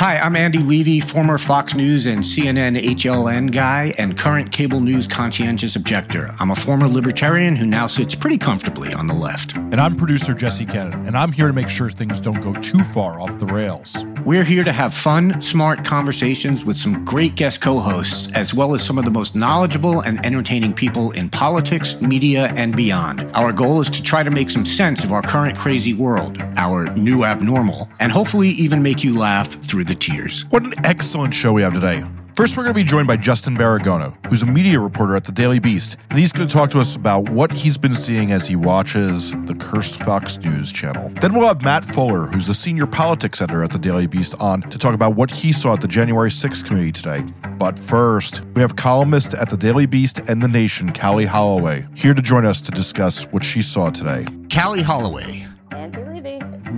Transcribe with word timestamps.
Hi, 0.00 0.16
I'm 0.18 0.34
Andy 0.34 0.60
Levy, 0.60 0.98
former 0.98 1.36
Fox 1.36 1.74
News 1.74 2.06
and 2.06 2.20
CNN 2.20 2.82
HLN 2.82 3.52
guy 3.52 3.92
and 3.98 4.16
current 4.16 4.50
cable 4.50 4.80
news 4.80 5.06
conscientious 5.06 5.76
objector. 5.76 6.34
I'm 6.38 6.50
a 6.50 6.56
former 6.56 6.88
libertarian 6.88 7.54
who 7.54 7.66
now 7.66 7.86
sits 7.86 8.14
pretty 8.14 8.38
comfortably 8.38 8.94
on 8.94 9.08
the 9.08 9.12
left. 9.12 9.56
And 9.56 9.78
I'm 9.78 9.96
producer 9.96 10.32
Jesse 10.32 10.64
Cannon, 10.64 11.06
and 11.06 11.18
I'm 11.18 11.32
here 11.32 11.48
to 11.48 11.52
make 11.52 11.68
sure 11.68 11.90
things 11.90 12.18
don't 12.18 12.40
go 12.40 12.54
too 12.62 12.82
far 12.82 13.20
off 13.20 13.38
the 13.38 13.44
rails. 13.44 14.06
We're 14.24 14.42
here 14.42 14.64
to 14.64 14.72
have 14.72 14.94
fun, 14.94 15.42
smart 15.42 15.84
conversations 15.84 16.64
with 16.64 16.78
some 16.78 17.04
great 17.04 17.34
guest 17.34 17.60
co 17.60 17.78
hosts, 17.78 18.30
as 18.32 18.54
well 18.54 18.74
as 18.74 18.82
some 18.82 18.96
of 18.96 19.04
the 19.04 19.10
most 19.10 19.36
knowledgeable 19.36 20.00
and 20.00 20.24
entertaining 20.24 20.72
people 20.72 21.10
in 21.10 21.28
politics, 21.28 22.00
media, 22.00 22.46
and 22.56 22.74
beyond. 22.74 23.30
Our 23.34 23.52
goal 23.52 23.82
is 23.82 23.90
to 23.90 24.02
try 24.02 24.22
to 24.22 24.30
make 24.30 24.48
some 24.48 24.64
sense 24.64 25.04
of 25.04 25.12
our 25.12 25.20
current 25.20 25.58
crazy 25.58 25.92
world, 25.92 26.40
our 26.56 26.86
new 26.96 27.24
abnormal, 27.24 27.90
and 27.98 28.10
hopefully 28.10 28.48
even 28.50 28.82
make 28.82 29.04
you 29.04 29.18
laugh 29.18 29.48
through 29.62 29.84
the 29.90 29.96
tears. 29.96 30.42
What 30.50 30.64
an 30.64 30.74
excellent 30.86 31.34
show 31.34 31.52
we 31.52 31.62
have 31.62 31.74
today. 31.74 32.04
First, 32.36 32.56
we're 32.56 32.62
going 32.62 32.74
to 32.74 32.80
be 32.80 32.84
joined 32.84 33.08
by 33.08 33.16
Justin 33.16 33.56
Baragona, 33.56 34.14
who's 34.28 34.42
a 34.42 34.46
media 34.46 34.78
reporter 34.78 35.16
at 35.16 35.24
the 35.24 35.32
Daily 35.32 35.58
Beast, 35.58 35.96
and 36.08 36.18
he's 36.18 36.30
going 36.32 36.48
to 36.48 36.54
talk 36.54 36.70
to 36.70 36.80
us 36.80 36.94
about 36.94 37.28
what 37.28 37.52
he's 37.52 37.76
been 37.76 37.94
seeing 37.94 38.30
as 38.30 38.46
he 38.46 38.54
watches 38.54 39.32
the 39.46 39.54
cursed 39.58 39.96
Fox 39.96 40.38
News 40.38 40.70
channel. 40.70 41.08
Then 41.20 41.34
we'll 41.34 41.48
have 41.48 41.62
Matt 41.62 41.84
Fuller, 41.84 42.26
who's 42.26 42.46
the 42.46 42.54
senior 42.54 42.86
politics 42.86 43.42
editor 43.42 43.64
at 43.64 43.72
the 43.72 43.80
Daily 43.80 44.06
Beast, 44.06 44.36
on 44.40 44.62
to 44.62 44.78
talk 44.78 44.94
about 44.94 45.16
what 45.16 45.28
he 45.28 45.50
saw 45.50 45.74
at 45.74 45.80
the 45.80 45.88
January 45.88 46.30
6th 46.30 46.64
committee 46.64 46.92
today. 46.92 47.24
But 47.58 47.76
first, 47.76 48.42
we 48.54 48.62
have 48.62 48.76
columnist 48.76 49.34
at 49.34 49.50
the 49.50 49.56
Daily 49.56 49.86
Beast 49.86 50.20
and 50.30 50.40
The 50.40 50.48
Nation, 50.48 50.92
Kali 50.92 51.26
Holloway, 51.26 51.84
here 51.94 52.14
to 52.14 52.22
join 52.22 52.46
us 52.46 52.60
to 52.60 52.70
discuss 52.70 53.24
what 53.32 53.44
she 53.44 53.60
saw 53.60 53.90
today. 53.90 54.24
Kali 54.50 54.82
Holloway, 54.82 55.46
Andy 55.72 55.98
Levy. 55.98 56.09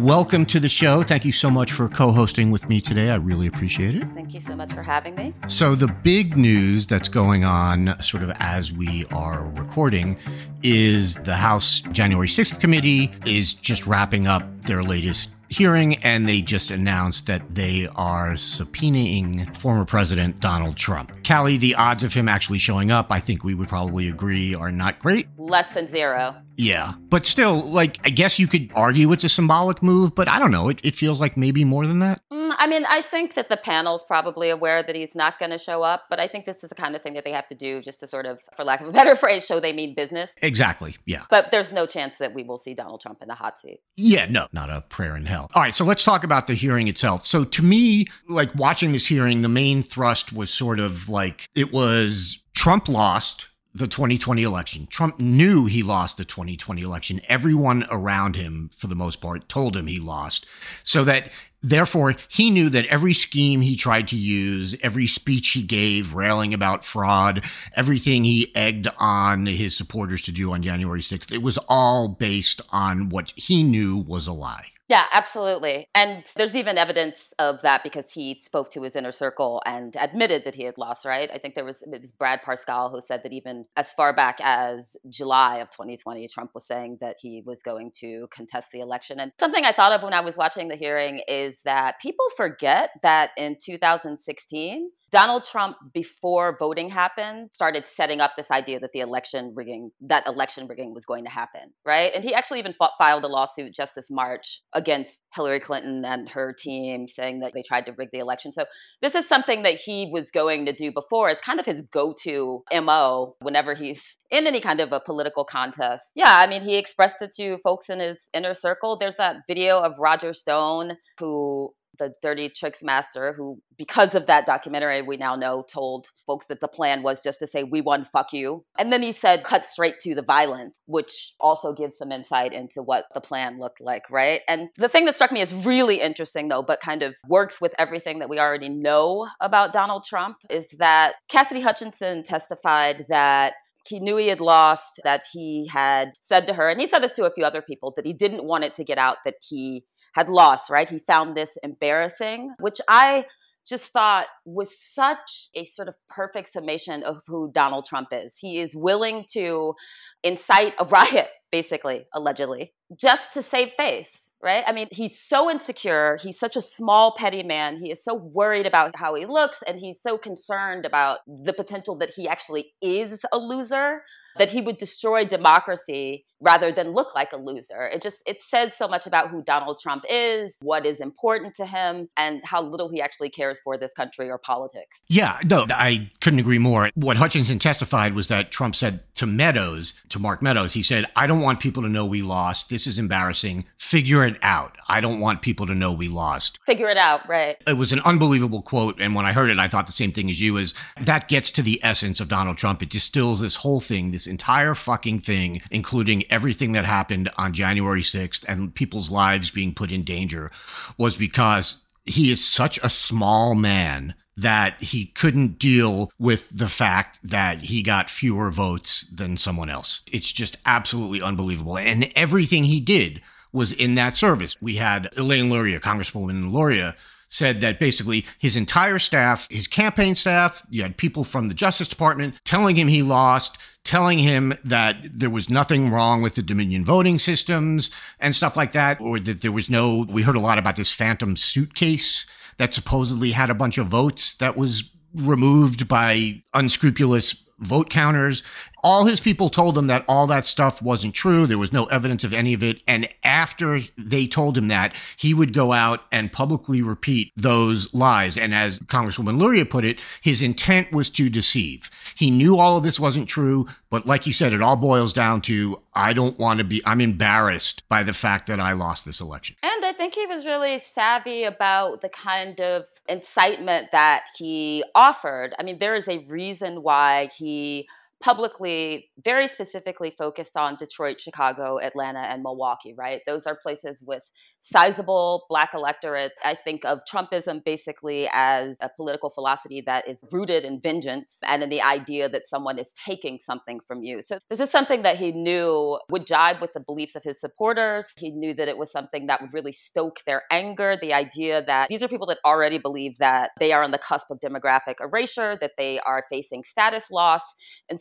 Welcome 0.02 0.44
to 0.44 0.58
the 0.58 0.68
show. 0.68 1.02
Thank 1.04 1.24
you 1.24 1.32
so 1.32 1.48
much 1.48 1.72
for 1.72 1.88
co 1.88 2.10
hosting 2.10 2.50
with 2.50 2.68
me 2.68 2.80
today. 2.80 3.10
I 3.10 3.14
really 3.14 3.46
appreciate 3.46 3.94
it. 3.94 4.04
Thank 4.14 4.34
you 4.34 4.40
so 4.40 4.56
much 4.56 4.72
for 4.72 4.82
having 4.82 5.14
me. 5.14 5.32
So, 5.46 5.74
the 5.74 5.86
big 5.86 6.36
news 6.36 6.86
that's 6.86 7.08
going 7.08 7.44
on, 7.44 8.00
sort 8.02 8.22
of 8.22 8.32
as 8.40 8.72
we 8.72 9.06
are 9.12 9.44
recording, 9.44 10.18
is 10.62 11.14
the 11.16 11.36
House 11.36 11.82
January 11.92 12.28
6th 12.28 12.60
committee 12.60 13.12
is 13.24 13.54
just 13.54 13.86
wrapping 13.86 14.26
up 14.26 14.42
their 14.62 14.82
latest 14.82 15.30
hearing, 15.52 15.96
and 15.96 16.28
they 16.28 16.40
just 16.40 16.70
announced 16.70 17.26
that 17.26 17.54
they 17.54 17.88
are 17.94 18.32
subpoenaing 18.32 19.56
former 19.56 19.84
President 19.84 20.40
Donald 20.40 20.76
Trump. 20.76 21.12
Kali, 21.24 21.58
the 21.58 21.74
odds 21.74 22.02
of 22.02 22.14
him 22.14 22.28
actually 22.28 22.58
showing 22.58 22.90
up, 22.90 23.12
I 23.12 23.20
think 23.20 23.44
we 23.44 23.54
would 23.54 23.68
probably 23.68 24.08
agree, 24.08 24.54
are 24.54 24.72
not 24.72 24.98
great. 24.98 25.28
Less 25.36 25.72
than 25.74 25.88
zero. 25.88 26.34
Yeah. 26.56 26.94
But 27.08 27.26
still, 27.26 27.60
like, 27.60 27.98
I 28.04 28.10
guess 28.10 28.38
you 28.38 28.46
could 28.46 28.70
argue 28.74 29.12
it's 29.12 29.24
a 29.24 29.28
symbolic 29.28 29.82
move, 29.82 30.14
but 30.14 30.28
I 30.28 30.38
don't 30.38 30.50
know. 30.50 30.68
It, 30.68 30.80
it 30.82 30.94
feels 30.94 31.20
like 31.20 31.36
maybe 31.36 31.64
more 31.64 31.86
than 31.86 32.00
that. 32.00 32.20
Mm, 32.32 32.41
I 32.58 32.66
mean, 32.66 32.84
I 32.86 33.02
think 33.02 33.34
that 33.34 33.48
the 33.48 33.56
panel's 33.56 34.04
probably 34.04 34.50
aware 34.50 34.82
that 34.82 34.94
he's 34.94 35.14
not 35.14 35.38
going 35.38 35.50
to 35.50 35.58
show 35.58 35.82
up, 35.82 36.04
but 36.10 36.20
I 36.20 36.28
think 36.28 36.46
this 36.46 36.62
is 36.62 36.70
the 36.70 36.74
kind 36.74 36.96
of 36.96 37.02
thing 37.02 37.14
that 37.14 37.24
they 37.24 37.32
have 37.32 37.46
to 37.48 37.54
do 37.54 37.80
just 37.82 38.00
to 38.00 38.06
sort 38.06 38.26
of, 38.26 38.40
for 38.56 38.64
lack 38.64 38.80
of 38.80 38.88
a 38.88 38.92
better 38.92 39.16
phrase, 39.16 39.44
show 39.44 39.60
they 39.60 39.72
mean 39.72 39.94
business. 39.94 40.30
Exactly. 40.42 40.96
Yeah. 41.06 41.24
But 41.30 41.50
there's 41.50 41.72
no 41.72 41.86
chance 41.86 42.16
that 42.16 42.34
we 42.34 42.42
will 42.42 42.58
see 42.58 42.74
Donald 42.74 43.00
Trump 43.00 43.22
in 43.22 43.28
the 43.28 43.34
hot 43.34 43.58
seat. 43.58 43.80
Yeah, 43.96 44.26
no, 44.26 44.48
not 44.52 44.70
a 44.70 44.82
prayer 44.82 45.16
in 45.16 45.26
hell. 45.26 45.50
All 45.54 45.62
right, 45.62 45.74
so 45.74 45.84
let's 45.84 46.04
talk 46.04 46.24
about 46.24 46.46
the 46.46 46.54
hearing 46.54 46.88
itself. 46.88 47.26
So 47.26 47.44
to 47.44 47.62
me, 47.62 48.06
like 48.28 48.54
watching 48.54 48.92
this 48.92 49.06
hearing, 49.06 49.42
the 49.42 49.48
main 49.48 49.82
thrust 49.82 50.32
was 50.32 50.50
sort 50.50 50.80
of 50.80 51.08
like 51.08 51.48
it 51.54 51.72
was 51.72 52.42
Trump 52.54 52.88
lost 52.88 53.48
the 53.74 53.86
2020 53.86 54.42
election. 54.42 54.86
Trump 54.86 55.18
knew 55.18 55.66
he 55.66 55.82
lost 55.82 56.16
the 56.16 56.24
2020 56.24 56.82
election. 56.82 57.20
Everyone 57.28 57.86
around 57.90 58.36
him, 58.36 58.70
for 58.76 58.86
the 58.86 58.94
most 58.94 59.20
part, 59.20 59.48
told 59.48 59.76
him 59.76 59.86
he 59.86 59.98
lost. 59.98 60.46
So 60.82 61.04
that 61.04 61.30
therefore 61.62 62.16
he 62.28 62.50
knew 62.50 62.68
that 62.68 62.86
every 62.86 63.14
scheme 63.14 63.62
he 63.62 63.76
tried 63.76 64.08
to 64.08 64.16
use, 64.16 64.76
every 64.82 65.06
speech 65.06 65.50
he 65.50 65.62
gave 65.62 66.14
railing 66.14 66.52
about 66.52 66.84
fraud, 66.84 67.44
everything 67.74 68.24
he 68.24 68.54
egged 68.54 68.88
on 68.98 69.46
his 69.46 69.76
supporters 69.76 70.22
to 70.22 70.32
do 70.32 70.52
on 70.52 70.62
January 70.62 71.00
6th, 71.00 71.32
it 71.32 71.42
was 71.42 71.58
all 71.68 72.08
based 72.08 72.60
on 72.70 73.08
what 73.08 73.32
he 73.36 73.62
knew 73.62 73.96
was 73.96 74.26
a 74.26 74.32
lie. 74.32 74.71
Yeah, 74.92 75.04
absolutely. 75.10 75.88
And 75.94 76.22
there's 76.36 76.54
even 76.54 76.76
evidence 76.76 77.16
of 77.38 77.62
that 77.62 77.82
because 77.82 78.10
he 78.12 78.34
spoke 78.34 78.68
to 78.72 78.82
his 78.82 78.94
inner 78.94 79.10
circle 79.10 79.62
and 79.64 79.96
admitted 79.96 80.44
that 80.44 80.54
he 80.54 80.64
had 80.64 80.76
lost, 80.76 81.06
right? 81.06 81.30
I 81.32 81.38
think 81.38 81.54
there 81.54 81.64
was, 81.64 81.76
was 81.86 82.12
Brad 82.12 82.42
Parscale 82.42 82.90
who 82.90 83.00
said 83.08 83.22
that 83.22 83.32
even 83.32 83.64
as 83.78 83.88
far 83.94 84.12
back 84.12 84.36
as 84.42 84.94
July 85.08 85.60
of 85.60 85.70
2020, 85.70 86.28
Trump 86.28 86.50
was 86.54 86.66
saying 86.66 86.98
that 87.00 87.16
he 87.18 87.42
was 87.46 87.62
going 87.62 87.90
to 88.00 88.28
contest 88.30 88.68
the 88.70 88.80
election. 88.80 89.18
And 89.18 89.32
something 89.40 89.64
I 89.64 89.72
thought 89.72 89.92
of 89.92 90.02
when 90.02 90.12
I 90.12 90.20
was 90.20 90.36
watching 90.36 90.68
the 90.68 90.76
hearing 90.76 91.22
is 91.26 91.56
that 91.64 91.98
people 92.02 92.26
forget 92.36 92.90
that 93.02 93.30
in 93.38 93.56
2016, 93.64 94.90
Donald 95.12 95.44
Trump, 95.44 95.76
before 95.92 96.56
voting 96.58 96.88
happened, 96.88 97.50
started 97.52 97.84
setting 97.84 98.20
up 98.20 98.32
this 98.34 98.50
idea 98.50 98.80
that 98.80 98.90
the 98.94 99.00
election 99.00 99.52
rigging, 99.54 99.90
that 100.00 100.26
election 100.26 100.66
rigging 100.66 100.94
was 100.94 101.04
going 101.04 101.22
to 101.24 101.30
happen, 101.30 101.70
right? 101.84 102.12
And 102.14 102.24
he 102.24 102.32
actually 102.32 102.60
even 102.60 102.72
fought, 102.72 102.92
filed 102.96 103.22
a 103.24 103.28
lawsuit 103.28 103.74
just 103.74 103.94
this 103.94 104.06
March 104.10 104.62
against 104.72 105.18
Hillary 105.34 105.60
Clinton 105.60 106.02
and 106.06 106.30
her 106.30 106.54
team, 106.58 107.06
saying 107.08 107.40
that 107.40 107.52
they 107.54 107.62
tried 107.62 107.84
to 107.86 107.92
rig 107.92 108.08
the 108.10 108.20
election. 108.20 108.52
So 108.52 108.64
this 109.02 109.14
is 109.14 109.28
something 109.28 109.62
that 109.64 109.74
he 109.74 110.08
was 110.10 110.30
going 110.30 110.64
to 110.64 110.72
do 110.72 110.90
before. 110.90 111.28
It's 111.28 111.42
kind 111.42 111.60
of 111.60 111.66
his 111.66 111.82
go-to 111.92 112.62
mo 112.72 113.36
whenever 113.40 113.74
he's 113.74 114.02
in 114.30 114.46
any 114.46 114.62
kind 114.62 114.80
of 114.80 114.92
a 114.92 115.00
political 115.00 115.44
contest. 115.44 116.04
Yeah, 116.14 116.38
I 116.38 116.46
mean, 116.46 116.62
he 116.62 116.76
expressed 116.76 117.20
it 117.20 117.34
to 117.36 117.58
folks 117.62 117.90
in 117.90 118.00
his 118.00 118.18
inner 118.32 118.54
circle. 118.54 118.96
There's 118.98 119.16
that 119.16 119.36
video 119.46 119.78
of 119.78 119.92
Roger 119.98 120.32
Stone 120.32 120.92
who 121.18 121.74
the 121.98 122.14
dirty 122.22 122.48
tricks 122.48 122.82
master 122.82 123.32
who 123.36 123.60
because 123.76 124.14
of 124.14 124.26
that 124.26 124.46
documentary 124.46 125.02
we 125.02 125.16
now 125.16 125.34
know 125.34 125.64
told 125.70 126.06
folks 126.26 126.46
that 126.48 126.60
the 126.60 126.68
plan 126.68 127.02
was 127.02 127.22
just 127.22 127.38
to 127.38 127.46
say 127.46 127.64
we 127.64 127.80
won 127.80 128.06
fuck 128.12 128.32
you. 128.32 128.64
And 128.78 128.92
then 128.92 129.02
he 129.02 129.12
said 129.12 129.44
cut 129.44 129.64
straight 129.64 129.98
to 130.00 130.14
the 130.14 130.22
violence 130.22 130.74
which 130.86 131.34
also 131.40 131.72
gives 131.72 131.96
some 131.96 132.12
insight 132.12 132.52
into 132.52 132.82
what 132.82 133.04
the 133.14 133.20
plan 133.20 133.58
looked 133.58 133.80
like 133.80 134.04
right? 134.10 134.40
And 134.48 134.68
the 134.76 134.88
thing 134.88 135.04
that 135.06 135.14
struck 135.14 135.32
me 135.32 135.40
as 135.40 135.54
really 135.54 136.00
interesting 136.00 136.48
though 136.48 136.62
but 136.62 136.80
kind 136.80 137.02
of 137.02 137.14
works 137.28 137.60
with 137.60 137.74
everything 137.78 138.18
that 138.20 138.28
we 138.28 138.38
already 138.38 138.68
know 138.68 139.28
about 139.40 139.72
donald 139.72 140.04
trump 140.04 140.36
is 140.50 140.66
that 140.78 141.14
cassidy 141.28 141.60
hutchinson 141.60 142.22
testified 142.22 143.06
that 143.08 143.54
he 143.86 144.00
knew 144.00 144.16
he 144.16 144.28
had 144.28 144.40
lost, 144.40 145.00
that 145.04 145.22
he 145.32 145.68
had 145.72 146.12
said 146.20 146.46
to 146.46 146.54
her, 146.54 146.68
and 146.68 146.80
he 146.80 146.86
said 146.86 147.02
this 147.02 147.12
to 147.12 147.24
a 147.24 147.32
few 147.32 147.44
other 147.44 147.62
people, 147.62 147.92
that 147.96 148.06
he 148.06 148.12
didn't 148.12 148.44
want 148.44 148.64
it 148.64 148.74
to 148.76 148.84
get 148.84 148.98
out 148.98 149.18
that 149.24 149.34
he 149.40 149.84
had 150.14 150.28
lost, 150.28 150.70
right? 150.70 150.88
He 150.88 150.98
found 150.98 151.36
this 151.36 151.56
embarrassing, 151.62 152.54
which 152.60 152.80
I 152.88 153.24
just 153.68 153.84
thought 153.84 154.26
was 154.44 154.74
such 154.92 155.48
a 155.54 155.64
sort 155.64 155.88
of 155.88 155.94
perfect 156.08 156.52
summation 156.52 157.02
of 157.02 157.22
who 157.26 157.50
Donald 157.54 157.86
Trump 157.86 158.08
is. 158.12 158.34
He 158.36 158.60
is 158.60 158.74
willing 158.74 159.24
to 159.32 159.74
incite 160.22 160.74
a 160.78 160.84
riot, 160.90 161.28
basically, 161.50 162.06
allegedly, 162.14 162.72
just 162.98 163.32
to 163.34 163.42
save 163.42 163.70
face. 163.76 164.08
Right? 164.44 164.64
I 164.66 164.72
mean, 164.72 164.88
he's 164.90 165.20
so 165.20 165.48
insecure. 165.48 166.18
He's 166.20 166.36
such 166.36 166.56
a 166.56 166.60
small, 166.60 167.14
petty 167.16 167.44
man. 167.44 167.78
He 167.80 167.92
is 167.92 168.02
so 168.02 168.14
worried 168.14 168.66
about 168.66 168.96
how 168.96 169.14
he 169.14 169.24
looks, 169.24 169.58
and 169.68 169.78
he's 169.78 170.02
so 170.02 170.18
concerned 170.18 170.84
about 170.84 171.20
the 171.28 171.52
potential 171.52 171.96
that 171.98 172.10
he 172.16 172.26
actually 172.26 172.72
is 172.82 173.20
a 173.32 173.38
loser 173.38 174.02
that 174.38 174.50
he 174.50 174.60
would 174.60 174.78
destroy 174.78 175.24
democracy 175.24 176.24
rather 176.40 176.72
than 176.72 176.92
look 176.92 177.14
like 177.14 177.32
a 177.32 177.36
loser. 177.36 177.86
It 177.86 178.02
just 178.02 178.18
it 178.26 178.42
says 178.42 178.74
so 178.76 178.88
much 178.88 179.06
about 179.06 179.30
who 179.30 179.42
Donald 179.42 179.78
Trump 179.80 180.04
is, 180.10 180.54
what 180.60 180.84
is 180.84 181.00
important 181.00 181.54
to 181.56 181.66
him, 181.66 182.08
and 182.16 182.42
how 182.44 182.62
little 182.62 182.88
he 182.88 183.00
actually 183.00 183.30
cares 183.30 183.60
for 183.60 183.78
this 183.78 183.92
country 183.94 184.28
or 184.28 184.38
politics. 184.38 185.00
Yeah, 185.08 185.38
no, 185.44 185.66
I 185.70 186.10
couldn't 186.20 186.40
agree 186.40 186.58
more. 186.58 186.90
What 186.94 187.16
Hutchinson 187.16 187.58
testified 187.58 188.14
was 188.14 188.28
that 188.28 188.50
Trump 188.50 188.74
said 188.74 189.00
to 189.14 189.26
Meadows, 189.26 189.94
to 190.08 190.18
Mark 190.18 190.42
Meadows, 190.42 190.72
he 190.72 190.82
said, 190.82 191.06
I 191.14 191.26
don't 191.26 191.40
want 191.40 191.60
people 191.60 191.82
to 191.84 191.88
know 191.88 192.04
we 192.04 192.22
lost. 192.22 192.68
This 192.68 192.86
is 192.86 192.98
embarrassing. 192.98 193.64
Figure 193.76 194.26
it 194.26 194.38
out. 194.42 194.76
I 194.88 195.00
don't 195.00 195.20
want 195.20 195.42
people 195.42 195.66
to 195.66 195.74
know 195.74 195.92
we 195.92 196.08
lost. 196.08 196.58
Figure 196.66 196.88
it 196.88 196.98
out, 196.98 197.28
right. 197.28 197.56
It 197.66 197.74
was 197.74 197.92
an 197.92 198.00
unbelievable 198.00 198.62
quote. 198.62 199.00
And 199.00 199.14
when 199.14 199.26
I 199.26 199.32
heard 199.32 199.50
it, 199.50 199.58
I 199.58 199.68
thought 199.68 199.86
the 199.86 199.92
same 199.92 200.12
thing 200.12 200.28
as 200.28 200.40
you 200.40 200.56
is 200.56 200.74
that 201.00 201.28
gets 201.28 201.50
to 201.52 201.62
the 201.62 201.80
essence 201.84 202.20
of 202.20 202.28
Donald 202.28 202.58
Trump. 202.58 202.82
It 202.82 202.90
distills 202.90 203.40
this 203.40 203.56
whole 203.56 203.80
thing, 203.80 204.10
this 204.10 204.21
this 204.22 204.30
entire 204.30 204.74
fucking 204.74 205.18
thing, 205.18 205.60
including 205.70 206.30
everything 206.30 206.72
that 206.72 206.84
happened 206.84 207.28
on 207.36 207.52
January 207.52 208.02
6th 208.02 208.44
and 208.46 208.74
people's 208.74 209.10
lives 209.10 209.50
being 209.50 209.74
put 209.74 209.90
in 209.90 210.04
danger, 210.04 210.50
was 210.96 211.16
because 211.16 211.84
he 212.04 212.30
is 212.30 212.44
such 212.44 212.78
a 212.82 212.88
small 212.88 213.54
man 213.54 214.14
that 214.36 214.80
he 214.82 215.06
couldn't 215.06 215.58
deal 215.58 216.10
with 216.18 216.48
the 216.56 216.68
fact 216.68 217.18
that 217.22 217.62
he 217.62 217.82
got 217.82 218.08
fewer 218.08 218.50
votes 218.50 219.06
than 219.12 219.36
someone 219.36 219.68
else. 219.68 220.00
It's 220.10 220.32
just 220.32 220.56
absolutely 220.64 221.20
unbelievable. 221.20 221.76
And 221.76 222.10
everything 222.16 222.64
he 222.64 222.80
did 222.80 223.20
was 223.52 223.72
in 223.72 223.96
that 223.96 224.16
service. 224.16 224.56
We 224.62 224.76
had 224.76 225.10
Elaine 225.16 225.50
Luria, 225.50 225.80
Congresswoman 225.80 226.52
Luria, 226.52 226.96
said 227.32 227.62
that 227.62 227.80
basically 227.80 228.26
his 228.38 228.56
entire 228.56 228.98
staff, 228.98 229.48
his 229.50 229.66
campaign 229.66 230.14
staff, 230.14 230.62
you 230.68 230.82
had 230.82 230.98
people 230.98 231.24
from 231.24 231.48
the 231.48 231.54
Justice 231.54 231.88
Department 231.88 232.34
telling 232.44 232.76
him 232.76 232.88
he 232.88 233.02
lost, 233.02 233.56
telling 233.84 234.18
him 234.18 234.54
that 234.62 234.96
there 235.18 235.30
was 235.30 235.48
nothing 235.48 235.90
wrong 235.90 236.20
with 236.20 236.34
the 236.34 236.42
Dominion 236.42 236.84
voting 236.84 237.18
systems 237.18 237.90
and 238.20 238.36
stuff 238.36 238.54
like 238.54 238.72
that, 238.72 239.00
or 239.00 239.18
that 239.18 239.40
there 239.40 239.50
was 239.50 239.70
no, 239.70 240.06
we 240.10 240.22
heard 240.22 240.36
a 240.36 240.40
lot 240.40 240.58
about 240.58 240.76
this 240.76 240.92
phantom 240.92 241.34
suitcase 241.34 242.26
that 242.58 242.74
supposedly 242.74 243.32
had 243.32 243.48
a 243.48 243.54
bunch 243.54 243.78
of 243.78 243.86
votes 243.86 244.34
that 244.34 244.54
was 244.54 244.84
removed 245.14 245.88
by 245.88 246.42
unscrupulous 246.52 247.34
vote 247.60 247.88
counters. 247.88 248.42
All 248.82 249.04
his 249.04 249.20
people 249.20 249.48
told 249.48 249.78
him 249.78 249.86
that 249.86 250.04
all 250.08 250.26
that 250.26 250.44
stuff 250.44 250.82
wasn't 250.82 251.14
true. 251.14 251.46
There 251.46 251.58
was 251.58 251.72
no 251.72 251.84
evidence 251.86 252.24
of 252.24 252.32
any 252.32 252.52
of 252.52 252.62
it. 252.62 252.82
And 252.86 253.08
after 253.22 253.80
they 253.96 254.26
told 254.26 254.58
him 254.58 254.68
that, 254.68 254.94
he 255.16 255.34
would 255.34 255.52
go 255.52 255.72
out 255.72 256.00
and 256.10 256.32
publicly 256.32 256.82
repeat 256.82 257.32
those 257.36 257.92
lies. 257.94 258.36
And 258.36 258.54
as 258.54 258.80
Congresswoman 258.80 259.38
Luria 259.38 259.64
put 259.64 259.84
it, 259.84 260.00
his 260.20 260.42
intent 260.42 260.90
was 260.92 261.10
to 261.10 261.30
deceive. 261.30 261.90
He 262.16 262.30
knew 262.30 262.58
all 262.58 262.76
of 262.76 262.82
this 262.82 262.98
wasn't 262.98 263.28
true. 263.28 263.68
But 263.88 264.06
like 264.06 264.26
you 264.26 264.32
said, 264.32 264.52
it 264.52 264.62
all 264.62 264.76
boils 264.76 265.12
down 265.12 265.42
to 265.42 265.80
I 265.94 266.12
don't 266.12 266.38
want 266.38 266.58
to 266.58 266.64
be, 266.64 266.82
I'm 266.86 267.00
embarrassed 267.00 267.82
by 267.88 268.02
the 268.02 268.14
fact 268.14 268.46
that 268.46 268.58
I 268.58 268.72
lost 268.72 269.04
this 269.04 269.20
election. 269.20 269.56
And 269.62 269.84
I 269.84 269.92
think 269.92 270.14
he 270.14 270.26
was 270.26 270.46
really 270.46 270.82
savvy 270.94 271.44
about 271.44 272.00
the 272.00 272.08
kind 272.08 272.58
of 272.60 272.86
incitement 273.08 273.88
that 273.92 274.24
he 274.36 274.82
offered. 274.94 275.54
I 275.58 275.62
mean, 275.62 275.78
there 275.78 275.94
is 275.94 276.08
a 276.08 276.18
reason 276.18 276.82
why 276.82 277.30
he 277.36 277.86
publicly 278.22 279.10
very 279.24 279.48
specifically 279.48 280.14
focused 280.16 280.56
on 280.56 280.76
Detroit, 280.76 281.20
Chicago, 281.20 281.78
Atlanta, 281.80 282.20
and 282.20 282.42
Milwaukee, 282.42 282.94
right? 282.96 283.20
Those 283.26 283.46
are 283.46 283.58
places 283.60 284.02
with 284.06 284.22
sizable 284.62 285.44
black 285.48 285.70
electorates. 285.74 286.34
I 286.44 286.56
think 286.64 286.84
of 286.84 287.00
Trumpism 287.12 287.64
basically 287.64 288.28
as 288.32 288.76
a 288.80 288.88
political 288.96 289.30
philosophy 289.30 289.82
that 289.86 290.08
is 290.08 290.18
rooted 290.30 290.64
in 290.64 290.80
vengeance 290.80 291.38
and 291.42 291.64
in 291.64 291.68
the 291.68 291.82
idea 291.82 292.28
that 292.28 292.48
someone 292.48 292.78
is 292.78 292.92
taking 293.04 293.40
something 293.42 293.80
from 293.86 294.04
you. 294.04 294.22
So 294.22 294.38
this 294.48 294.60
is 294.60 294.70
something 294.70 295.02
that 295.02 295.16
he 295.16 295.32
knew 295.32 295.98
would 296.10 296.26
jibe 296.26 296.60
with 296.60 296.72
the 296.74 296.80
beliefs 296.80 297.16
of 297.16 297.24
his 297.24 297.40
supporters. 297.40 298.06
He 298.16 298.30
knew 298.30 298.54
that 298.54 298.68
it 298.68 298.78
was 298.78 298.92
something 298.92 299.26
that 299.26 299.40
would 299.40 299.52
really 299.52 299.72
stoke 299.72 300.20
their 300.26 300.42
anger, 300.52 300.96
the 301.00 301.12
idea 301.12 301.64
that 301.66 301.88
these 301.88 302.02
are 302.02 302.08
people 302.08 302.28
that 302.28 302.38
already 302.44 302.78
believe 302.78 303.18
that 303.18 303.50
they 303.58 303.72
are 303.72 303.82
on 303.82 303.90
the 303.90 303.98
cusp 303.98 304.30
of 304.30 304.38
demographic 304.38 304.94
erasure, 305.00 305.58
that 305.60 305.72
they 305.76 305.98
are 306.06 306.24
facing 306.30 306.62
status 306.62 307.10
loss. 307.10 307.42
And 307.88 308.00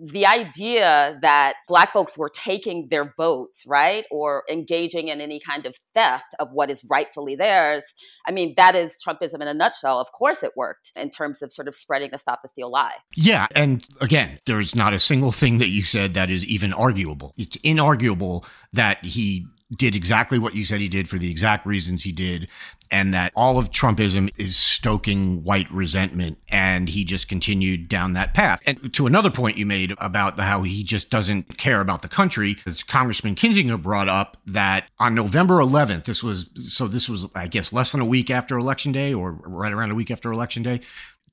the 0.00 0.26
idea 0.26 1.18
that 1.22 1.54
black 1.68 1.92
folks 1.92 2.16
were 2.16 2.30
taking 2.30 2.88
their 2.90 3.12
votes, 3.16 3.62
right, 3.66 4.04
or 4.10 4.42
engaging 4.50 5.08
in 5.08 5.20
any 5.20 5.40
kind 5.40 5.66
of 5.66 5.76
theft 5.94 6.34
of 6.38 6.48
what 6.52 6.70
is 6.70 6.82
rightfully 6.88 7.36
theirs, 7.36 7.84
I 8.26 8.30
mean, 8.30 8.54
that 8.56 8.74
is 8.74 8.94
Trumpism 9.06 9.34
in 9.34 9.48
a 9.48 9.54
nutshell. 9.54 10.00
Of 10.00 10.10
course, 10.12 10.42
it 10.42 10.52
worked 10.56 10.92
in 10.96 11.10
terms 11.10 11.42
of 11.42 11.52
sort 11.52 11.68
of 11.68 11.74
spreading 11.74 12.10
the 12.10 12.18
stop 12.18 12.40
the 12.42 12.48
steal 12.48 12.70
lie. 12.70 12.94
Yeah. 13.16 13.48
And 13.54 13.86
again, 14.00 14.38
there's 14.46 14.74
not 14.74 14.94
a 14.94 14.98
single 14.98 15.32
thing 15.32 15.58
that 15.58 15.68
you 15.68 15.84
said 15.84 16.14
that 16.14 16.30
is 16.30 16.44
even 16.46 16.72
arguable. 16.72 17.34
It's 17.36 17.56
inarguable 17.58 18.46
that 18.72 19.04
he 19.04 19.46
did 19.76 19.94
exactly 19.94 20.38
what 20.38 20.54
you 20.54 20.64
said 20.64 20.80
he 20.80 20.88
did 20.88 21.08
for 21.08 21.18
the 21.18 21.30
exact 21.30 21.66
reasons 21.66 22.02
he 22.02 22.12
did, 22.12 22.48
and 22.90 23.14
that 23.14 23.32
all 23.34 23.58
of 23.58 23.70
Trumpism 23.70 24.30
is 24.36 24.56
stoking 24.56 25.42
white 25.42 25.70
resentment, 25.70 26.38
and 26.48 26.90
he 26.90 27.04
just 27.04 27.28
continued 27.28 27.88
down 27.88 28.12
that 28.12 28.34
path. 28.34 28.60
And 28.66 28.92
to 28.92 29.06
another 29.06 29.30
point 29.30 29.56
you 29.56 29.66
made 29.66 29.94
about 29.98 30.38
how 30.38 30.62
he 30.62 30.84
just 30.84 31.10
doesn't 31.10 31.56
care 31.58 31.80
about 31.80 32.02
the 32.02 32.08
country, 32.08 32.58
as 32.66 32.82
Congressman 32.82 33.34
Kinzinger 33.34 33.80
brought 33.80 34.08
up 34.08 34.36
that 34.46 34.84
on 34.98 35.14
November 35.14 35.58
11th, 35.58 36.04
this 36.04 36.22
was 36.22 36.50
so 36.54 36.86
this 36.86 37.08
was 37.08 37.28
I 37.34 37.46
guess 37.46 37.72
less 37.72 37.92
than 37.92 38.00
a 38.00 38.06
week 38.06 38.30
after 38.30 38.58
Election 38.58 38.92
Day, 38.92 39.14
or 39.14 39.32
right 39.32 39.72
around 39.72 39.90
a 39.90 39.94
week 39.94 40.10
after 40.10 40.30
Election 40.30 40.62
Day, 40.62 40.80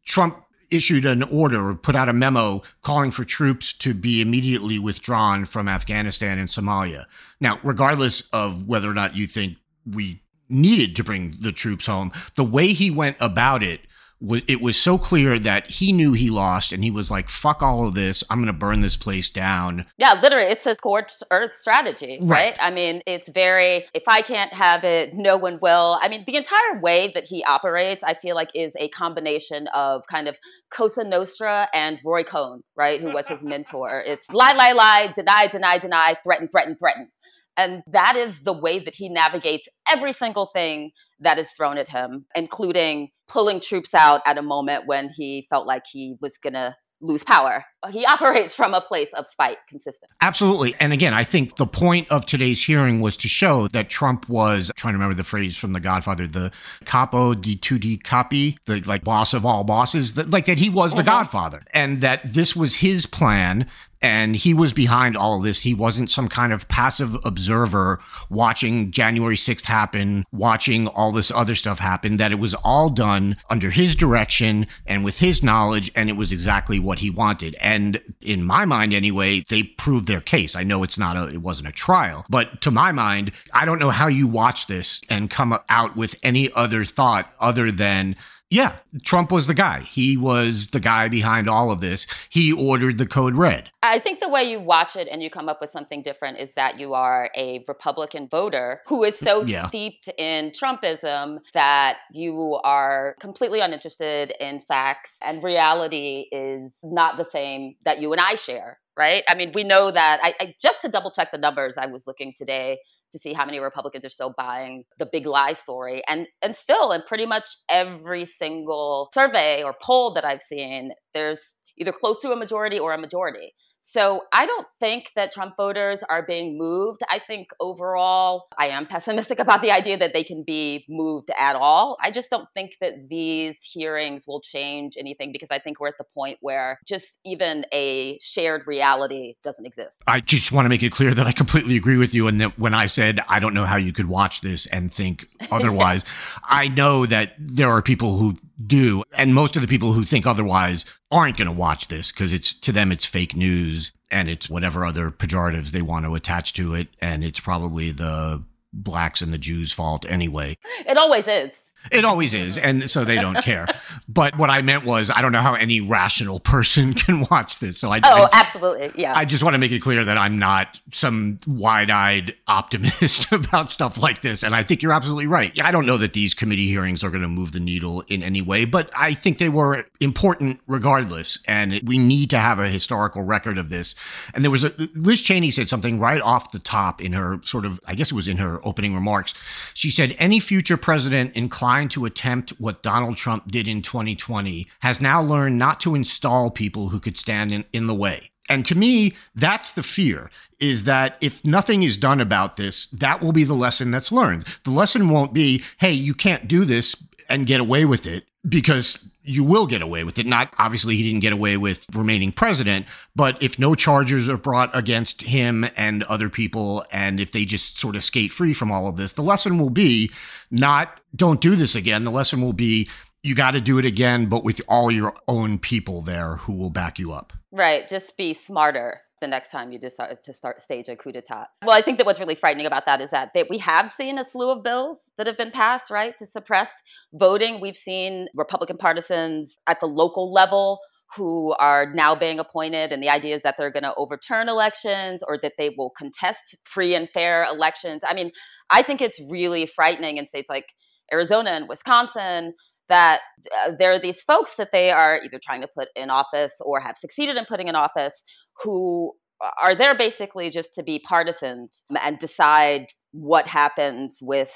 Trump 0.05 0.43
issued 0.71 1.05
an 1.05 1.23
order 1.23 1.69
or 1.69 1.75
put 1.75 1.95
out 1.95 2.09
a 2.09 2.13
memo 2.13 2.61
calling 2.81 3.11
for 3.11 3.23
troops 3.23 3.73
to 3.73 3.93
be 3.93 4.21
immediately 4.21 4.79
withdrawn 4.79 5.45
from 5.45 5.67
Afghanistan 5.67 6.37
and 6.37 6.49
Somalia. 6.49 7.05
Now, 7.39 7.59
regardless 7.63 8.21
of 8.33 8.67
whether 8.67 8.89
or 8.89 8.93
not 8.93 9.15
you 9.15 9.27
think 9.27 9.57
we 9.85 10.21
needed 10.49 10.95
to 10.95 11.03
bring 11.03 11.37
the 11.41 11.51
troops 11.51 11.85
home, 11.85 12.11
the 12.35 12.43
way 12.43 12.73
he 12.73 12.89
went 12.89 13.17
about 13.19 13.63
it 13.63 13.81
it 14.21 14.61
was 14.61 14.77
so 14.77 14.97
clear 14.97 15.39
that 15.39 15.71
he 15.71 15.91
knew 15.91 16.13
he 16.13 16.29
lost 16.29 16.73
and 16.73 16.83
he 16.83 16.91
was 16.91 17.09
like 17.09 17.29
fuck 17.29 17.61
all 17.61 17.87
of 17.87 17.95
this. 17.95 18.23
I'm 18.29 18.39
going 18.39 18.47
to 18.47 18.53
burn 18.53 18.81
this 18.81 18.97
place 18.97 19.29
down. 19.29 19.85
Yeah 19.97 20.19
literally 20.21 20.47
it's 20.47 20.65
a 20.65 20.75
scorched 20.75 21.23
earth 21.31 21.55
strategy 21.59 22.19
right. 22.21 22.29
right. 22.51 22.57
i 22.59 22.69
mean 22.69 23.01
it's 23.05 23.29
very 23.29 23.85
if 23.93 24.03
i 24.07 24.21
can't 24.21 24.53
have 24.53 24.83
it 24.83 25.13
no 25.13 25.37
one 25.37 25.59
will. 25.61 25.97
I 26.01 26.09
mean 26.09 26.23
the 26.25 26.35
entire 26.35 26.79
way 26.81 27.11
that 27.13 27.25
he 27.25 27.43
operates 27.43 28.03
i 28.03 28.13
feel 28.13 28.35
like 28.35 28.49
is 28.53 28.73
a 28.77 28.89
combination 28.89 29.67
of 29.73 30.03
kind 30.07 30.27
of 30.27 30.37
cosa 30.69 31.03
nostra 31.03 31.67
and 31.73 31.99
roy 32.03 32.23
cohn 32.23 32.61
right 32.75 32.99
who 33.01 33.13
was 33.13 33.27
his 33.27 33.41
mentor. 33.43 34.03
It's 34.05 34.29
lie 34.29 34.53
lie 34.53 34.73
lie 34.73 35.13
deny 35.15 35.47
deny 35.47 35.77
deny 35.77 36.15
threaten 36.23 36.47
threaten 36.47 36.75
threaten. 36.77 37.09
And 37.57 37.83
that 37.87 38.15
is 38.15 38.39
the 38.39 38.53
way 38.53 38.79
that 38.79 38.95
he 38.95 39.09
navigates 39.09 39.67
every 39.91 40.13
single 40.13 40.49
thing 40.53 40.91
that 41.19 41.37
is 41.37 41.49
thrown 41.51 41.77
at 41.77 41.89
him, 41.89 42.25
including 42.33 43.09
pulling 43.29 43.61
troops 43.61 43.93
out 43.93 44.21
at 44.25 44.37
a 44.37 44.41
moment 44.41 44.87
when 44.87 45.09
he 45.09 45.47
felt 45.49 45.67
like 45.67 45.83
he 45.89 46.15
was 46.19 46.37
going 46.37 46.53
to 46.53 46.75
lose 47.01 47.23
power. 47.23 47.63
He 47.91 48.05
operates 48.05 48.53
from 48.53 48.73
a 48.73 48.81
place 48.81 49.09
of 49.13 49.27
spite 49.27 49.57
consistent. 49.67 50.11
Absolutely. 50.21 50.75
And 50.79 50.91
again, 50.91 51.13
I 51.13 51.23
think 51.23 51.55
the 51.55 51.65
point 51.65 52.09
of 52.09 52.25
today's 52.25 52.63
hearing 52.63 52.99
was 52.99 53.15
to 53.17 53.29
show 53.29 53.69
that 53.69 53.89
Trump 53.89 54.27
was 54.27 54.71
trying 54.75 54.93
to 54.93 54.97
remember 54.97 55.15
the 55.15 55.23
phrase 55.23 55.55
from 55.55 55.71
The 55.71 55.79
Godfather, 55.79 56.27
the 56.27 56.51
capo 56.83 57.33
di 57.33 57.55
tutti 57.55 57.97
capi, 57.97 58.57
the 58.65 58.81
like 58.81 59.03
boss 59.03 59.33
of 59.33 59.45
all 59.45 59.63
bosses, 59.63 60.13
that, 60.13 60.29
like 60.29 60.45
that 60.45 60.59
he 60.59 60.69
was 60.69 60.91
the 60.91 60.97
mm-hmm. 60.97 61.07
Godfather 61.07 61.63
and 61.73 62.01
that 62.01 62.33
this 62.33 62.55
was 62.55 62.75
his 62.75 63.05
plan 63.05 63.65
and 64.01 64.35
he 64.35 64.53
was 64.53 64.73
behind 64.73 65.17
all 65.17 65.37
of 65.37 65.43
this. 65.43 65.61
He 65.61 65.73
wasn't 65.73 66.09
some 66.09 66.29
kind 66.29 66.53
of 66.53 66.67
passive 66.67 67.17
observer 67.25 67.99
watching 68.29 68.91
January 68.91 69.35
6th 69.35 69.65
happen, 69.65 70.25
watching 70.31 70.87
all 70.87 71.11
this 71.11 71.31
other 71.31 71.55
stuff 71.55 71.79
happen, 71.79 72.17
that 72.17 72.31
it 72.31 72.39
was 72.39 72.53
all 72.55 72.89
done 72.89 73.37
under 73.49 73.69
his 73.71 73.95
direction 73.95 74.67
and 74.85 75.03
with 75.03 75.19
his 75.19 75.43
knowledge, 75.43 75.91
and 75.95 76.09
it 76.09 76.13
was 76.13 76.31
exactly 76.31 76.79
what 76.79 76.99
he 76.99 77.09
wanted. 77.09 77.55
And 77.69 78.01
in 78.19 78.43
my 78.43 78.65
mind, 78.65 78.95
anyway, 78.95 79.43
they 79.47 79.61
proved 79.61 80.07
their 80.07 80.21
case. 80.21 80.55
I 80.55 80.63
know 80.63 80.81
it's 80.81 80.97
not 80.97 81.15
a, 81.15 81.27
it 81.27 81.43
wasn't 81.43 81.67
a 81.67 81.71
trial, 81.71 82.25
but 82.27 82.61
to 82.61 82.71
my 82.71 82.91
mind, 82.91 83.31
I 83.53 83.63
don't 83.65 83.77
know 83.77 83.91
how 83.91 84.07
you 84.07 84.27
watch 84.27 84.65
this 84.65 85.01
and 85.07 85.29
come 85.29 85.55
out 85.69 85.95
with 85.95 86.15
any 86.23 86.51
other 86.53 86.83
thought 86.83 87.31
other 87.39 87.71
than 87.71 88.15
yeah, 88.49 88.77
Trump 89.03 89.31
was 89.31 89.45
the 89.45 89.53
guy. 89.53 89.81
He 89.81 90.17
was 90.17 90.69
the 90.69 90.79
guy 90.79 91.07
behind 91.07 91.47
all 91.47 91.69
of 91.69 91.81
this. 91.81 92.07
He 92.29 92.51
ordered 92.51 92.97
the 92.97 93.05
code 93.05 93.35
red. 93.35 93.69
I 93.83 93.99
think 93.99 94.19
the 94.19 94.29
way 94.29 94.43
you 94.43 94.59
watch 94.59 94.95
it 94.95 95.07
and 95.11 95.21
you 95.21 95.29
come 95.29 95.47
up 95.47 95.61
with 95.61 95.69
something 95.69 96.01
different 96.01 96.39
is 96.39 96.51
that 96.55 96.79
you 96.79 96.95
are 96.95 97.29
a 97.35 97.63
Republican 97.67 98.27
voter 98.27 98.81
who 98.87 99.03
is 99.03 99.17
so 99.19 99.41
yeah. 99.43 99.67
steeped 99.67 100.09
in 100.17 100.49
Trumpism 100.49 101.39
that 101.53 101.97
you 102.11 102.59
are 102.63 103.15
completely 103.19 103.59
uninterested 103.59 104.33
in 104.39 104.61
facts 104.61 105.17
and 105.21 105.43
reality 105.43 106.25
is 106.31 106.71
not 106.81 107.17
the 107.17 107.25
same 107.25 107.75
that 107.85 108.01
you 108.01 108.11
and 108.11 108.21
I 108.21 108.35
share 108.35 108.79
right? 108.97 109.23
I 109.29 109.35
mean, 109.35 109.53
we 109.55 109.63
know 109.63 109.91
that. 109.91 110.19
I, 110.21 110.33
I, 110.41 110.55
just 110.61 110.81
to 110.81 110.89
double 110.89 111.09
check 111.09 111.31
the 111.31 111.37
numbers, 111.37 111.77
I 111.77 111.85
was 111.85 112.01
looking 112.05 112.33
today 112.37 112.79
to 113.11 113.19
see 113.19 113.33
how 113.33 113.45
many 113.45 113.59
Republicans 113.59 114.05
are 114.05 114.09
still 114.09 114.33
buying 114.37 114.83
the 114.97 115.05
big 115.05 115.25
lie 115.25 115.53
story, 115.53 116.03
and 116.07 116.27
and 116.41 116.55
still, 116.55 116.91
in 116.91 117.01
pretty 117.07 117.25
much 117.25 117.49
every 117.69 118.25
single 118.25 119.09
survey 119.13 119.63
or 119.63 119.73
poll 119.81 120.13
that 120.13 120.25
I've 120.25 120.41
seen, 120.41 120.91
there's 121.13 121.39
either 121.77 121.93
close 121.93 122.21
to 122.21 122.31
a 122.31 122.35
majority 122.35 122.77
or 122.79 122.93
a 122.93 122.97
majority. 122.97 123.53
So 123.81 124.21
I 124.33 124.45
don't 124.45 124.67
think 124.79 125.11
that 125.15 125.31
Trump 125.31 125.55
voters 125.57 126.01
are 126.09 126.23
being 126.23 126.57
moved. 126.57 127.01
I 127.09 127.19
think 127.19 127.49
overall, 127.59 128.47
I 128.57 128.67
am 128.69 128.85
pessimistic 128.85 129.39
about 129.39 129.61
the 129.61 129.71
idea 129.71 129.97
that 129.97 130.13
they 130.13 130.23
can 130.23 130.43
be 130.43 130.85
moved 130.87 131.31
at 131.37 131.55
all. 131.55 131.97
I 132.01 132.11
just 132.11 132.29
don't 132.29 132.47
think 132.53 132.77
that 132.81 133.09
these 133.09 133.55
hearings 133.61 134.25
will 134.27 134.41
change 134.41 134.95
anything 134.97 135.31
because 135.31 135.49
I 135.51 135.59
think 135.59 135.79
we're 135.79 135.87
at 135.87 135.97
the 135.97 136.05
point 136.13 136.37
where 136.41 136.79
just 136.85 137.17
even 137.25 137.65
a 137.73 138.19
shared 138.21 138.67
reality 138.67 139.35
doesn't 139.43 139.65
exist. 139.65 139.97
I 140.07 140.19
just 140.21 140.51
want 140.51 140.65
to 140.65 140.69
make 140.69 140.83
it 140.83 140.91
clear 140.91 141.13
that 141.13 141.25
I 141.25 141.31
completely 141.31 141.75
agree 141.75 141.97
with 141.97 142.13
you. 142.13 142.27
And 142.27 142.41
that 142.41 142.59
when 142.59 142.73
I 142.73 142.85
said, 142.85 143.19
I 143.27 143.39
don't 143.39 143.53
know 143.53 143.65
how 143.65 143.77
you 143.77 143.93
could 143.93 144.07
watch 144.07 144.41
this 144.41 144.67
and 144.67 144.91
think 144.91 145.25
otherwise, 145.51 146.03
I 146.43 146.67
know 146.67 147.05
that 147.05 147.33
there 147.39 147.69
are 147.69 147.81
people 147.81 148.17
who 148.17 148.37
do. 148.65 149.03
And 149.13 149.33
most 149.33 149.55
of 149.55 149.61
the 149.61 149.67
people 149.67 149.93
who 149.93 150.03
think 150.03 150.25
otherwise 150.25 150.85
aren't 151.11 151.37
going 151.37 151.47
to 151.47 151.53
watch 151.53 151.87
this 151.87 152.11
because 152.11 152.33
it's 152.33 152.53
to 152.53 152.71
them, 152.71 152.91
it's 152.91 153.05
fake 153.05 153.35
news 153.35 153.91
and 154.11 154.29
it's 154.29 154.49
whatever 154.49 154.85
other 154.85 155.11
pejoratives 155.11 155.71
they 155.71 155.81
want 155.81 156.05
to 156.05 156.15
attach 156.15 156.53
to 156.53 156.73
it. 156.73 156.87
And 156.99 157.23
it's 157.23 157.39
probably 157.39 157.91
the 157.91 158.43
blacks 158.73 159.21
and 159.21 159.33
the 159.33 159.37
Jews' 159.37 159.71
fault 159.71 160.05
anyway. 160.07 160.57
It 160.85 160.97
always 160.97 161.27
is. 161.27 161.51
It 161.91 162.05
always 162.05 162.33
is, 162.33 162.57
and 162.57 162.89
so 162.89 163.03
they 163.03 163.15
don't 163.15 163.41
care. 163.41 163.65
but 164.07 164.37
what 164.37 164.49
I 164.49 164.61
meant 164.61 164.85
was, 164.85 165.09
I 165.09 165.21
don't 165.21 165.31
know 165.31 165.41
how 165.41 165.55
any 165.55 165.81
rational 165.81 166.39
person 166.39 166.93
can 167.05 167.25
watch 167.31 167.59
this. 167.59 167.79
So 167.79 167.91
I 167.91 167.99
oh, 168.03 168.23
I, 168.23 168.29
absolutely, 168.33 168.91
yeah. 169.01 169.13
I 169.15 169.25
just 169.25 169.43
want 169.43 169.53
to 169.53 169.57
make 169.57 169.71
it 169.71 169.79
clear 169.79 170.03
that 170.05 170.17
I'm 170.17 170.37
not 170.37 170.79
some 170.91 171.39
wide-eyed 171.47 172.35
optimist 172.47 173.31
about 173.31 173.71
stuff 173.71 174.01
like 174.01 174.21
this, 174.21 174.43
and 174.43 174.53
I 174.53 174.63
think 174.63 174.83
you're 174.83 174.93
absolutely 174.93 175.27
right. 175.27 175.57
I 175.61 175.71
don't 175.71 175.85
know 175.85 175.97
that 175.97 176.13
these 176.13 176.33
committee 176.33 176.67
hearings 176.67 177.03
are 177.03 177.09
going 177.09 177.23
to 177.23 177.29
move 177.29 177.53
the 177.53 177.59
needle 177.59 178.01
in 178.07 178.23
any 178.23 178.41
way, 178.41 178.65
but 178.65 178.91
I 178.95 179.13
think 179.13 179.37
they 179.37 179.49
were 179.49 179.85
important 179.99 180.59
regardless, 180.67 181.39
and 181.47 181.79
we 181.83 181.97
need 181.97 182.29
to 182.31 182.39
have 182.39 182.59
a 182.59 182.67
historical 182.67 183.23
record 183.23 183.57
of 183.57 183.69
this. 183.69 183.95
And 184.33 184.43
there 184.43 184.51
was 184.51 184.63
a 184.63 184.73
Liz 184.93 185.21
Cheney 185.21 185.49
said 185.49 185.69
something 185.69 185.99
right 185.99 186.21
off 186.21 186.51
the 186.51 186.59
top 186.59 187.01
in 187.01 187.13
her 187.13 187.39
sort 187.43 187.65
of, 187.65 187.79
I 187.85 187.95
guess 187.95 188.11
it 188.11 188.15
was 188.15 188.27
in 188.27 188.37
her 188.37 188.59
opening 188.65 188.93
remarks. 188.93 189.33
She 189.73 189.89
said, 189.89 190.15
"Any 190.19 190.39
future 190.39 190.77
president 190.77 191.35
inclined." 191.35 191.68
Inclined 191.69 191.91
to 191.91 192.05
attempt 192.05 192.49
what 192.57 192.81
Donald 192.81 193.15
Trump 193.15 193.51
did 193.51 193.67
in 193.67 193.83
2020 193.83 194.67
has 194.79 194.99
now 194.99 195.21
learned 195.21 195.59
not 195.59 195.79
to 195.79 195.93
install 195.93 196.49
people 196.49 196.89
who 196.89 196.99
could 196.99 197.15
stand 197.15 197.51
in, 197.51 197.63
in 197.71 197.85
the 197.85 197.93
way. 197.93 198.31
And 198.49 198.65
to 198.65 198.73
me, 198.73 199.13
that's 199.35 199.73
the 199.73 199.83
fear 199.83 200.31
is 200.59 200.85
that 200.85 201.15
if 201.21 201.45
nothing 201.45 201.83
is 201.83 201.95
done 201.95 202.19
about 202.19 202.57
this, 202.57 202.87
that 202.87 203.21
will 203.21 203.33
be 203.33 203.43
the 203.43 203.53
lesson 203.53 203.91
that's 203.91 204.11
learned. 204.11 204.47
The 204.63 204.71
lesson 204.71 205.09
won't 205.09 205.31
be, 205.31 205.63
hey, 205.77 205.91
you 205.91 206.15
can't 206.15 206.47
do 206.47 206.65
this 206.65 206.95
and 207.29 207.45
get 207.45 207.61
away 207.61 207.85
with 207.85 208.07
it 208.07 208.25
because 208.47 209.03
you 209.23 209.43
will 209.43 209.67
get 209.67 209.81
away 209.81 210.03
with 210.03 210.17
it. 210.17 210.25
Not 210.25 210.53
obviously 210.57 210.95
he 210.95 211.03
didn't 211.03 211.19
get 211.19 211.33
away 211.33 211.57
with 211.57 211.85
remaining 211.93 212.31
president, 212.31 212.85
but 213.15 213.41
if 213.43 213.59
no 213.59 213.75
charges 213.75 214.29
are 214.29 214.37
brought 214.37 214.75
against 214.75 215.21
him 215.21 215.65
and 215.75 216.03
other 216.03 216.29
people, 216.29 216.85
and 216.91 217.19
if 217.19 217.31
they 217.31 217.45
just 217.45 217.77
sort 217.77 217.95
of 217.95 218.03
skate 218.03 218.31
free 218.31 218.53
from 218.53 218.71
all 218.71 218.87
of 218.87 218.95
this, 218.95 219.13
the 219.13 219.21
lesson 219.21 219.59
will 219.59 219.69
be 219.69 220.11
not 220.49 220.99
don't 221.15 221.41
do 221.41 221.55
this 221.55 221.75
again. 221.75 222.03
The 222.03 222.11
lesson 222.11 222.41
will 222.41 222.53
be 222.53 222.89
you 223.21 223.35
got 223.35 223.51
to 223.51 223.61
do 223.61 223.77
it 223.77 223.85
again, 223.85 224.27
but 224.27 224.43
with 224.43 224.61
all 224.67 224.89
your 224.89 225.13
own 225.27 225.59
people 225.59 226.01
there 226.01 226.37
who 226.37 226.53
will 226.53 226.69
back 226.69 226.97
you 226.97 227.11
up. 227.11 227.33
Right. 227.51 227.87
Just 227.87 228.15
be 228.15 228.33
smarter 228.33 229.01
the 229.21 229.27
next 229.27 229.49
time 229.49 229.71
you 229.71 229.79
decide 229.79 230.17
to 230.23 230.33
start 230.33 230.61
stage 230.61 230.87
a 230.89 230.95
coup 230.95 231.11
d'etat. 231.11 231.47
Well, 231.65 231.77
I 231.77 231.81
think 231.81 231.97
that 231.97 232.05
what's 232.05 232.19
really 232.19 232.35
frightening 232.35 232.65
about 232.65 232.85
that 232.85 233.01
is 233.01 233.11
that 233.11 233.29
they, 233.33 233.43
we 233.49 233.57
have 233.59 233.91
seen 233.91 234.17
a 234.17 234.23
slew 234.23 234.51
of 234.51 234.63
bills 234.63 234.97
that 235.17 235.27
have 235.27 235.37
been 235.37 235.51
passed, 235.51 235.89
right, 235.89 236.17
to 236.17 236.25
suppress 236.25 236.69
voting. 237.13 237.59
We've 237.61 237.75
seen 237.75 238.27
Republican 238.35 238.77
partisans 238.77 239.57
at 239.67 239.79
the 239.79 239.87
local 239.87 240.31
level 240.31 240.79
who 241.15 241.55
are 241.59 241.91
now 241.93 242.13
being 242.15 242.39
appointed, 242.39 242.91
and 242.91 243.01
the 243.01 243.09
idea 243.09 243.35
is 243.35 243.41
that 243.41 243.55
they're 243.57 243.71
going 243.71 243.83
to 243.83 243.95
overturn 243.95 244.47
elections 244.47 245.21
or 245.27 245.39
that 245.41 245.53
they 245.57 245.71
will 245.75 245.91
contest 245.97 246.55
free 246.65 246.93
and 246.93 247.09
fair 247.09 247.43
elections. 247.45 248.01
I 248.07 248.13
mean, 248.13 248.31
I 248.69 248.83
think 248.83 249.01
it's 249.01 249.19
really 249.27 249.65
frightening 249.65 250.17
in 250.17 250.27
states 250.27 250.47
like 250.49 250.65
Arizona 251.11 251.51
and 251.51 251.67
Wisconsin 251.67 252.53
that 252.89 253.21
uh, 253.65 253.71
there 253.77 253.93
are 253.93 253.99
these 253.99 254.21
folks 254.21 254.51
that 254.57 254.69
they 254.71 254.91
are 254.91 255.19
either 255.23 255.39
trying 255.43 255.61
to 255.61 255.67
put 255.77 255.87
in 255.95 256.09
office 256.09 256.53
or 256.61 256.79
have 256.79 256.97
succeeded 256.97 257.37
in 257.37 257.45
putting 257.45 257.67
in 257.67 257.75
office 257.75 258.23
who 258.63 259.13
are 259.61 259.75
there 259.75 259.97
basically 259.97 260.49
just 260.49 260.73
to 260.75 260.83
be 260.83 260.99
partisans 260.99 261.83
and 262.01 262.19
decide 262.19 262.87
what 263.11 263.47
happens 263.47 264.17
with 264.21 264.51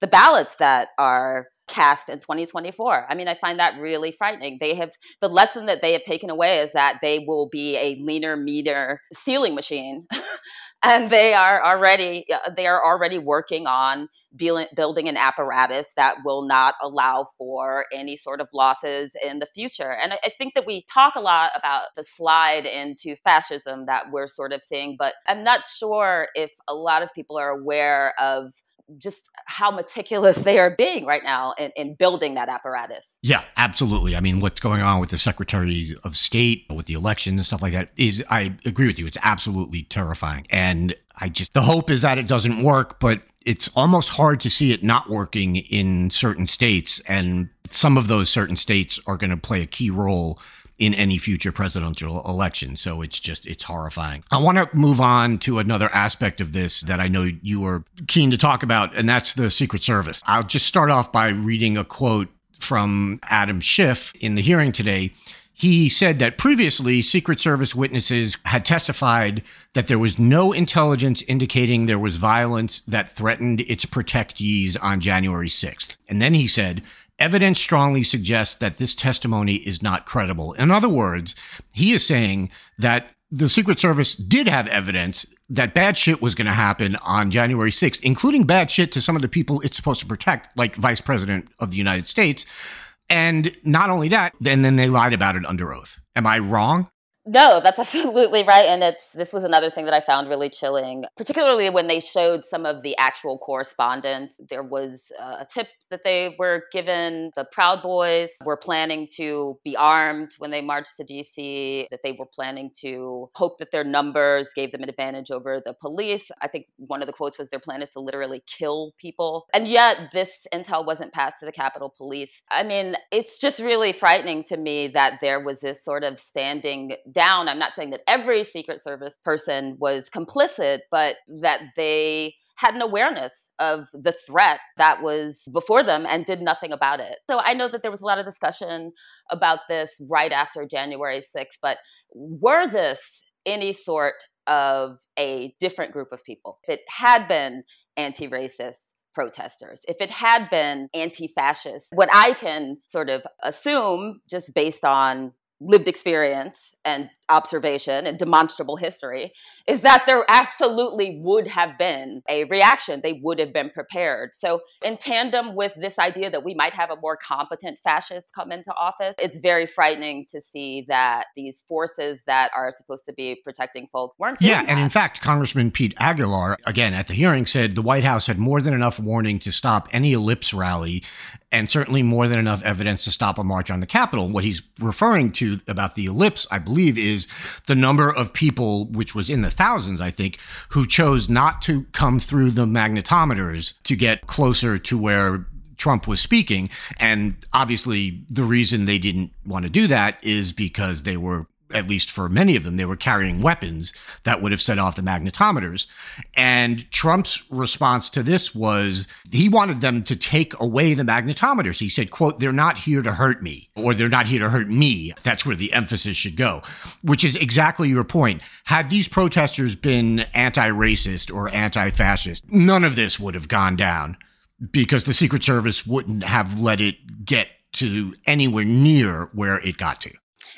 the 0.00 0.06
ballots 0.06 0.56
that 0.56 0.88
are 0.98 1.48
cast 1.68 2.08
in 2.08 2.18
2024. 2.18 3.06
I 3.08 3.14
mean, 3.14 3.28
I 3.28 3.36
find 3.40 3.58
that 3.58 3.78
really 3.78 4.14
frightening. 4.16 4.58
They 4.60 4.74
have 4.74 4.90
the 5.20 5.28
lesson 5.28 5.66
that 5.66 5.82
they 5.82 5.92
have 5.92 6.02
taken 6.02 6.30
away 6.30 6.60
is 6.60 6.70
that 6.72 6.98
they 7.02 7.24
will 7.26 7.48
be 7.50 7.76
a 7.76 7.98
leaner, 8.02 8.36
meter 8.36 9.00
sealing 9.14 9.54
machine. 9.54 10.06
and 10.84 11.10
they 11.10 11.34
are 11.34 11.64
already 11.64 12.26
they 12.56 12.66
are 12.66 12.84
already 12.84 13.18
working 13.18 13.66
on 13.66 14.08
building 14.36 15.08
an 15.08 15.16
apparatus 15.16 15.92
that 15.96 16.16
will 16.24 16.42
not 16.42 16.74
allow 16.80 17.28
for 17.36 17.86
any 17.92 18.16
sort 18.16 18.40
of 18.40 18.48
losses 18.52 19.10
in 19.24 19.40
the 19.40 19.46
future. 19.54 19.92
And 19.92 20.12
I 20.12 20.30
think 20.38 20.54
that 20.54 20.66
we 20.66 20.84
talk 20.92 21.16
a 21.16 21.20
lot 21.20 21.50
about 21.56 21.86
the 21.96 22.04
slide 22.04 22.66
into 22.66 23.16
fascism 23.16 23.86
that 23.86 24.12
we're 24.12 24.28
sort 24.28 24.52
of 24.52 24.62
seeing, 24.62 24.96
but 24.98 25.14
I'm 25.26 25.42
not 25.42 25.62
sure 25.64 26.28
if 26.34 26.52
a 26.68 26.74
lot 26.74 27.02
of 27.02 27.08
people 27.14 27.36
are 27.38 27.50
aware 27.50 28.14
of 28.20 28.52
just 28.96 29.28
how 29.44 29.70
meticulous 29.70 30.36
they 30.38 30.58
are 30.58 30.74
being 30.76 31.04
right 31.04 31.22
now 31.22 31.52
in, 31.58 31.70
in, 31.76 31.94
building 31.94 32.34
that 32.34 32.48
apparatus. 32.48 33.18
Yeah, 33.22 33.44
absolutely. 33.56 34.16
I 34.16 34.20
mean, 34.20 34.40
what's 34.40 34.60
going 34.60 34.80
on 34.80 35.00
with 35.00 35.10
the 35.10 35.18
Secretary 35.18 35.94
of 36.04 36.16
State, 36.16 36.64
with 36.70 36.86
the 36.86 36.94
elections 36.94 37.40
and 37.40 37.46
stuff 37.46 37.60
like 37.60 37.72
that 37.72 37.90
is, 37.96 38.24
I 38.30 38.56
agree 38.64 38.86
with 38.86 38.98
you, 38.98 39.06
it's 39.06 39.18
absolutely 39.22 39.82
terrifying. 39.82 40.46
And 40.50 40.94
I 41.16 41.28
just, 41.28 41.52
the 41.52 41.62
hope 41.62 41.90
is 41.90 42.02
that 42.02 42.18
it 42.18 42.26
doesn't 42.26 42.62
work, 42.62 42.98
but 43.00 43.22
it's 43.44 43.70
almost 43.74 44.10
hard 44.10 44.40
to 44.40 44.50
see 44.50 44.72
it 44.72 44.82
not 44.82 45.08
working 45.10 45.56
in 45.56 46.10
certain 46.10 46.46
states. 46.46 47.00
And 47.06 47.48
some 47.70 47.96
of 47.96 48.08
those 48.08 48.30
certain 48.30 48.56
states 48.56 49.00
are 49.06 49.16
going 49.16 49.30
to 49.30 49.36
play 49.36 49.62
a 49.62 49.66
key 49.66 49.90
role 49.90 50.38
in 50.78 50.94
any 50.94 51.18
future 51.18 51.50
presidential 51.50 52.22
election. 52.24 52.76
So 52.76 53.02
it's 53.02 53.18
just, 53.18 53.46
it's 53.46 53.64
horrifying. 53.64 54.22
I 54.30 54.38
want 54.38 54.58
to 54.58 54.68
move 54.76 55.00
on 55.00 55.38
to 55.38 55.58
another 55.58 55.92
aspect 55.92 56.40
of 56.40 56.52
this 56.52 56.82
that 56.82 57.00
I 57.00 57.08
know 57.08 57.28
you 57.42 57.66
are 57.66 57.84
keen 58.06 58.30
to 58.30 58.38
talk 58.38 58.62
about, 58.62 58.94
and 58.96 59.08
that's 59.08 59.34
the 59.34 59.50
Secret 59.50 59.82
Service. 59.82 60.22
I'll 60.26 60.44
just 60.44 60.66
start 60.66 60.90
off 60.90 61.10
by 61.10 61.28
reading 61.28 61.76
a 61.76 61.84
quote 61.84 62.28
from 62.60 63.18
Adam 63.24 63.60
Schiff 63.60 64.12
in 64.20 64.34
the 64.34 64.42
hearing 64.42 64.72
today. 64.72 65.12
He 65.52 65.88
said 65.88 66.20
that 66.20 66.38
previously 66.38 67.02
Secret 67.02 67.40
Service 67.40 67.74
witnesses 67.74 68.36
had 68.44 68.64
testified 68.64 69.42
that 69.72 69.88
there 69.88 69.98
was 69.98 70.16
no 70.16 70.52
intelligence 70.52 71.22
indicating 71.22 71.86
there 71.86 71.98
was 71.98 72.16
violence 72.16 72.82
that 72.82 73.10
threatened 73.10 73.62
its 73.62 73.84
protectees 73.84 74.76
on 74.80 75.00
January 75.00 75.48
6th. 75.48 75.96
And 76.08 76.22
then 76.22 76.34
he 76.34 76.46
said, 76.46 76.82
evidence 77.18 77.60
strongly 77.60 78.02
suggests 78.02 78.56
that 78.56 78.76
this 78.76 78.94
testimony 78.94 79.56
is 79.56 79.82
not 79.82 80.06
credible. 80.06 80.52
In 80.54 80.70
other 80.70 80.88
words, 80.88 81.34
he 81.72 81.92
is 81.92 82.06
saying 82.06 82.50
that 82.78 83.10
the 83.30 83.48
Secret 83.48 83.78
Service 83.78 84.14
did 84.14 84.48
have 84.48 84.66
evidence 84.68 85.26
that 85.50 85.74
bad 85.74 85.96
shit 85.98 86.22
was 86.22 86.34
going 86.34 86.46
to 86.46 86.52
happen 86.52 86.96
on 86.96 87.30
January 87.30 87.70
6th, 87.70 88.02
including 88.02 88.44
bad 88.44 88.70
shit 88.70 88.92
to 88.92 89.00
some 89.00 89.16
of 89.16 89.22
the 89.22 89.28
people 89.28 89.60
it's 89.60 89.76
supposed 89.76 90.00
to 90.00 90.06
protect, 90.06 90.56
like 90.56 90.76
Vice 90.76 91.00
President 91.00 91.48
of 91.58 91.70
the 91.70 91.76
United 91.76 92.08
States. 92.08 92.46
And 93.10 93.54
not 93.64 93.90
only 93.90 94.08
that, 94.08 94.34
then 94.40 94.62
then 94.62 94.76
they 94.76 94.88
lied 94.88 95.12
about 95.12 95.36
it 95.36 95.46
under 95.46 95.72
oath. 95.72 95.98
Am 96.14 96.26
I 96.26 96.38
wrong? 96.38 96.90
No, 97.26 97.60
that's 97.62 97.78
absolutely 97.78 98.42
right. 98.42 98.64
And 98.64 98.82
it's 98.82 99.10
this 99.10 99.32
was 99.32 99.44
another 99.44 99.70
thing 99.70 99.84
that 99.86 99.94
I 99.94 100.00
found 100.00 100.28
really 100.28 100.50
chilling, 100.50 101.04
particularly 101.16 101.70
when 101.70 101.86
they 101.86 102.00
showed 102.00 102.44
some 102.44 102.66
of 102.66 102.82
the 102.82 102.96
actual 102.98 103.38
correspondence. 103.38 104.36
There 104.50 104.62
was 104.62 105.12
uh, 105.20 105.36
a 105.40 105.46
tip 105.50 105.68
that 105.90 106.04
they 106.04 106.34
were 106.38 106.64
given. 106.72 107.30
The 107.36 107.44
Proud 107.50 107.82
Boys 107.82 108.30
were 108.44 108.56
planning 108.56 109.08
to 109.16 109.58
be 109.64 109.76
armed 109.76 110.32
when 110.38 110.50
they 110.50 110.60
marched 110.60 110.96
to 110.96 111.04
DC, 111.04 111.88
that 111.90 112.00
they 112.02 112.12
were 112.12 112.26
planning 112.26 112.70
to 112.80 113.30
hope 113.34 113.58
that 113.58 113.70
their 113.72 113.84
numbers 113.84 114.48
gave 114.54 114.72
them 114.72 114.82
an 114.82 114.88
advantage 114.88 115.30
over 115.30 115.60
the 115.64 115.74
police. 115.74 116.30
I 116.40 116.48
think 116.48 116.66
one 116.76 117.02
of 117.02 117.06
the 117.06 117.12
quotes 117.12 117.38
was 117.38 117.48
their 117.50 117.60
plan 117.60 117.82
is 117.82 117.90
to 117.90 118.00
literally 118.00 118.42
kill 118.46 118.92
people. 118.98 119.46
And 119.52 119.68
yet, 119.68 120.10
this 120.12 120.30
intel 120.54 120.86
wasn't 120.86 121.12
passed 121.12 121.40
to 121.40 121.46
the 121.46 121.52
Capitol 121.52 121.92
Police. 121.96 122.42
I 122.50 122.62
mean, 122.62 122.94
it's 123.10 123.38
just 123.38 123.58
really 123.58 123.92
frightening 123.92 124.44
to 124.44 124.56
me 124.56 124.88
that 124.88 125.18
there 125.20 125.40
was 125.40 125.60
this 125.60 125.84
sort 125.84 126.04
of 126.04 126.20
standing 126.20 126.96
down. 127.10 127.48
I'm 127.48 127.58
not 127.58 127.74
saying 127.74 127.90
that 127.90 128.02
every 128.06 128.44
Secret 128.44 128.82
Service 128.82 129.14
person 129.24 129.76
was 129.78 130.08
complicit, 130.10 130.80
but 130.90 131.16
that 131.40 131.60
they 131.76 132.34
had 132.58 132.74
an 132.74 132.82
awareness 132.82 133.48
of 133.60 133.86
the 133.92 134.12
threat 134.26 134.58
that 134.78 135.00
was 135.00 135.42
before 135.52 135.84
them 135.84 136.04
and 136.08 136.24
did 136.24 136.40
nothing 136.40 136.72
about 136.72 136.98
it. 136.98 137.18
So 137.30 137.38
I 137.38 137.54
know 137.54 137.68
that 137.70 137.82
there 137.82 137.90
was 137.90 138.00
a 138.00 138.04
lot 138.04 138.18
of 138.18 138.26
discussion 138.26 138.92
about 139.30 139.60
this 139.68 139.90
right 140.10 140.32
after 140.32 140.66
January 140.66 141.20
6th, 141.20 141.58
but 141.62 141.78
were 142.14 142.68
this 142.68 142.98
any 143.46 143.72
sort 143.72 144.14
of 144.48 144.96
a 145.16 145.54
different 145.60 145.92
group 145.92 146.08
of 146.10 146.24
people? 146.24 146.58
If 146.64 146.78
it 146.78 146.84
had 146.88 147.28
been 147.28 147.62
anti 147.96 148.26
racist, 148.26 148.78
protesters, 149.14 149.80
if 149.86 149.96
it 150.00 150.10
had 150.10 150.48
been 150.50 150.88
anti 150.94 151.32
fascist, 151.34 151.86
what 151.92 152.08
I 152.12 152.34
can 152.34 152.78
sort 152.88 153.08
of 153.08 153.22
assume 153.42 154.20
just 154.28 154.52
based 154.52 154.84
on 154.84 155.32
lived 155.60 155.88
experience 155.88 156.58
and 156.84 157.10
observation 157.28 158.06
and 158.06 158.18
demonstrable 158.18 158.76
history 158.76 159.32
is 159.66 159.80
that 159.82 160.04
there 160.06 160.24
absolutely 160.28 161.18
would 161.22 161.46
have 161.46 161.76
been 161.78 162.22
a 162.28 162.44
reaction. 162.44 163.00
They 163.02 163.20
would 163.22 163.38
have 163.38 163.52
been 163.52 163.70
prepared. 163.70 164.34
So, 164.34 164.60
in 164.82 164.96
tandem 164.96 165.54
with 165.54 165.72
this 165.80 165.98
idea 165.98 166.30
that 166.30 166.44
we 166.44 166.54
might 166.54 166.74
have 166.74 166.90
a 166.90 166.96
more 167.00 167.16
competent 167.16 167.78
fascist 167.82 168.26
come 168.34 168.52
into 168.52 168.72
office, 168.72 169.14
it's 169.18 169.38
very 169.38 169.66
frightening 169.66 170.26
to 170.30 170.40
see 170.40 170.84
that 170.88 171.26
these 171.36 171.64
forces 171.68 172.20
that 172.26 172.50
are 172.56 172.70
supposed 172.76 173.04
to 173.06 173.12
be 173.12 173.36
protecting 173.44 173.88
folks 173.92 174.18
weren't. 174.18 174.38
Yeah. 174.40 174.62
that. 174.62 174.70
And 174.70 174.80
in 174.80 174.90
fact, 174.90 175.20
Congressman 175.20 175.70
Pete 175.70 175.94
Aguilar, 175.98 176.58
again, 176.64 176.94
at 176.94 177.06
the 177.06 177.14
hearing 177.14 177.46
said 177.46 177.74
the 177.74 177.82
White 177.82 178.04
House 178.04 178.26
had 178.26 178.38
more 178.38 178.60
than 178.60 178.74
enough 178.74 178.98
warning 178.98 179.38
to 179.40 179.52
stop 179.52 179.88
any 179.92 180.12
ellipse 180.12 180.52
rally 180.52 181.02
and 181.50 181.70
certainly 181.70 182.02
more 182.02 182.28
than 182.28 182.38
enough 182.38 182.62
evidence 182.62 183.04
to 183.04 183.10
stop 183.10 183.38
a 183.38 183.44
march 183.44 183.70
on 183.70 183.80
the 183.80 183.86
Capitol. 183.86 184.28
What 184.28 184.44
he's 184.44 184.62
referring 184.78 185.32
to 185.32 185.60
about 185.66 185.94
the 185.94 186.06
ellipse, 186.06 186.46
I 186.50 186.58
believe, 186.58 186.98
is 186.98 187.17
the 187.66 187.74
number 187.74 188.10
of 188.10 188.32
people, 188.32 188.86
which 188.86 189.14
was 189.14 189.30
in 189.30 189.42
the 189.42 189.50
thousands, 189.50 190.00
I 190.00 190.10
think, 190.10 190.38
who 190.68 190.86
chose 190.86 191.28
not 191.28 191.62
to 191.62 191.84
come 191.92 192.20
through 192.20 192.52
the 192.52 192.66
magnetometers 192.66 193.74
to 193.84 193.96
get 193.96 194.26
closer 194.26 194.78
to 194.78 194.98
where 194.98 195.46
Trump 195.76 196.06
was 196.06 196.20
speaking. 196.20 196.68
And 196.98 197.36
obviously, 197.52 198.24
the 198.28 198.42
reason 198.42 198.84
they 198.84 198.98
didn't 198.98 199.32
want 199.46 199.64
to 199.64 199.70
do 199.70 199.86
that 199.86 200.18
is 200.22 200.52
because 200.52 201.04
they 201.04 201.16
were 201.16 201.46
at 201.72 201.88
least 201.88 202.10
for 202.10 202.28
many 202.28 202.56
of 202.56 202.64
them, 202.64 202.76
they 202.76 202.84
were 202.84 202.96
carrying 202.96 203.42
weapons 203.42 203.92
that 204.24 204.40
would 204.40 204.52
have 204.52 204.60
set 204.60 204.78
off 204.78 204.96
the 204.96 205.02
magnetometers. 205.02 205.86
And 206.34 206.90
Trump's 206.90 207.42
response 207.50 208.10
to 208.10 208.22
this 208.22 208.54
was 208.54 209.06
he 209.30 209.48
wanted 209.48 209.80
them 209.80 210.02
to 210.04 210.16
take 210.16 210.58
away 210.60 210.94
the 210.94 211.02
magnetometers. 211.02 211.78
He 211.78 211.88
said, 211.88 212.10
quote, 212.10 212.40
they're 212.40 212.52
not 212.52 212.78
here 212.78 213.02
to 213.02 213.12
hurt 213.12 213.42
me 213.42 213.68
or 213.74 213.94
they're 213.94 214.08
not 214.08 214.26
here 214.26 214.40
to 214.40 214.50
hurt 214.50 214.68
me. 214.68 215.14
That's 215.22 215.44
where 215.44 215.56
the 215.56 215.72
emphasis 215.72 216.16
should 216.16 216.36
go, 216.36 216.62
which 217.02 217.24
is 217.24 217.36
exactly 217.36 217.88
your 217.88 218.04
point. 218.04 218.42
Had 218.64 218.90
these 218.90 219.08
protesters 219.08 219.74
been 219.74 220.20
anti-racist 220.34 221.34
or 221.34 221.48
anti-fascist, 221.48 222.50
none 222.50 222.84
of 222.84 222.96
this 222.96 223.20
would 223.20 223.34
have 223.34 223.48
gone 223.48 223.76
down 223.76 224.16
because 224.70 225.04
the 225.04 225.12
Secret 225.12 225.44
Service 225.44 225.86
wouldn't 225.86 226.24
have 226.24 226.58
let 226.60 226.80
it 226.80 227.24
get 227.24 227.48
to 227.74 228.14
anywhere 228.26 228.64
near 228.64 229.28
where 229.34 229.58
it 229.60 229.76
got 229.76 230.00
to. 230.00 230.10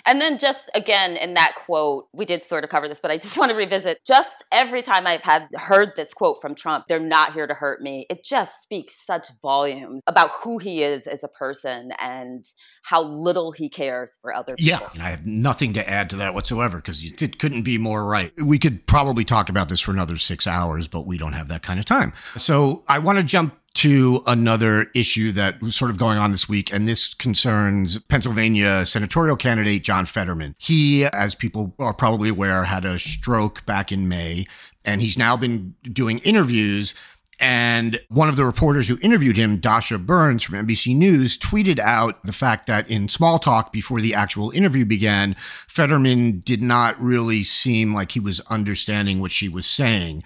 And 0.07 0.21
then 0.21 0.39
just 0.39 0.71
again 0.75 1.17
in 1.17 1.35
that 1.35 1.55
quote, 1.65 2.09
we 2.13 2.25
did 2.25 2.45
sort 2.45 2.65
of 2.65 2.71
cover 2.71 2.89
this, 2.89 3.01
but 3.01 3.11
I 3.11 3.19
just 3.19 3.37
want 3.39 3.51
to 3.51 3.57
revisit 3.57 4.01
just 4.07 4.31
every 4.53 4.83
time 4.83 5.07
I've 5.07 5.23
had 5.23 5.49
heard 5.55 5.91
this 5.97 6.13
quote 6.13 6.39
from 6.41 6.55
Trump, 6.55 6.87
they're 6.89 7.01
not 7.01 7.33
here 7.33 7.47
to 7.47 7.55
hurt 7.55 7.81
me. 7.81 8.07
It 8.11 8.25
just 8.25 8.53
speaks 8.63 8.95
such 9.07 9.29
volumes 9.43 10.03
about 10.07 10.31
who 10.43 10.59
he 10.59 10.83
is 10.83 11.07
as 11.07 11.23
a 11.25 11.29
person 11.29 11.93
and 11.99 12.45
how 12.83 13.03
little 13.03 13.53
he 13.53 13.69
cares 13.69 14.11
for 14.21 14.35
other 14.35 14.57
people. 14.57 14.81
Yeah, 14.81 14.89
and 14.93 15.03
I 15.03 15.11
have 15.11 15.27
nothing 15.27 15.73
to 15.75 15.89
add 15.89 16.11
to 16.11 16.17
that 16.17 16.35
whatsoever 16.35 16.79
because 16.79 17.05
it 17.05 17.39
couldn't 17.39 17.63
be 17.63 17.79
more 17.79 18.05
right. 18.05 18.33
We 18.41 18.59
could 18.59 18.87
probably 18.87 19.25
talk 19.25 19.49
about 19.49 19.69
this 19.69 19.81
for 19.81 19.93
another 19.93 20.17
six 20.17 20.47
hours, 20.47 20.89
but 20.89 21.07
we 21.07 21.19
don't 21.19 21.33
have 21.33 21.49
that 21.49 21.63
kind 21.63 21.79
of 21.79 21.87
time. 21.87 22.13
So 22.37 22.85
I 22.89 22.99
want 22.99 23.19
to 23.19 23.25
jump 23.25 23.57
to 23.75 24.23
another 24.27 24.91
issue 24.95 25.31
that 25.33 25.61
was 25.63 25.77
sort 25.77 25.91
of 25.91 25.99
going 25.99 26.19
on 26.19 26.33
this 26.33 26.49
week, 26.49 26.73
and 26.73 26.89
this 26.89 27.15
concerns 27.15 27.99
Pennsylvania 28.01 28.85
senatorial 28.85 29.37
candidate 29.37 29.85
John 29.85 30.07
Fetterman. 30.07 30.57
He, 30.59 31.05
as 31.05 31.35
people 31.35 31.75
are 31.79 31.95
probably 31.95 32.29
aware, 32.29 32.65
had 32.65 32.85
a 32.85 32.99
stroke 32.99 33.65
back 33.67 33.93
in 33.93 34.09
May, 34.09 34.47
and 34.85 35.01
he's 35.01 35.17
now 35.17 35.37
been 35.37 35.75
doing 35.83 36.19
interviews. 36.21 36.95
And 37.39 37.99
one 38.09 38.29
of 38.29 38.37
the 38.37 38.45
reporters 38.45 38.89
who 38.89 38.99
interviewed 39.01 39.39
him, 39.39 39.59
Dasha 39.59 39.97
Burns 39.99 40.43
from 40.43 40.57
NBC 40.57 40.95
News, 40.95 41.39
tweeted 41.39 41.79
out 41.79 42.23
the 42.23 42.33
fact 42.33 42.67
that 42.67 42.91
in 42.91 43.09
small 43.09 43.39
talk 43.39 43.73
before 43.73 44.03
the 44.03 44.15
actual 44.15 44.51
interview 44.51 44.85
began, 44.85 45.37
Fetterman 45.67 46.41
did 46.41 46.61
not 46.61 47.01
really 47.01 47.43
seem 47.43 47.95
like 47.95 48.13
he 48.13 48.21
was 48.21 48.41
understanding 48.49 49.21
what 49.21 49.31
she 49.31 49.49
was 49.49 49.65
saying. 49.65 50.23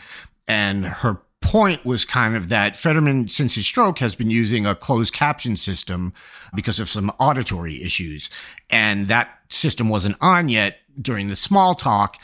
And 0.49 0.87
her 0.87 1.23
point 1.45 1.85
was 1.85 2.05
kind 2.05 2.35
of 2.35 2.49
that 2.49 2.75
Fetterman, 2.75 3.29
since 3.29 3.55
his 3.55 3.67
stroke, 3.67 3.99
has 3.99 4.15
been 4.15 4.31
using 4.31 4.67
a 4.67 4.75
closed 4.75 5.13
caption 5.13 5.57
system 5.57 6.13
because 6.55 6.81
of 6.81 6.89
some 6.89 7.13
auditory 7.21 7.83
issues. 7.83 8.31
And 8.71 9.09
that 9.09 9.29
system 9.51 9.89
wasn't 9.89 10.17
on 10.21 10.49
yet 10.49 10.79
during 11.01 11.29
the 11.29 11.37
small 11.37 11.75
talk. 11.75 12.17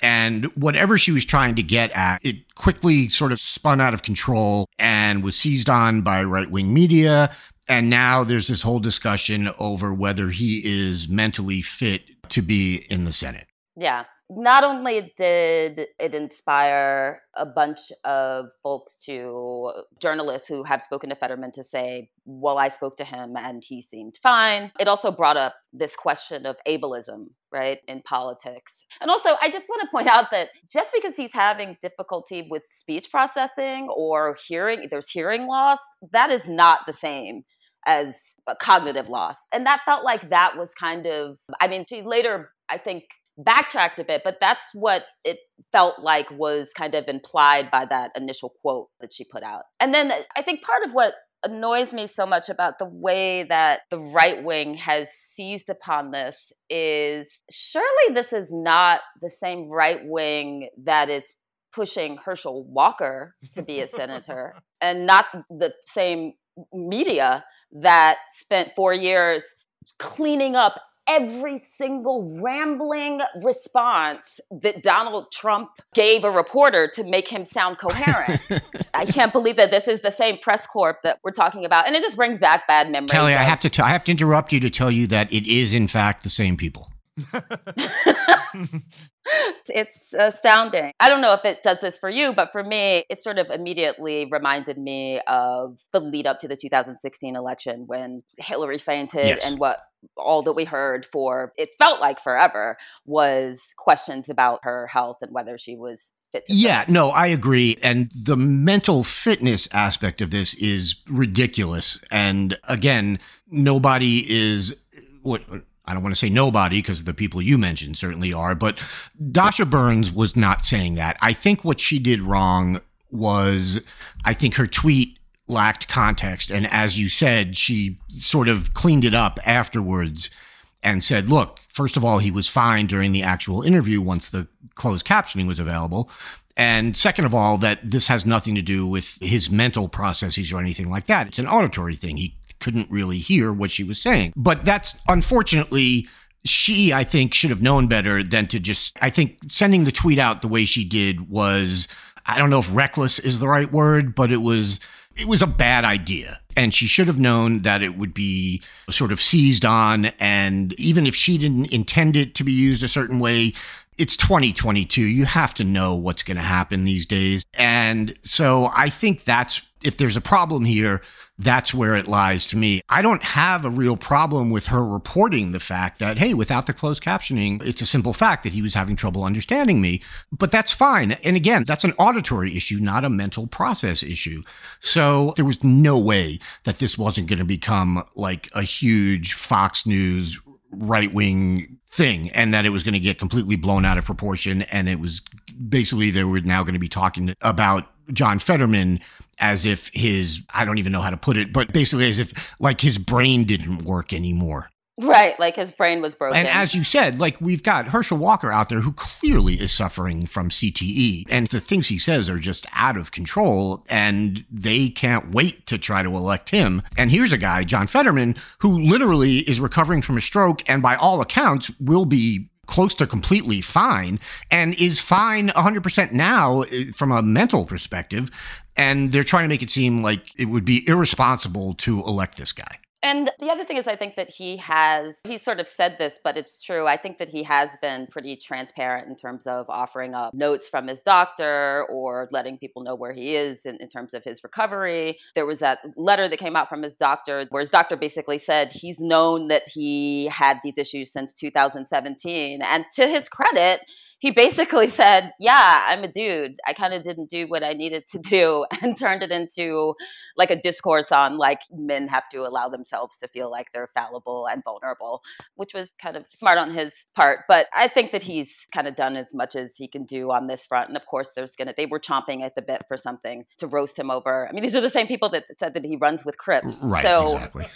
And 0.00 0.44
whatever 0.54 0.96
she 0.96 1.10
was 1.10 1.24
trying 1.24 1.56
to 1.56 1.62
get 1.62 1.90
at, 1.90 2.24
it 2.24 2.54
quickly 2.54 3.08
sort 3.08 3.32
of 3.32 3.40
spun 3.40 3.80
out 3.80 3.94
of 3.94 4.02
control 4.02 4.66
and 4.78 5.24
was 5.24 5.36
seized 5.36 5.68
on 5.68 6.02
by 6.02 6.22
right 6.22 6.50
wing 6.50 6.72
media. 6.72 7.34
And 7.66 7.90
now 7.90 8.22
there's 8.22 8.46
this 8.46 8.62
whole 8.62 8.78
discussion 8.78 9.50
over 9.58 9.92
whether 9.92 10.30
he 10.30 10.62
is 10.64 11.08
mentally 11.08 11.62
fit 11.62 12.02
to 12.30 12.42
be 12.42 12.86
in 12.88 13.04
the 13.04 13.12
Senate. 13.12 13.48
Yeah 13.76 14.04
not 14.30 14.62
only 14.62 15.12
did 15.16 15.86
it 15.98 16.14
inspire 16.14 17.22
a 17.34 17.46
bunch 17.46 17.78
of 18.04 18.46
folks 18.62 19.02
to 19.04 19.72
journalists 20.00 20.46
who 20.46 20.64
have 20.64 20.82
spoken 20.82 21.08
to 21.08 21.16
Fetterman 21.16 21.52
to 21.52 21.64
say, 21.64 22.10
well, 22.26 22.58
I 22.58 22.68
spoke 22.68 22.98
to 22.98 23.04
him 23.04 23.36
and 23.36 23.62
he 23.66 23.80
seemed 23.80 24.18
fine. 24.22 24.70
It 24.78 24.86
also 24.86 25.10
brought 25.10 25.38
up 25.38 25.54
this 25.72 25.96
question 25.96 26.44
of 26.44 26.56
ableism, 26.68 27.28
right, 27.50 27.78
in 27.88 28.02
politics. 28.02 28.84
And 29.00 29.10
also, 29.10 29.30
I 29.40 29.50
just 29.50 29.66
want 29.68 29.80
to 29.80 29.88
point 29.90 30.08
out 30.08 30.30
that 30.30 30.48
just 30.70 30.92
because 30.92 31.16
he's 31.16 31.32
having 31.32 31.78
difficulty 31.80 32.46
with 32.50 32.64
speech 32.68 33.10
processing 33.10 33.88
or 33.90 34.36
hearing, 34.46 34.88
there's 34.90 35.08
hearing 35.08 35.46
loss, 35.46 35.78
that 36.12 36.30
is 36.30 36.42
not 36.46 36.80
the 36.86 36.92
same 36.92 37.44
as 37.86 38.18
a 38.46 38.54
cognitive 38.54 39.08
loss. 39.08 39.36
And 39.54 39.64
that 39.64 39.80
felt 39.86 40.04
like 40.04 40.28
that 40.28 40.58
was 40.58 40.74
kind 40.74 41.06
of, 41.06 41.38
I 41.60 41.68
mean, 41.68 41.84
she 41.88 42.02
later, 42.02 42.50
I 42.68 42.76
think, 42.76 43.04
backtracked 43.38 43.98
a 43.98 44.04
bit, 44.04 44.22
but 44.24 44.38
that's 44.40 44.64
what 44.74 45.04
it 45.24 45.38
felt 45.72 46.00
like 46.00 46.30
was 46.32 46.70
kind 46.76 46.94
of 46.94 47.04
implied 47.06 47.70
by 47.70 47.86
that 47.86 48.10
initial 48.16 48.52
quote 48.60 48.88
that 49.00 49.12
she 49.14 49.24
put 49.24 49.42
out. 49.42 49.62
And 49.80 49.94
then 49.94 50.12
I 50.36 50.42
think 50.42 50.62
part 50.62 50.84
of 50.84 50.92
what 50.92 51.14
annoys 51.44 51.92
me 51.92 52.08
so 52.08 52.26
much 52.26 52.48
about 52.48 52.78
the 52.78 52.88
way 52.90 53.44
that 53.44 53.80
the 53.90 53.98
right 53.98 54.42
wing 54.42 54.74
has 54.74 55.08
seized 55.10 55.70
upon 55.70 56.10
this 56.10 56.52
is 56.68 57.30
surely 57.50 58.12
this 58.12 58.32
is 58.32 58.48
not 58.50 59.00
the 59.22 59.30
same 59.30 59.68
right 59.68 60.00
wing 60.02 60.68
that 60.84 61.08
is 61.08 61.24
pushing 61.72 62.18
Herschel 62.24 62.64
Walker 62.64 63.36
to 63.52 63.62
be 63.62 63.80
a 63.80 63.86
senator 63.86 64.54
and 64.80 65.06
not 65.06 65.26
the 65.48 65.72
same 65.86 66.32
media 66.72 67.44
that 67.70 68.16
spent 68.40 68.70
4 68.74 68.94
years 68.94 69.44
cleaning 70.00 70.56
up 70.56 70.74
every 71.08 71.58
single 71.78 72.38
rambling 72.40 73.20
response 73.42 74.40
that 74.50 74.82
Donald 74.82 75.32
Trump 75.32 75.70
gave 75.94 76.24
a 76.24 76.30
reporter 76.30 76.90
to 76.94 77.04
make 77.04 77.28
him 77.28 77.44
sound 77.44 77.78
coherent. 77.78 78.40
I 78.94 79.06
can't 79.06 79.32
believe 79.32 79.56
that 79.56 79.70
this 79.70 79.88
is 79.88 80.00
the 80.00 80.10
same 80.10 80.38
press 80.38 80.66
corp 80.66 81.02
that 81.02 81.18
we're 81.24 81.32
talking 81.32 81.64
about, 81.64 81.86
and 81.86 81.96
it 81.96 82.02
just 82.02 82.16
brings 82.16 82.38
back 82.38 82.66
bad 82.68 82.90
memories. 82.90 83.12
Kelly, 83.12 83.34
I 83.34 83.44
have 83.44 83.60
to 83.60 83.70
t- 83.70 83.82
I 83.82 83.90
have 83.90 84.04
to 84.04 84.10
interrupt 84.10 84.52
you 84.52 84.60
to 84.60 84.70
tell 84.70 84.90
you 84.90 85.06
that 85.08 85.32
it 85.32 85.46
is 85.46 85.74
in 85.74 85.88
fact 85.88 86.22
the 86.22 86.30
same 86.30 86.56
people. 86.56 86.92
it's 89.68 90.12
astounding. 90.12 90.92
I 91.00 91.08
don't 91.08 91.20
know 91.20 91.32
if 91.32 91.44
it 91.44 91.62
does 91.62 91.80
this 91.80 91.98
for 91.98 92.10
you, 92.10 92.32
but 92.32 92.52
for 92.52 92.62
me, 92.62 93.04
it 93.08 93.22
sort 93.22 93.38
of 93.38 93.50
immediately 93.50 94.26
reminded 94.30 94.78
me 94.78 95.20
of 95.26 95.80
the 95.92 96.00
lead 96.00 96.26
up 96.26 96.40
to 96.40 96.48
the 96.48 96.56
2016 96.56 97.36
election 97.36 97.84
when 97.86 98.22
Hillary 98.38 98.78
fainted 98.78 99.26
yes. 99.26 99.44
and 99.44 99.58
what 99.58 99.80
all 100.16 100.42
that 100.42 100.52
we 100.52 100.64
heard 100.64 101.06
for 101.12 101.52
it 101.56 101.70
felt 101.76 102.00
like 102.00 102.22
forever 102.22 102.76
was 103.04 103.60
questions 103.76 104.28
about 104.28 104.60
her 104.62 104.86
health 104.86 105.16
and 105.22 105.32
whether 105.32 105.58
she 105.58 105.74
was 105.74 106.12
fit 106.32 106.46
to 106.46 106.54
yeah, 106.54 106.84
no, 106.88 107.10
I 107.10 107.26
agree. 107.28 107.78
And 107.82 108.10
the 108.14 108.36
mental 108.36 109.02
fitness 109.04 109.68
aspect 109.72 110.20
of 110.20 110.30
this 110.30 110.54
is 110.54 110.96
ridiculous. 111.08 111.98
And 112.10 112.58
again, 112.64 113.18
nobody 113.48 114.24
is 114.28 114.76
what 115.22 115.42
I 115.88 115.94
don't 115.94 116.02
want 116.02 116.14
to 116.14 116.18
say 116.18 116.28
nobody 116.28 116.78
because 116.78 117.04
the 117.04 117.14
people 117.14 117.40
you 117.40 117.56
mentioned 117.56 117.96
certainly 117.96 118.32
are, 118.32 118.54
but 118.54 118.78
Dasha 119.32 119.64
Burns 119.64 120.12
was 120.12 120.36
not 120.36 120.64
saying 120.64 120.94
that. 120.96 121.16
I 121.22 121.32
think 121.32 121.64
what 121.64 121.80
she 121.80 121.98
did 121.98 122.20
wrong 122.20 122.80
was 123.10 123.80
I 124.24 124.34
think 124.34 124.56
her 124.56 124.66
tweet 124.66 125.18
lacked 125.48 125.88
context. 125.88 126.50
And 126.50 126.66
as 126.70 126.98
you 126.98 127.08
said, 127.08 127.56
she 127.56 127.98
sort 128.08 128.48
of 128.48 128.74
cleaned 128.74 129.04
it 129.04 129.14
up 129.14 129.40
afterwards 129.44 130.28
and 130.82 131.02
said, 131.02 131.30
look, 131.30 131.60
first 131.70 131.96
of 131.96 132.04
all, 132.04 132.18
he 132.18 132.30
was 132.30 132.48
fine 132.48 132.86
during 132.86 133.12
the 133.12 133.22
actual 133.22 133.62
interview 133.62 134.02
once 134.02 134.28
the 134.28 134.46
closed 134.74 135.06
captioning 135.06 135.48
was 135.48 135.58
available. 135.58 136.10
And 136.54 136.96
second 136.96 137.24
of 137.24 137.34
all, 137.34 137.56
that 137.58 137.90
this 137.90 138.08
has 138.08 138.26
nothing 138.26 138.54
to 138.56 138.62
do 138.62 138.86
with 138.86 139.16
his 139.22 139.48
mental 139.48 139.88
processes 139.88 140.52
or 140.52 140.60
anything 140.60 140.90
like 140.90 141.06
that. 141.06 141.28
It's 141.28 141.38
an 141.38 141.48
auditory 141.48 141.96
thing. 141.96 142.18
He 142.18 142.34
couldn't 142.60 142.90
really 142.90 143.18
hear 143.18 143.52
what 143.52 143.70
she 143.70 143.84
was 143.84 144.00
saying. 144.00 144.32
But 144.36 144.64
that's 144.64 144.96
unfortunately 145.08 146.08
she, 146.44 146.92
I 146.92 147.04
think, 147.04 147.34
should 147.34 147.50
have 147.50 147.62
known 147.62 147.88
better 147.88 148.22
than 148.22 148.46
to 148.48 148.60
just, 148.60 148.96
I 149.02 149.10
think 149.10 149.38
sending 149.48 149.84
the 149.84 149.92
tweet 149.92 150.18
out 150.18 150.42
the 150.42 150.48
way 150.48 150.64
she 150.64 150.84
did 150.84 151.28
was, 151.28 151.88
I 152.26 152.38
don't 152.38 152.50
know 152.50 152.60
if 152.60 152.74
reckless 152.74 153.18
is 153.18 153.40
the 153.40 153.48
right 153.48 153.70
word, 153.70 154.14
but 154.14 154.32
it 154.32 154.38
was, 154.38 154.80
it 155.16 155.26
was 155.26 155.42
a 155.42 155.46
bad 155.46 155.84
idea. 155.84 156.40
And 156.56 156.74
she 156.74 156.86
should 156.86 157.06
have 157.06 157.20
known 157.20 157.62
that 157.62 157.82
it 157.82 157.96
would 157.96 158.14
be 158.14 158.62
sort 158.90 159.12
of 159.12 159.20
seized 159.20 159.64
on. 159.64 160.06
And 160.18 160.72
even 160.78 161.06
if 161.06 161.14
she 161.14 161.38
didn't 161.38 161.72
intend 161.72 162.16
it 162.16 162.34
to 162.36 162.44
be 162.44 162.52
used 162.52 162.82
a 162.82 162.88
certain 162.88 163.18
way, 163.20 163.52
it's 163.98 164.16
2022. 164.16 165.02
You 165.02 165.24
have 165.26 165.52
to 165.54 165.64
know 165.64 165.94
what's 165.94 166.22
going 166.22 166.36
to 166.36 166.42
happen 166.42 166.84
these 166.84 167.04
days. 167.04 167.44
And 167.54 168.16
so 168.22 168.70
I 168.72 168.88
think 168.90 169.24
that's, 169.24 169.62
if 169.82 169.96
there's 169.96 170.16
a 170.16 170.20
problem 170.20 170.64
here, 170.64 171.02
that's 171.38 171.72
where 171.72 171.96
it 171.96 172.08
lies 172.08 172.46
to 172.48 172.56
me. 172.56 172.80
I 172.88 173.02
don't 173.02 173.22
have 173.22 173.64
a 173.64 173.70
real 173.70 173.96
problem 173.96 174.50
with 174.50 174.66
her 174.66 174.84
reporting 174.84 175.52
the 175.52 175.60
fact 175.60 175.98
that, 175.98 176.18
hey, 176.18 176.34
without 176.34 176.66
the 176.66 176.72
closed 176.72 177.02
captioning, 177.02 177.62
it's 177.64 177.80
a 177.80 177.86
simple 177.86 178.12
fact 178.12 178.42
that 178.44 178.52
he 178.52 178.62
was 178.62 178.74
having 178.74 178.96
trouble 178.96 179.24
understanding 179.24 179.80
me. 179.80 180.02
But 180.32 180.50
that's 180.50 180.72
fine. 180.72 181.12
And 181.12 181.36
again, 181.36 181.64
that's 181.64 181.84
an 181.84 181.94
auditory 181.98 182.56
issue, 182.56 182.78
not 182.78 183.04
a 183.04 183.10
mental 183.10 183.46
process 183.46 184.02
issue. 184.02 184.42
So 184.80 185.32
there 185.36 185.44
was 185.44 185.62
no 185.62 185.98
way 185.98 186.38
that 186.64 186.78
this 186.78 186.98
wasn't 186.98 187.28
going 187.28 187.38
to 187.38 187.44
become 187.44 188.04
like 188.16 188.48
a 188.54 188.62
huge 188.62 189.34
Fox 189.34 189.86
News 189.86 190.40
right 190.70 191.12
wing 191.12 191.77
thing 191.90 192.30
and 192.30 192.52
that 192.52 192.66
it 192.66 192.70
was 192.70 192.82
going 192.82 192.94
to 192.94 193.00
get 193.00 193.18
completely 193.18 193.56
blown 193.56 193.84
out 193.84 193.98
of 193.98 194.04
proportion. 194.04 194.62
And 194.62 194.88
it 194.88 195.00
was 195.00 195.22
basically 195.68 196.10
they 196.10 196.24
were 196.24 196.40
now 196.40 196.62
going 196.62 196.74
to 196.74 196.78
be 196.78 196.88
talking 196.88 197.34
about 197.42 197.90
John 198.12 198.38
Fetterman 198.38 199.00
as 199.38 199.64
if 199.64 199.90
his, 199.94 200.40
I 200.50 200.64
don't 200.64 200.78
even 200.78 200.92
know 200.92 201.02
how 201.02 201.10
to 201.10 201.16
put 201.16 201.36
it, 201.36 201.52
but 201.52 201.72
basically 201.72 202.08
as 202.08 202.18
if 202.18 202.54
like 202.60 202.80
his 202.80 202.98
brain 202.98 203.44
didn't 203.44 203.82
work 203.82 204.12
anymore. 204.12 204.70
Right, 205.00 205.38
like 205.38 205.54
his 205.54 205.70
brain 205.70 206.02
was 206.02 206.16
broken. 206.16 206.36
And 206.36 206.48
as 206.48 206.74
you 206.74 206.82
said, 206.82 207.20
like 207.20 207.40
we've 207.40 207.62
got 207.62 207.86
Herschel 207.86 208.18
Walker 208.18 208.50
out 208.50 208.68
there 208.68 208.80
who 208.80 208.92
clearly 208.92 209.60
is 209.60 209.72
suffering 209.72 210.26
from 210.26 210.48
CTE, 210.48 211.26
and 211.28 211.46
the 211.48 211.60
things 211.60 211.86
he 211.86 211.98
says 211.98 212.28
are 212.28 212.38
just 212.38 212.66
out 212.72 212.96
of 212.96 213.12
control, 213.12 213.84
and 213.88 214.44
they 214.50 214.88
can't 214.88 215.32
wait 215.32 215.68
to 215.68 215.78
try 215.78 216.02
to 216.02 216.08
elect 216.08 216.50
him. 216.50 216.82
And 216.96 217.12
here's 217.12 217.32
a 217.32 217.38
guy, 217.38 217.62
John 217.62 217.86
Fetterman, 217.86 218.34
who 218.58 218.80
literally 218.80 219.38
is 219.38 219.60
recovering 219.60 220.02
from 220.02 220.16
a 220.16 220.20
stroke, 220.20 220.68
and 220.68 220.82
by 220.82 220.96
all 220.96 221.20
accounts 221.20 221.70
will 221.78 222.04
be 222.04 222.48
close 222.66 222.92
to 222.94 223.06
completely 223.06 223.60
fine 223.60 224.18
and 224.50 224.74
is 224.74 225.00
fine 225.00 225.48
100% 225.50 226.12
now 226.12 226.62
eh, 226.62 226.90
from 226.92 227.12
a 227.12 227.22
mental 227.22 227.64
perspective. 227.64 228.30
And 228.76 229.12
they're 229.12 229.24
trying 229.24 229.44
to 229.44 229.48
make 229.48 229.62
it 229.62 229.70
seem 229.70 229.98
like 229.98 230.32
it 230.36 230.46
would 230.46 230.64
be 230.64 230.86
irresponsible 230.88 231.74
to 231.74 232.00
elect 232.04 232.36
this 232.36 232.52
guy. 232.52 232.78
And 233.02 233.30
the 233.38 233.46
other 233.46 233.62
thing 233.62 233.76
is, 233.76 233.86
I 233.86 233.94
think 233.94 234.16
that 234.16 234.28
he 234.28 234.56
has, 234.56 235.14
he 235.22 235.38
sort 235.38 235.60
of 235.60 235.68
said 235.68 235.96
this, 235.98 236.18
but 236.22 236.36
it's 236.36 236.60
true. 236.60 236.88
I 236.88 236.96
think 236.96 237.18
that 237.18 237.28
he 237.28 237.44
has 237.44 237.70
been 237.80 238.08
pretty 238.08 238.34
transparent 238.34 239.06
in 239.06 239.14
terms 239.14 239.46
of 239.46 239.70
offering 239.70 240.14
up 240.14 240.34
notes 240.34 240.68
from 240.68 240.88
his 240.88 240.98
doctor 241.06 241.86
or 241.90 242.28
letting 242.32 242.58
people 242.58 242.82
know 242.82 242.96
where 242.96 243.12
he 243.12 243.36
is 243.36 243.60
in, 243.64 243.76
in, 243.76 243.88
terms 243.88 244.14
of 244.14 244.24
his 244.24 244.42
recovery. 244.42 245.18
There 245.36 245.46
was 245.46 245.60
that 245.60 245.78
letter 245.96 246.28
that 246.28 246.38
came 246.38 246.56
out 246.56 246.68
from 246.68 246.82
his 246.82 246.94
doctor 246.94 247.46
where 247.50 247.60
his 247.60 247.70
doctor 247.70 247.96
basically 247.96 248.38
said 248.38 248.72
he's 248.72 248.98
known 248.98 249.46
that 249.46 249.68
he 249.68 250.26
had 250.26 250.58
these 250.64 250.76
issues 250.76 251.12
since 251.12 251.32
2017. 251.32 252.60
And 252.62 252.84
to 252.96 253.06
his 253.06 253.28
credit, 253.28 253.80
he 254.18 254.30
basically 254.30 254.90
said, 255.02 255.32
Yeah, 255.38 255.86
I'm 255.88 256.04
a 256.04 256.08
dude. 256.08 256.56
I 256.66 256.72
kind 256.72 256.94
of 256.94 257.02
didn't 257.02 257.30
do 257.30 257.46
what 257.46 257.62
I 257.62 257.72
needed 257.72 258.04
to 258.08 258.18
do 258.18 258.66
and 258.82 258.96
turned 258.96 259.22
it 259.22 259.30
into 259.30 259.94
like 260.36 260.50
a 260.50 260.60
discourse 260.60 261.12
on 261.12 261.38
like 261.38 261.60
men 261.72 262.08
have 262.08 262.28
to 262.30 262.38
allow 262.38 262.68
themselves 262.68 263.16
to 263.18 263.28
feel 263.28 263.50
like 263.50 263.68
they're 263.72 263.90
fallible 263.94 264.46
and 264.46 264.62
vulnerable, 264.64 265.22
which 265.56 265.74
was 265.74 265.90
kind 266.00 266.16
of 266.16 266.24
smart 266.36 266.58
on 266.58 266.72
his 266.72 266.92
part. 267.14 267.40
But 267.48 267.66
I 267.74 267.88
think 267.88 268.12
that 268.12 268.22
he's 268.22 268.50
kind 268.72 268.86
of 268.86 268.96
done 268.96 269.16
as 269.16 269.32
much 269.32 269.56
as 269.56 269.72
he 269.76 269.88
can 269.88 270.04
do 270.04 270.30
on 270.30 270.46
this 270.46 270.66
front. 270.66 270.88
And 270.88 270.96
of 270.96 271.06
course, 271.06 271.30
there's 271.34 271.54
going 271.56 271.68
to, 271.68 271.74
they 271.76 271.86
were 271.86 272.00
chomping 272.00 272.42
at 272.42 272.54
the 272.54 272.62
bit 272.62 272.82
for 272.88 272.96
something 272.96 273.44
to 273.58 273.66
roast 273.66 273.98
him 273.98 274.10
over. 274.10 274.48
I 274.48 274.52
mean, 274.52 274.62
these 274.62 274.74
are 274.74 274.80
the 274.80 274.90
same 274.90 275.06
people 275.06 275.28
that 275.30 275.44
said 275.58 275.74
that 275.74 275.84
he 275.84 275.96
runs 275.96 276.24
with 276.24 276.38
Crips. 276.38 276.76
Right. 276.82 277.02
So 277.02 277.36
exactly. 277.36 277.66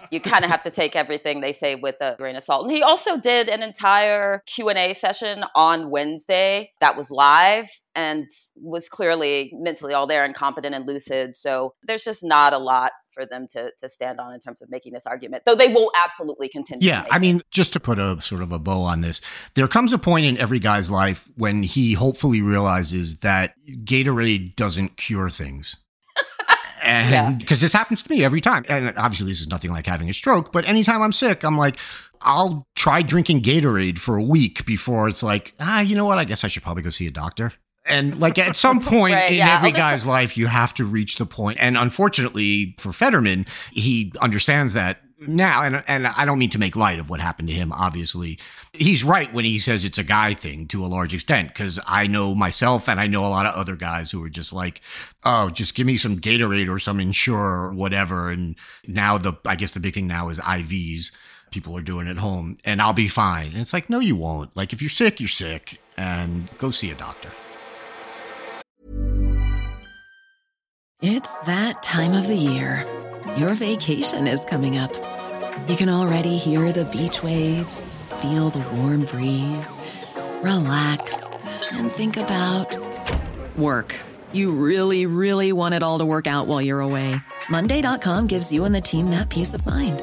you 0.10 0.20
kind 0.20 0.44
of 0.44 0.50
have 0.50 0.62
to 0.62 0.70
take 0.70 0.96
everything 0.96 1.40
they 1.40 1.52
say 1.52 1.74
with 1.74 1.96
a 2.00 2.16
grain 2.18 2.36
of 2.36 2.44
salt. 2.44 2.64
And 2.64 2.74
he 2.74 2.82
also 2.82 3.18
did 3.18 3.48
an 3.48 3.62
entire 3.62 4.42
Q&A 4.46 4.94
session 4.94 5.44
on 5.54 5.89
Wednesday 5.90 6.72
that 6.80 6.96
was 6.96 7.10
live 7.10 7.68
and 7.94 8.26
was 8.56 8.88
clearly 8.88 9.52
mentally 9.54 9.92
all 9.94 10.06
there 10.06 10.24
and 10.24 10.34
competent 10.34 10.74
and 10.74 10.86
lucid. 10.86 11.36
So 11.36 11.74
there's 11.82 12.04
just 12.04 12.22
not 12.22 12.52
a 12.52 12.58
lot 12.58 12.92
for 13.12 13.26
them 13.26 13.46
to 13.52 13.70
to 13.80 13.88
stand 13.88 14.20
on 14.20 14.32
in 14.32 14.40
terms 14.40 14.62
of 14.62 14.70
making 14.70 14.92
this 14.92 15.06
argument, 15.06 15.42
though 15.46 15.54
they 15.54 15.68
will 15.68 15.90
absolutely 15.96 16.48
continue. 16.48 16.86
Yeah, 16.86 17.04
I 17.10 17.18
mean, 17.18 17.42
just 17.50 17.72
to 17.74 17.80
put 17.80 17.98
a 17.98 18.20
sort 18.20 18.42
of 18.42 18.52
a 18.52 18.58
bow 18.58 18.82
on 18.82 19.00
this, 19.00 19.20
there 19.54 19.68
comes 19.68 19.92
a 19.92 19.98
point 19.98 20.26
in 20.26 20.38
every 20.38 20.58
guy's 20.58 20.90
life 20.90 21.28
when 21.36 21.62
he 21.62 21.94
hopefully 21.94 22.40
realizes 22.40 23.18
that 23.18 23.54
Gatorade 23.84 24.56
doesn't 24.56 24.96
cure 24.96 25.30
things. 25.30 25.76
and 26.82 27.38
because 27.38 27.58
yeah. 27.58 27.66
this 27.66 27.72
happens 27.72 28.02
to 28.02 28.10
me 28.10 28.24
every 28.24 28.40
time 28.40 28.64
and 28.68 28.96
obviously 28.96 29.26
this 29.26 29.40
is 29.40 29.48
nothing 29.48 29.70
like 29.70 29.86
having 29.86 30.08
a 30.08 30.14
stroke 30.14 30.50
but 30.50 30.66
anytime 30.66 31.02
i'm 31.02 31.12
sick 31.12 31.44
i'm 31.44 31.58
like 31.58 31.78
i'll 32.22 32.66
try 32.74 33.02
drinking 33.02 33.42
gatorade 33.42 33.98
for 33.98 34.16
a 34.16 34.22
week 34.22 34.64
before 34.66 35.08
it's 35.08 35.22
like 35.22 35.54
ah 35.60 35.80
you 35.80 35.94
know 35.94 36.04
what? 36.04 36.18
I 36.18 36.24
guess 36.24 36.44
i 36.44 36.48
should 36.48 36.62
probably 36.62 36.82
go 36.82 36.90
see 36.90 37.06
a 37.06 37.10
doctor. 37.10 37.52
And 37.86 38.20
like 38.20 38.38
at 38.38 38.56
some 38.56 38.80
point 38.94 39.14
right, 39.14 39.32
in 39.32 39.38
yeah, 39.38 39.56
every 39.56 39.72
guy's 39.72 40.06
life 40.06 40.36
you 40.36 40.46
have 40.46 40.74
to 40.74 40.84
reach 40.84 41.16
the 41.16 41.26
point 41.26 41.58
and 41.60 41.76
unfortunately 41.76 42.74
for 42.78 42.92
fetterman 42.92 43.46
he 43.72 44.12
understands 44.20 44.74
that 44.74 45.00
now 45.26 45.62
and 45.62 45.82
and 45.86 46.06
I 46.06 46.24
don't 46.24 46.38
mean 46.38 46.50
to 46.50 46.58
make 46.58 46.76
light 46.76 46.98
of 46.98 47.10
what 47.10 47.20
happened 47.20 47.48
to 47.48 47.54
him 47.54 47.72
obviously. 47.72 48.38
He's 48.72 49.04
right 49.04 49.32
when 49.32 49.44
he 49.44 49.58
says 49.58 49.84
it's 49.84 49.98
a 49.98 50.04
guy 50.04 50.34
thing 50.34 50.66
to 50.68 50.84
a 50.84 50.88
large 50.88 51.12
extent 51.12 51.54
cuz 51.54 51.78
I 51.86 52.06
know 52.06 52.34
myself 52.34 52.88
and 52.88 53.00
I 53.00 53.06
know 53.06 53.24
a 53.24 53.28
lot 53.28 53.46
of 53.46 53.54
other 53.54 53.76
guys 53.76 54.10
who 54.10 54.22
are 54.24 54.30
just 54.30 54.52
like 54.52 54.80
oh 55.24 55.50
just 55.50 55.74
give 55.74 55.86
me 55.86 55.96
some 55.96 56.20
Gatorade 56.20 56.70
or 56.70 56.78
some 56.78 57.00
Ensure 57.00 57.36
or 57.36 57.74
whatever. 57.74 58.30
And 58.30 58.56
now 58.86 59.18
the 59.18 59.34
I 59.44 59.56
guess 59.56 59.72
the 59.72 59.80
big 59.80 59.94
thing 59.94 60.06
now 60.06 60.28
is 60.28 60.38
IVs 60.40 61.10
people 61.50 61.76
are 61.76 61.82
doing 61.82 62.08
at 62.08 62.16
home 62.16 62.58
and 62.64 62.80
I'll 62.80 62.92
be 62.92 63.08
fine 63.08 63.52
and 63.52 63.60
it's 63.60 63.72
like 63.72 63.90
no 63.90 63.98
you 64.00 64.16
won't 64.16 64.56
like 64.56 64.72
if 64.72 64.80
you're 64.82 64.90
sick 64.90 65.20
you're 65.20 65.28
sick 65.28 65.80
and 65.96 66.48
go 66.58 66.70
see 66.70 66.90
a 66.90 66.94
doctor 66.94 67.30
It's 71.02 71.40
that 71.44 71.82
time 71.82 72.12
of 72.12 72.26
the 72.26 72.36
year 72.36 72.86
your 73.36 73.54
vacation 73.54 74.26
is 74.26 74.44
coming 74.44 74.76
up. 74.76 74.92
You 75.68 75.76
can 75.76 75.88
already 75.88 76.36
hear 76.36 76.72
the 76.72 76.84
beach 76.86 77.22
waves, 77.22 77.96
feel 78.20 78.50
the 78.50 78.64
warm 78.76 79.04
breeze, 79.04 79.78
relax, 80.42 81.46
and 81.72 81.90
think 81.90 82.16
about 82.16 82.76
work. 83.56 83.98
You 84.32 84.52
really, 84.52 85.06
really 85.06 85.52
want 85.52 85.74
it 85.74 85.82
all 85.82 85.98
to 86.00 86.04
work 86.04 86.26
out 86.26 86.46
while 86.46 86.60
you're 86.60 86.80
away. 86.80 87.16
Monday.com 87.48 88.26
gives 88.26 88.52
you 88.52 88.64
and 88.64 88.74
the 88.74 88.80
team 88.80 89.10
that 89.10 89.28
peace 89.30 89.54
of 89.54 89.64
mind. 89.66 90.02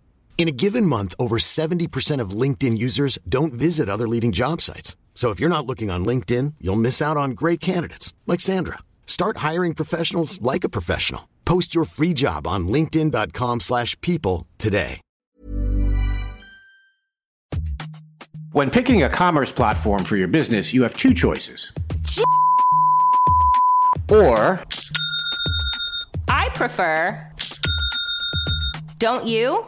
In 0.41 0.47
a 0.47 0.51
given 0.51 0.87
month, 0.87 1.13
over 1.19 1.37
70% 1.37 2.19
of 2.19 2.31
LinkedIn 2.31 2.75
users 2.75 3.19
don't 3.29 3.53
visit 3.53 3.87
other 3.87 4.07
leading 4.07 4.31
job 4.31 4.59
sites. 4.59 4.95
So 5.13 5.29
if 5.29 5.39
you're 5.39 5.55
not 5.55 5.67
looking 5.67 5.91
on 5.91 6.03
LinkedIn, 6.03 6.55
you'll 6.59 6.87
miss 6.87 6.99
out 6.99 7.15
on 7.15 7.35
great 7.41 7.59
candidates 7.59 8.11
like 8.25 8.41
Sandra. 8.41 8.79
Start 9.05 9.37
hiring 9.37 9.75
professionals 9.75 10.41
like 10.41 10.63
a 10.63 10.69
professional. 10.77 11.29
Post 11.45 11.75
your 11.75 11.85
free 11.85 12.15
job 12.15 12.47
on 12.47 12.67
linkedin.com/people 12.67 14.47
today. 14.57 14.99
When 18.51 18.71
picking 18.71 19.03
a 19.03 19.09
commerce 19.09 19.51
platform 19.51 20.03
for 20.03 20.15
your 20.15 20.27
business, 20.27 20.73
you 20.73 20.81
have 20.81 20.95
two 20.95 21.13
choices. 21.13 21.71
Or 24.09 24.59
I 26.27 26.49
prefer 26.55 27.27
Don't 28.97 29.27
you? 29.27 29.67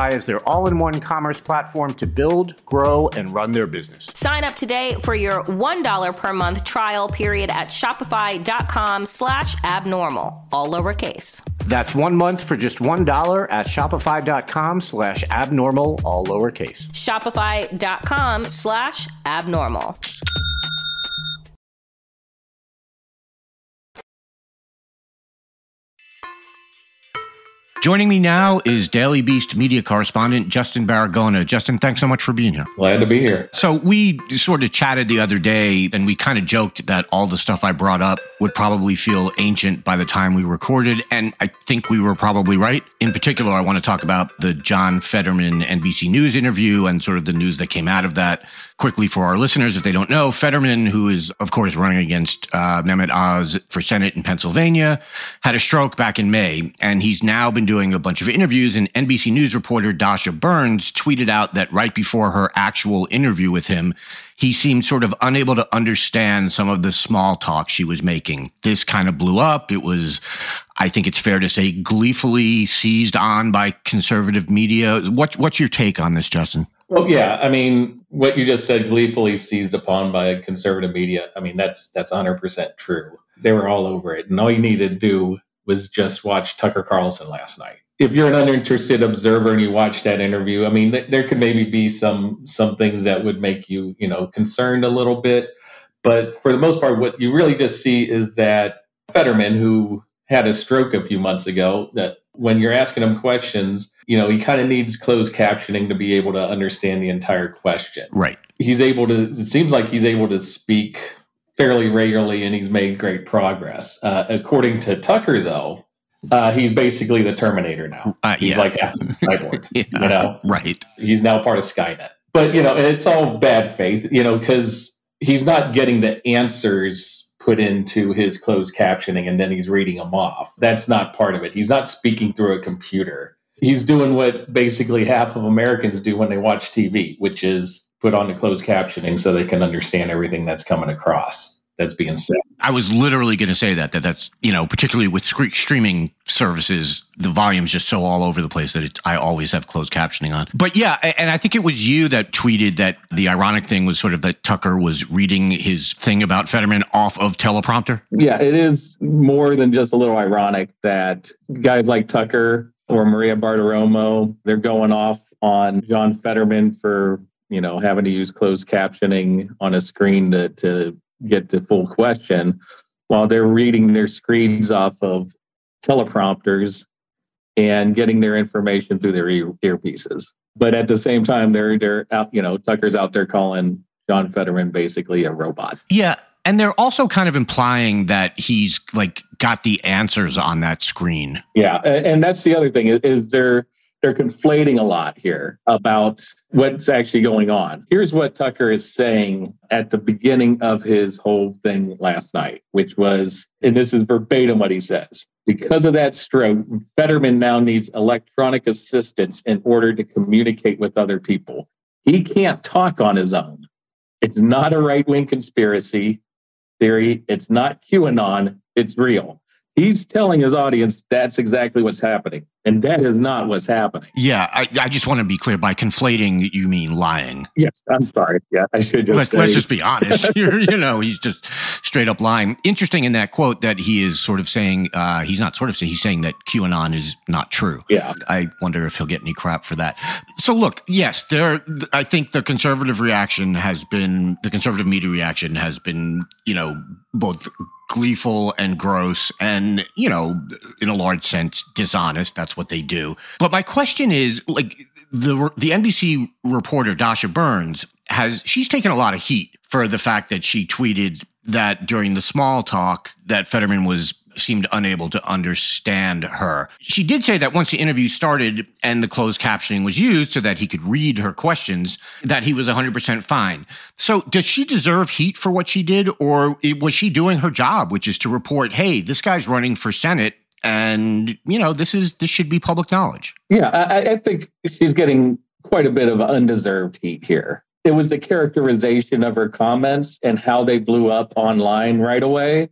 as 0.09 0.25
their 0.25 0.39
all 0.47 0.67
in 0.67 0.79
one 0.79 0.99
commerce 0.99 1.39
platform 1.39 1.93
to 1.95 2.07
build, 2.07 2.65
grow, 2.65 3.09
and 3.15 3.33
run 3.33 3.51
their 3.51 3.67
business. 3.67 4.09
Sign 4.13 4.43
up 4.43 4.55
today 4.55 4.95
for 5.01 5.15
your 5.15 5.43
$1 5.43 6.17
per 6.17 6.33
month 6.33 6.63
trial 6.63 7.07
period 7.09 7.49
at 7.49 7.67
shopify.com 7.67 9.05
slash 9.05 9.55
abnormal, 9.63 10.47
all 10.51 10.69
lowercase. 10.69 11.41
That's 11.65 11.93
one 11.95 12.15
month 12.15 12.43
for 12.43 12.57
just 12.57 12.79
$1 12.79 13.47
at 13.49 13.67
shopify.com 13.67 14.81
slash 14.81 15.23
abnormal, 15.29 15.99
all 16.03 16.25
lowercase. 16.25 16.87
Shopify.com 16.91 18.45
slash 18.45 19.07
abnormal. 19.25 19.97
Joining 27.81 28.09
me 28.09 28.19
now 28.19 28.61
is 28.63 28.87
Daily 28.87 29.23
Beast 29.23 29.55
media 29.55 29.81
correspondent 29.81 30.49
Justin 30.49 30.85
Baragona. 30.85 31.43
Justin, 31.43 31.79
thanks 31.79 31.99
so 31.99 32.07
much 32.07 32.21
for 32.21 32.31
being 32.31 32.53
here. 32.53 32.67
Glad 32.75 32.99
to 32.99 33.07
be 33.07 33.19
here. 33.19 33.49
So, 33.53 33.73
we 33.73 34.19
sort 34.37 34.61
of 34.61 34.71
chatted 34.71 35.07
the 35.07 35.19
other 35.19 35.39
day 35.39 35.89
and 35.91 36.05
we 36.05 36.15
kind 36.15 36.37
of 36.37 36.45
joked 36.45 36.85
that 36.85 37.07
all 37.11 37.25
the 37.25 37.39
stuff 37.39 37.63
I 37.63 37.71
brought 37.71 38.03
up 38.03 38.19
would 38.39 38.53
probably 38.53 38.93
feel 38.93 39.31
ancient 39.39 39.83
by 39.83 39.95
the 39.95 40.05
time 40.05 40.35
we 40.35 40.43
recorded. 40.43 41.03
And 41.09 41.33
I 41.39 41.47
think 41.65 41.89
we 41.89 41.99
were 41.99 42.13
probably 42.13 42.55
right. 42.55 42.83
In 42.99 43.11
particular, 43.13 43.51
I 43.51 43.61
want 43.61 43.79
to 43.79 43.83
talk 43.83 44.03
about 44.03 44.29
the 44.37 44.53
John 44.53 45.01
Fetterman 45.01 45.61
NBC 45.61 46.07
News 46.07 46.35
interview 46.35 46.85
and 46.85 47.03
sort 47.03 47.17
of 47.17 47.25
the 47.25 47.33
news 47.33 47.57
that 47.57 47.71
came 47.71 47.87
out 47.87 48.05
of 48.05 48.13
that 48.13 48.47
quickly 48.81 49.05
for 49.05 49.25
our 49.25 49.37
listeners, 49.37 49.77
if 49.77 49.83
they 49.83 49.91
don't 49.91 50.09
know, 50.09 50.31
Fetterman, 50.31 50.87
who 50.87 51.07
is, 51.07 51.29
of 51.39 51.51
course, 51.51 51.75
running 51.75 51.99
against 51.99 52.49
uh, 52.51 52.81
Mehmet 52.81 53.11
Oz 53.11 53.59
for 53.69 53.79
Senate 53.79 54.15
in 54.15 54.23
Pennsylvania, 54.23 54.99
had 55.41 55.53
a 55.53 55.59
stroke 55.59 55.95
back 55.95 56.17
in 56.17 56.31
May, 56.31 56.73
and 56.81 57.03
he's 57.03 57.21
now 57.21 57.51
been 57.51 57.67
doing 57.67 57.93
a 57.93 57.99
bunch 57.99 58.23
of 58.23 58.27
interviews. 58.27 58.75
And 58.75 58.91
NBC 58.93 59.31
News 59.31 59.53
reporter 59.53 59.93
Dasha 59.93 60.31
Burns 60.31 60.91
tweeted 60.91 61.29
out 61.29 61.53
that 61.53 61.71
right 61.71 61.93
before 61.93 62.31
her 62.31 62.49
actual 62.55 63.07
interview 63.11 63.51
with 63.51 63.67
him, 63.67 63.93
he 64.35 64.51
seemed 64.51 64.83
sort 64.83 65.03
of 65.03 65.13
unable 65.21 65.53
to 65.53 65.75
understand 65.75 66.51
some 66.51 66.67
of 66.67 66.81
the 66.81 66.91
small 66.91 67.35
talk 67.35 67.69
she 67.69 67.83
was 67.83 68.01
making. 68.01 68.51
This 68.63 68.83
kind 68.83 69.07
of 69.07 69.15
blew 69.15 69.37
up. 69.37 69.71
It 69.71 69.83
was, 69.83 70.21
I 70.77 70.89
think 70.89 71.05
it's 71.05 71.19
fair 71.19 71.39
to 71.39 71.47
say, 71.47 71.71
gleefully 71.71 72.65
seized 72.65 73.15
on 73.15 73.51
by 73.51 73.75
conservative 73.85 74.49
media. 74.49 75.01
What, 75.01 75.37
what's 75.37 75.59
your 75.59 75.69
take 75.69 75.99
on 75.99 76.15
this, 76.15 76.29
Justin? 76.29 76.65
Well, 76.91 77.07
yeah, 77.07 77.39
I 77.41 77.47
mean, 77.47 78.01
what 78.09 78.37
you 78.37 78.43
just 78.43 78.67
said, 78.67 78.89
gleefully 78.89 79.37
seized 79.37 79.73
upon 79.73 80.11
by 80.11 80.35
conservative 80.41 80.91
media. 80.91 81.29
I 81.37 81.39
mean, 81.39 81.55
that's 81.55 81.89
that's 81.91 82.11
100% 82.11 82.75
true. 82.75 83.17
They 83.41 83.53
were 83.53 83.69
all 83.69 83.87
over 83.87 84.13
it, 84.13 84.29
and 84.29 84.37
all 84.37 84.51
you 84.51 84.57
needed 84.57 84.89
to 84.89 84.95
do 84.97 85.39
was 85.65 85.87
just 85.87 86.25
watch 86.25 86.57
Tucker 86.57 86.83
Carlson 86.83 87.29
last 87.29 87.57
night. 87.57 87.77
If 87.97 88.11
you're 88.13 88.27
an 88.27 88.35
uninterested 88.35 89.03
observer 89.03 89.51
and 89.51 89.61
you 89.61 89.71
watch 89.71 90.03
that 90.03 90.19
interview, 90.19 90.65
I 90.65 90.69
mean, 90.69 90.91
th- 90.91 91.09
there 91.09 91.25
could 91.25 91.37
maybe 91.39 91.63
be 91.63 91.87
some 91.87 92.45
some 92.45 92.75
things 92.75 93.05
that 93.05 93.23
would 93.23 93.39
make 93.39 93.69
you, 93.69 93.95
you 93.97 94.09
know, 94.09 94.27
concerned 94.27 94.83
a 94.83 94.89
little 94.89 95.21
bit, 95.21 95.51
but 96.03 96.35
for 96.35 96.51
the 96.51 96.57
most 96.57 96.81
part, 96.81 96.99
what 96.99 97.21
you 97.21 97.31
really 97.31 97.55
just 97.55 97.81
see 97.81 98.03
is 98.09 98.35
that 98.35 98.81
Fetterman, 99.13 99.55
who 99.55 100.03
had 100.25 100.45
a 100.45 100.51
stroke 100.51 100.93
a 100.93 101.01
few 101.01 101.19
months 101.19 101.47
ago, 101.47 101.89
that 101.93 102.17
when 102.33 102.59
you're 102.59 102.71
asking 102.71 103.03
him 103.03 103.19
questions, 103.19 103.93
you 104.07 104.17
know, 104.17 104.29
he 104.29 104.39
kind 104.39 104.61
of 104.61 104.67
needs 104.67 104.97
closed 104.97 105.33
captioning 105.33 105.89
to 105.89 105.95
be 105.95 106.13
able 106.13 106.33
to 106.33 106.39
understand 106.39 107.01
the 107.01 107.09
entire 107.09 107.49
question. 107.49 108.07
Right. 108.11 108.37
He's 108.57 108.81
able 108.81 109.07
to, 109.07 109.29
it 109.29 109.35
seems 109.35 109.71
like 109.71 109.89
he's 109.89 110.05
able 110.05 110.29
to 110.29 110.39
speak 110.39 110.99
fairly 111.57 111.89
regularly 111.89 112.43
and 112.43 112.55
he's 112.55 112.69
made 112.69 112.97
great 112.97 113.25
progress. 113.25 114.01
Uh, 114.03 114.25
according 114.29 114.79
to 114.81 114.99
Tucker, 114.99 115.41
though, 115.41 115.85
uh, 116.31 116.51
he's 116.51 116.71
basically 116.71 117.21
the 117.23 117.33
Terminator 117.33 117.87
now. 117.87 118.17
Uh, 118.23 118.37
he's 118.37 118.51
yeah. 118.51 118.59
like 118.59 118.79
half 118.79 118.93
cyborg, 118.99 119.67
yeah, 119.71 119.83
you 119.91 120.07
know? 120.07 120.39
Right. 120.43 120.83
He's 120.97 121.23
now 121.23 121.41
part 121.41 121.57
of 121.57 121.63
Skynet. 121.63 122.09
But, 122.33 122.55
you 122.55 122.63
know, 122.63 122.75
it's 122.77 123.05
all 123.05 123.37
bad 123.37 123.75
faith, 123.75 124.09
you 124.11 124.23
know, 124.23 124.37
because 124.37 124.97
he's 125.19 125.45
not 125.45 125.73
getting 125.73 125.99
the 125.99 126.25
answers 126.25 127.20
put 127.43 127.59
into 127.59 128.13
his 128.13 128.37
closed 128.37 128.75
captioning 128.75 129.27
and 129.27 129.39
then 129.39 129.51
he's 129.51 129.69
reading 129.69 129.97
them 129.97 130.13
off. 130.13 130.53
That's 130.57 130.87
not 130.87 131.15
part 131.15 131.35
of 131.35 131.43
it. 131.43 131.53
He's 131.53 131.69
not 131.69 131.87
speaking 131.87 132.33
through 132.33 132.53
a 132.53 132.61
computer. 132.61 133.37
He's 133.55 133.83
doing 133.83 134.15
what 134.15 134.51
basically 134.51 135.05
half 135.05 135.35
of 135.35 135.43
Americans 135.43 135.99
do 135.99 136.17
when 136.17 136.29
they 136.29 136.37
watch 136.37 136.71
TV, 136.71 137.15
which 137.19 137.43
is 137.43 137.89
put 137.99 138.13
on 138.13 138.27
the 138.27 138.33
closed 138.33 138.63
captioning 138.63 139.19
so 139.19 139.33
they 139.33 139.45
can 139.45 139.61
understand 139.61 140.09
everything 140.09 140.45
that's 140.45 140.63
coming 140.63 140.89
across 140.89 141.60
that's 141.77 141.93
being 141.93 142.17
said. 142.17 142.37
I 142.59 142.71
was 142.71 142.91
literally 142.91 143.35
going 143.35 143.49
to 143.49 143.55
say 143.55 143.73
that 143.73 143.91
that 143.91 144.03
that's 144.03 144.31
you 144.41 144.51
know 144.51 144.65
particularly 144.67 145.07
with 145.07 145.23
streaming 145.23 146.11
services, 146.25 147.03
the 147.17 147.29
volume's 147.29 147.71
just 147.71 147.87
so 147.87 148.03
all 148.03 148.23
over 148.23 148.41
the 148.41 148.49
place 148.49 148.73
that 148.73 148.83
it, 148.83 148.99
I 149.05 149.15
always 149.15 149.51
have 149.51 149.67
closed 149.67 149.91
captioning 149.91 150.35
on. 150.35 150.47
But 150.53 150.75
yeah, 150.75 150.97
and 151.17 151.29
I 151.29 151.37
think 151.37 151.55
it 151.55 151.63
was 151.63 151.87
you 151.87 152.07
that 152.09 152.31
tweeted 152.31 152.77
that 152.77 152.97
the 153.11 153.27
ironic 153.29 153.65
thing 153.65 153.85
was 153.85 153.99
sort 153.99 154.13
of 154.13 154.21
that 154.21 154.43
Tucker 154.43 154.77
was 154.77 155.09
reading 155.09 155.51
his 155.51 155.93
thing 155.93 156.21
about 156.23 156.49
Fetterman 156.49 156.83
off 156.93 157.19
of 157.19 157.37
teleprompter. 157.37 158.01
Yeah, 158.11 158.39
it 158.39 158.53
is 158.53 158.97
more 159.01 159.55
than 159.55 159.73
just 159.73 159.93
a 159.93 159.97
little 159.97 160.17
ironic 160.17 160.69
that 160.83 161.31
guys 161.61 161.87
like 161.87 162.07
Tucker 162.07 162.73
or 162.89 163.05
Maria 163.05 163.35
Bartiromo 163.35 164.35
they're 164.43 164.57
going 164.57 164.91
off 164.91 165.21
on 165.41 165.81
John 165.87 166.13
Fetterman 166.13 166.73
for 166.73 167.21
you 167.49 167.61
know 167.61 167.79
having 167.79 168.05
to 168.05 168.11
use 168.11 168.31
closed 168.31 168.67
captioning 168.67 169.49
on 169.59 169.73
a 169.73 169.81
screen 169.81 170.31
to 170.31 170.49
to 170.49 170.97
get 171.27 171.49
the 171.49 171.59
full 171.59 171.87
question 171.87 172.59
while 173.07 173.27
they're 173.27 173.47
reading 173.47 173.93
their 173.93 174.07
screens 174.07 174.71
off 174.71 174.95
of 175.01 175.33
teleprompters 175.85 176.85
and 177.57 177.95
getting 177.95 178.19
their 178.19 178.37
information 178.37 178.99
through 178.99 179.11
their 179.11 179.29
ear, 179.29 179.51
earpieces. 179.63 180.25
But 180.55 180.75
at 180.75 180.87
the 180.87 180.97
same 180.97 181.23
time, 181.23 181.53
they're 181.53 181.77
they're 181.77 182.07
out, 182.11 182.33
you 182.33 182.41
know, 182.41 182.57
Tucker's 182.57 182.95
out 182.95 183.13
there 183.13 183.25
calling 183.25 183.83
John 184.09 184.27
Fetterman 184.27 184.71
basically 184.71 185.25
a 185.25 185.31
robot. 185.31 185.79
Yeah. 185.89 186.15
And 186.43 186.59
they're 186.59 186.79
also 186.79 187.07
kind 187.07 187.29
of 187.29 187.35
implying 187.35 188.07
that 188.07 188.37
he's 188.39 188.79
like 188.93 189.23
got 189.37 189.63
the 189.63 189.83
answers 189.83 190.37
on 190.37 190.61
that 190.61 190.81
screen. 190.81 191.43
Yeah. 191.53 191.77
And 191.83 192.23
that's 192.23 192.43
the 192.43 192.55
other 192.55 192.69
thing 192.69 192.87
is, 192.87 192.99
is 193.01 193.31
there 193.31 193.67
they're 194.01 194.13
conflating 194.13 194.79
a 194.79 194.83
lot 194.83 195.17
here 195.17 195.59
about 195.67 196.25
what's 196.49 196.89
actually 196.89 197.21
going 197.21 197.49
on. 197.49 197.85
Here's 197.89 198.13
what 198.13 198.35
Tucker 198.35 198.71
is 198.71 198.91
saying 198.91 199.53
at 199.69 199.91
the 199.91 199.97
beginning 199.97 200.61
of 200.61 200.81
his 200.81 201.17
whole 201.17 201.57
thing 201.63 201.95
last 201.99 202.33
night, 202.33 202.63
which 202.71 202.97
was, 202.97 203.47
and 203.61 203.77
this 203.77 203.93
is 203.93 204.03
verbatim 204.03 204.59
what 204.59 204.71
he 204.71 204.79
says 204.79 205.27
because 205.45 205.85
of 205.85 205.93
that 205.93 206.15
stroke, 206.15 206.65
Fetterman 206.97 207.39
now 207.39 207.59
needs 207.59 207.89
electronic 207.89 208.67
assistance 208.67 209.41
in 209.43 209.61
order 209.65 209.93
to 209.93 210.03
communicate 210.03 210.79
with 210.79 210.97
other 210.97 211.19
people. 211.19 211.67
He 212.03 212.23
can't 212.23 212.63
talk 212.63 213.01
on 213.01 213.15
his 213.15 213.33
own. 213.33 213.67
It's 214.21 214.39
not 214.39 214.73
a 214.73 214.81
right 214.81 215.07
wing 215.07 215.25
conspiracy 215.25 216.21
theory, 216.79 217.23
it's 217.27 217.49
not 217.49 217.81
QAnon, 217.83 218.59
it's 218.75 218.97
real. 218.97 219.40
He's 219.75 220.05
telling 220.05 220.41
his 220.41 220.53
audience 220.53 221.03
that's 221.09 221.39
exactly 221.39 221.81
what's 221.81 222.01
happening. 222.01 222.45
And 222.65 222.83
that 222.83 223.01
is 223.01 223.17
not 223.17 223.47
what's 223.47 223.65
happening. 223.65 224.09
Yeah, 224.15 224.47
I, 224.53 224.67
I 224.79 224.87
just 224.87 225.07
want 225.07 225.17
to 225.19 225.23
be 225.23 225.37
clear. 225.37 225.57
By 225.57 225.73
conflating, 225.73 226.53
you 226.53 226.67
mean 226.67 226.95
lying. 226.95 227.47
Yes, 227.55 227.81
I'm 227.89 228.05
sorry. 228.05 228.39
Yeah, 228.51 228.65
I 228.71 228.81
should 228.81 229.07
just. 229.07 229.17
Let's, 229.17 229.33
let's 229.33 229.53
just 229.53 229.69
be 229.69 229.81
honest. 229.81 230.29
you 230.35 230.77
know, 230.77 230.99
he's 230.99 231.17
just 231.17 231.45
straight 231.83 232.07
up 232.07 232.21
lying. 232.21 232.57
Interesting 232.63 233.03
in 233.03 233.13
that 233.13 233.31
quote 233.31 233.61
that 233.61 233.79
he 233.79 234.03
is 234.03 234.19
sort 234.19 234.39
of 234.39 234.47
saying, 234.47 234.89
uh, 234.93 235.21
he's 235.21 235.39
not 235.39 235.55
sort 235.55 235.71
of 235.71 235.77
saying, 235.77 235.89
he's 235.89 236.01
saying 236.01 236.21
that 236.21 236.35
QAnon 236.47 236.93
is 236.93 237.15
not 237.27 237.49
true. 237.49 237.83
Yeah. 237.89 238.13
I 238.27 238.49
wonder 238.61 238.85
if 238.85 238.97
he'll 238.97 239.07
get 239.07 239.21
any 239.21 239.33
crap 239.33 239.65
for 239.65 239.75
that. 239.77 239.97
So, 240.37 240.53
look, 240.53 240.83
yes, 240.87 241.23
there, 241.25 241.61
I 241.93 242.03
think 242.03 242.31
the 242.31 242.43
conservative 242.43 242.99
reaction 242.99 243.55
has 243.55 243.83
been, 243.83 244.37
the 244.43 244.51
conservative 244.51 244.85
media 244.85 245.09
reaction 245.09 245.55
has 245.55 245.79
been, 245.79 246.25
you 246.45 246.53
know, 246.53 246.83
both 247.13 247.47
gleeful 247.91 248.53
and 248.57 248.79
gross 248.79 249.33
and, 249.41 249.85
you 249.95 250.09
know, 250.09 250.41
in 250.81 250.87
a 250.87 250.95
large 250.95 251.25
sense, 251.25 251.63
dishonest. 251.75 252.35
That's 252.35 252.55
what 252.55 252.69
they 252.69 252.81
do. 252.81 253.17
But 253.37 253.51
my 253.51 253.61
question 253.61 254.11
is 254.11 254.41
like 254.47 254.77
the 255.11 255.51
the 255.57 255.71
NBC 255.71 256.29
reporter 256.43 256.95
Dasha 256.95 257.27
Burns 257.27 257.85
has 258.07 258.41
she's 258.45 258.69
taken 258.69 258.91
a 258.91 258.95
lot 258.95 259.13
of 259.13 259.21
heat 259.21 259.57
for 259.67 259.87
the 259.87 259.99
fact 259.99 260.29
that 260.29 260.45
she 260.45 260.65
tweeted 260.65 261.25
that 261.43 261.85
during 261.85 262.13
the 262.13 262.21
small 262.21 262.63
talk 262.63 263.11
that 263.25 263.47
Fetterman 263.47 263.83
was 263.83 264.13
seemed 264.35 264.67
unable 264.71 265.09
to 265.09 265.25
understand 265.27 266.23
her. 266.23 266.69
She 266.79 267.03
did 267.03 267.23
say 267.23 267.37
that 267.37 267.53
once 267.53 267.71
the 267.71 267.77
interview 267.77 268.07
started 268.07 268.67
and 268.83 269.03
the 269.03 269.07
closed 269.07 269.41
captioning 269.41 269.83
was 269.83 269.99
used 269.99 270.31
so 270.31 270.39
that 270.41 270.59
he 270.59 270.67
could 270.67 270.81
read 270.83 271.17
her 271.17 271.33
questions, 271.33 271.97
that 272.23 272.43
he 272.43 272.53
was 272.53 272.67
100% 272.67 273.23
fine. 273.23 273.65
So, 273.95 274.21
does 274.21 274.45
she 274.45 274.65
deserve 274.65 275.11
heat 275.11 275.37
for 275.37 275.51
what 275.51 275.67
she 275.67 275.83
did, 275.83 276.09
or 276.19 276.57
was 276.79 276.93
she 276.93 277.09
doing 277.09 277.39
her 277.39 277.51
job, 277.51 277.91
which 277.91 278.07
is 278.07 278.17
to 278.19 278.29
report, 278.29 278.73
hey, 278.73 279.01
this 279.01 279.21
guy's 279.21 279.47
running 279.47 279.75
for 279.75 279.91
Senate? 279.91 280.35
And 280.63 281.37
you 281.43 281.57
know 281.57 281.73
this 281.73 281.95
is 281.95 282.13
this 282.15 282.29
should 282.29 282.47
be 282.47 282.59
public 282.59 282.91
knowledge. 282.91 283.33
Yeah, 283.49 283.69
I, 283.69 284.11
I 284.11 284.17
think 284.17 284.51
she's 284.69 284.93
getting 284.93 285.39
quite 285.63 285.87
a 285.87 285.89
bit 285.89 286.07
of 286.07 286.21
undeserved 286.21 286.99
heat 287.01 287.25
here. 287.25 287.63
It 287.83 287.91
was 287.91 288.09
the 288.09 288.19
characterization 288.19 289.23
of 289.23 289.35
her 289.35 289.49
comments 289.49 290.19
and 290.21 290.37
how 290.37 290.63
they 290.63 290.77
blew 290.77 291.09
up 291.09 291.33
online 291.35 291.99
right 291.99 292.21
away 292.21 292.69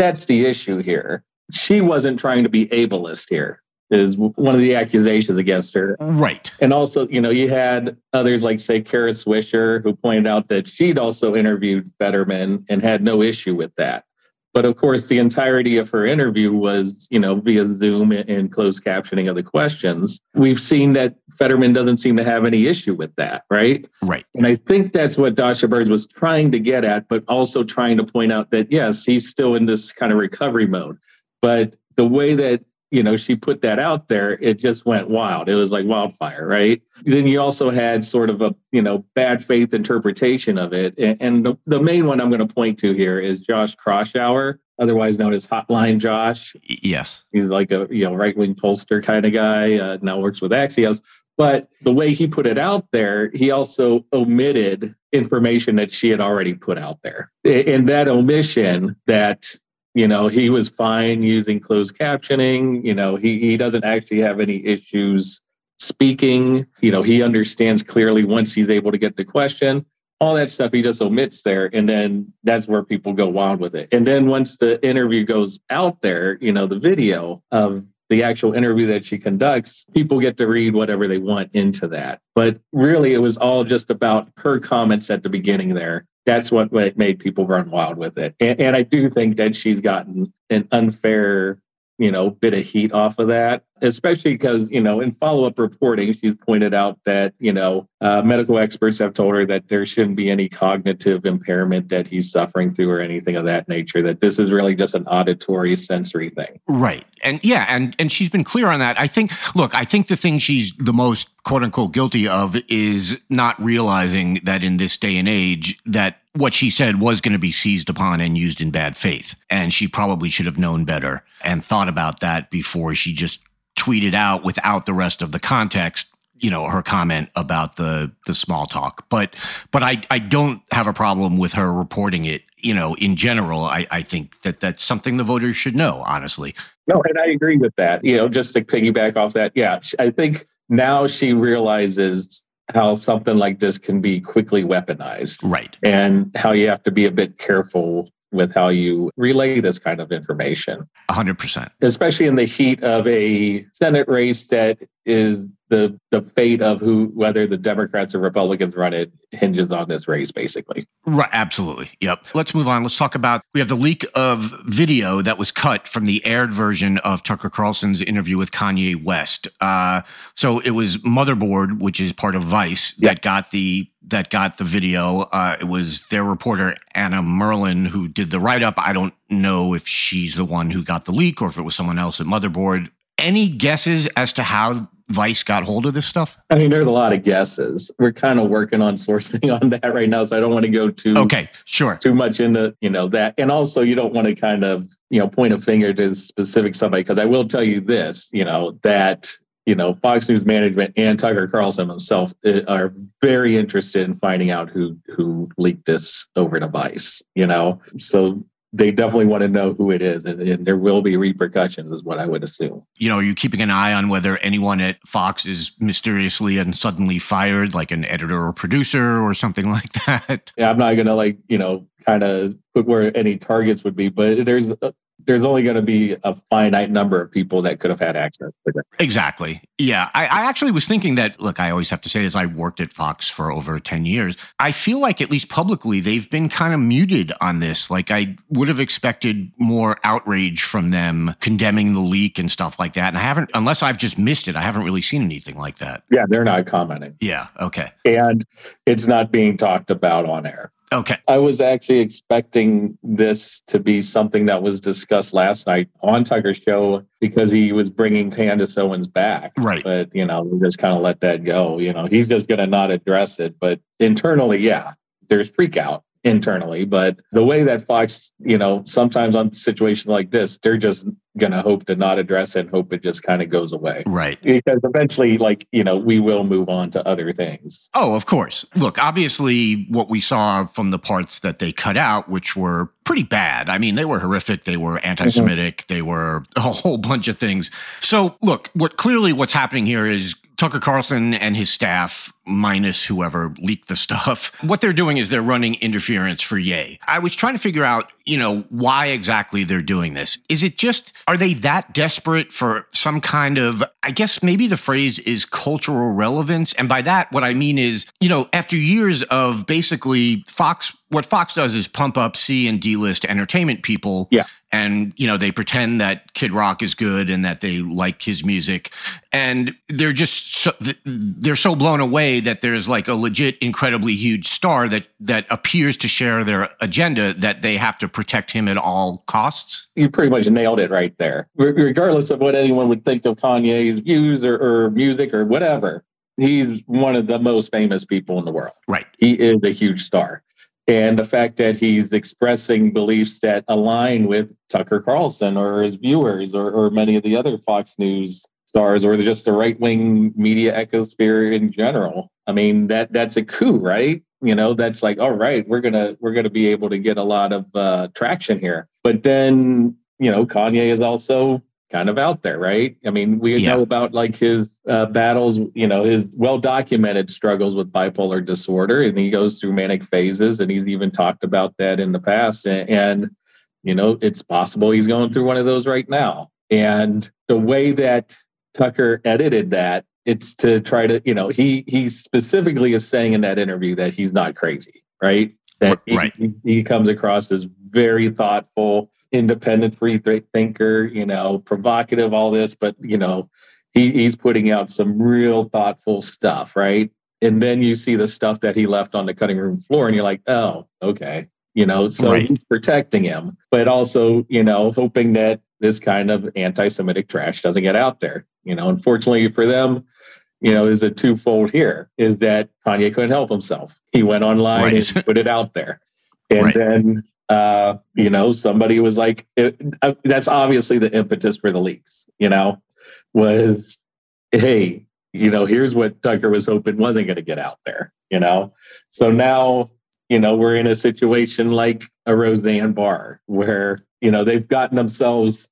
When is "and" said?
6.60-6.72, 12.70-12.82, 18.10-18.50, 24.34-24.46, 41.20-41.46, 57.44-57.88, 71.72-71.88, 73.90-74.06, 88.40-88.60, 88.60-88.76, 107.22-107.40, 107.68-107.94, 107.98-108.10, 115.16-115.28, 118.20-118.38, 119.48-119.74, 121.42-121.64, 137.08-137.18, 145.82-146.30, 193.36-193.50, 200.96-201.18, 210.24-210.40, 210.40-210.64, 216.56-216.76, 242.38-242.50, 243.08-243.18, 248.04-248.44, 272.60-272.70, 291.32-291.56, 306.74-306.90, 312.68-312.82, 314.72-315.12, 317.28-317.44, 319.32-319.74, 340.90-341.16, 369.02-369.18, 370.60-370.70, 372.66-372.88, 372.88-373.36, 376.70-377.28, 397.42-397.62, 400.06-400.14, 415.16-415.24, 416.52-416.64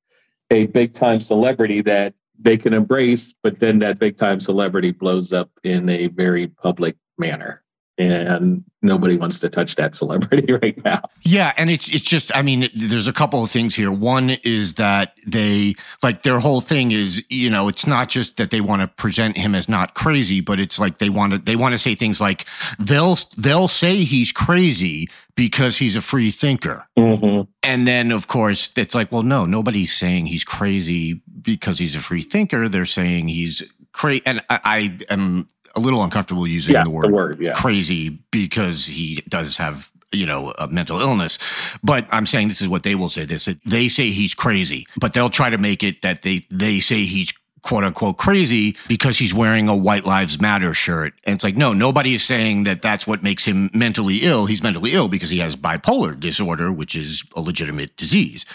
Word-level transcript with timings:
a 0.50 0.66
big 0.66 0.94
time 0.94 1.20
celebrity 1.20 1.80
that 1.82 2.12
they 2.40 2.56
can 2.56 2.74
embrace, 2.74 3.34
but 3.44 3.60
then 3.60 3.78
that 3.80 4.00
big 4.00 4.16
time 4.16 4.40
celebrity 4.40 4.90
blows 4.90 5.32
up 5.32 5.50
in 5.62 5.88
a 5.88 6.08
very 6.08 6.48
public 6.48 6.96
manner 7.18 7.62
and 7.98 8.64
nobody 8.80 9.16
wants 9.16 9.40
to 9.40 9.48
touch 9.48 9.74
that 9.74 9.96
celebrity 9.96 10.52
right 10.62 10.82
now. 10.84 11.02
Yeah, 11.22 11.52
and 11.56 11.70
it's 11.70 11.92
it's 11.92 12.04
just 12.04 12.34
I 12.36 12.42
mean 12.42 12.70
there's 12.74 13.08
a 13.08 13.12
couple 13.12 13.42
of 13.42 13.50
things 13.50 13.74
here. 13.74 13.90
One 13.90 14.30
is 14.44 14.74
that 14.74 15.14
they 15.26 15.74
like 16.02 16.22
their 16.22 16.38
whole 16.38 16.60
thing 16.60 16.92
is, 16.92 17.24
you 17.28 17.50
know, 17.50 17.68
it's 17.68 17.86
not 17.86 18.08
just 18.08 18.36
that 18.36 18.50
they 18.50 18.60
want 18.60 18.82
to 18.82 18.88
present 18.88 19.36
him 19.36 19.54
as 19.54 19.68
not 19.68 19.94
crazy, 19.94 20.40
but 20.40 20.60
it's 20.60 20.78
like 20.78 20.98
they 20.98 21.08
want 21.08 21.32
to 21.32 21.38
they 21.38 21.56
want 21.56 21.72
to 21.72 21.78
say 21.78 21.94
things 21.94 22.20
like 22.20 22.46
they'll 22.78 23.18
they'll 23.36 23.68
say 23.68 23.96
he's 23.96 24.32
crazy 24.32 25.08
because 25.34 25.76
he's 25.78 25.96
a 25.96 26.02
free 26.02 26.30
thinker. 26.30 26.86
Mm-hmm. 26.96 27.50
And 27.62 27.86
then 27.86 28.12
of 28.12 28.28
course 28.28 28.70
it's 28.76 28.94
like, 28.94 29.10
well 29.10 29.24
no, 29.24 29.44
nobody's 29.44 29.96
saying 29.96 30.26
he's 30.26 30.44
crazy 30.44 31.20
because 31.42 31.78
he's 31.78 31.96
a 31.96 32.00
free 32.00 32.22
thinker. 32.22 32.68
They're 32.68 32.84
saying 32.84 33.28
he's 33.28 33.62
crazy 33.92 34.22
and 34.24 34.44
I, 34.48 34.60
I 34.64 34.98
am 35.10 35.48
a 35.78 35.80
little 35.80 36.02
uncomfortable 36.02 36.46
using 36.46 36.74
yeah, 36.74 36.84
the 36.84 36.90
word, 36.90 37.04
the 37.04 37.12
word 37.12 37.40
yeah. 37.40 37.54
crazy 37.54 38.10
because 38.30 38.86
he 38.86 39.22
does 39.28 39.56
have 39.56 39.90
you 40.12 40.26
know 40.26 40.52
a 40.58 40.68
mental 40.68 41.00
illness. 41.00 41.38
But 41.82 42.06
i'm 42.10 42.26
saying 42.26 42.48
this 42.48 42.60
is 42.60 42.68
what 42.68 42.82
they 42.82 42.94
will 42.94 43.08
say. 43.08 43.24
This 43.24 43.48
they 43.64 43.88
say 43.88 44.10
he's 44.10 44.34
crazy 44.34 44.86
but 44.96 45.12
they'll 45.12 45.30
try 45.30 45.50
to 45.50 45.58
make 45.58 45.82
it 45.82 46.02
that 46.02 46.22
they 46.22 46.46
they 46.50 46.80
say 46.80 47.04
he's 47.04 47.32
quote 47.62 47.84
unquote 47.84 48.16
crazy 48.18 48.76
because 48.86 49.18
he's 49.18 49.34
wearing 49.34 49.68
a 49.68 49.76
white 49.76 50.04
lives 50.04 50.40
matter 50.40 50.72
shirt. 50.72 51.14
And 51.24 51.34
it's 51.34 51.44
like 51.44 51.56
no 51.56 51.72
nobody 51.72 52.14
is 52.14 52.22
saying 52.22 52.64
that 52.64 52.82
that's 52.82 53.06
what 53.06 53.22
makes 53.22 53.44
him 53.44 53.70
mentally 53.72 54.18
ill. 54.18 54.46
He's 54.46 54.62
mentally 54.62 54.92
ill 54.92 55.08
because 55.08 55.30
he 55.30 55.38
has 55.40 55.56
bipolar 55.56 56.18
disorder 56.18 56.72
which 56.72 56.96
is 56.96 57.22
a 57.36 57.40
legitimate 57.40 57.96
disease. 57.96 58.46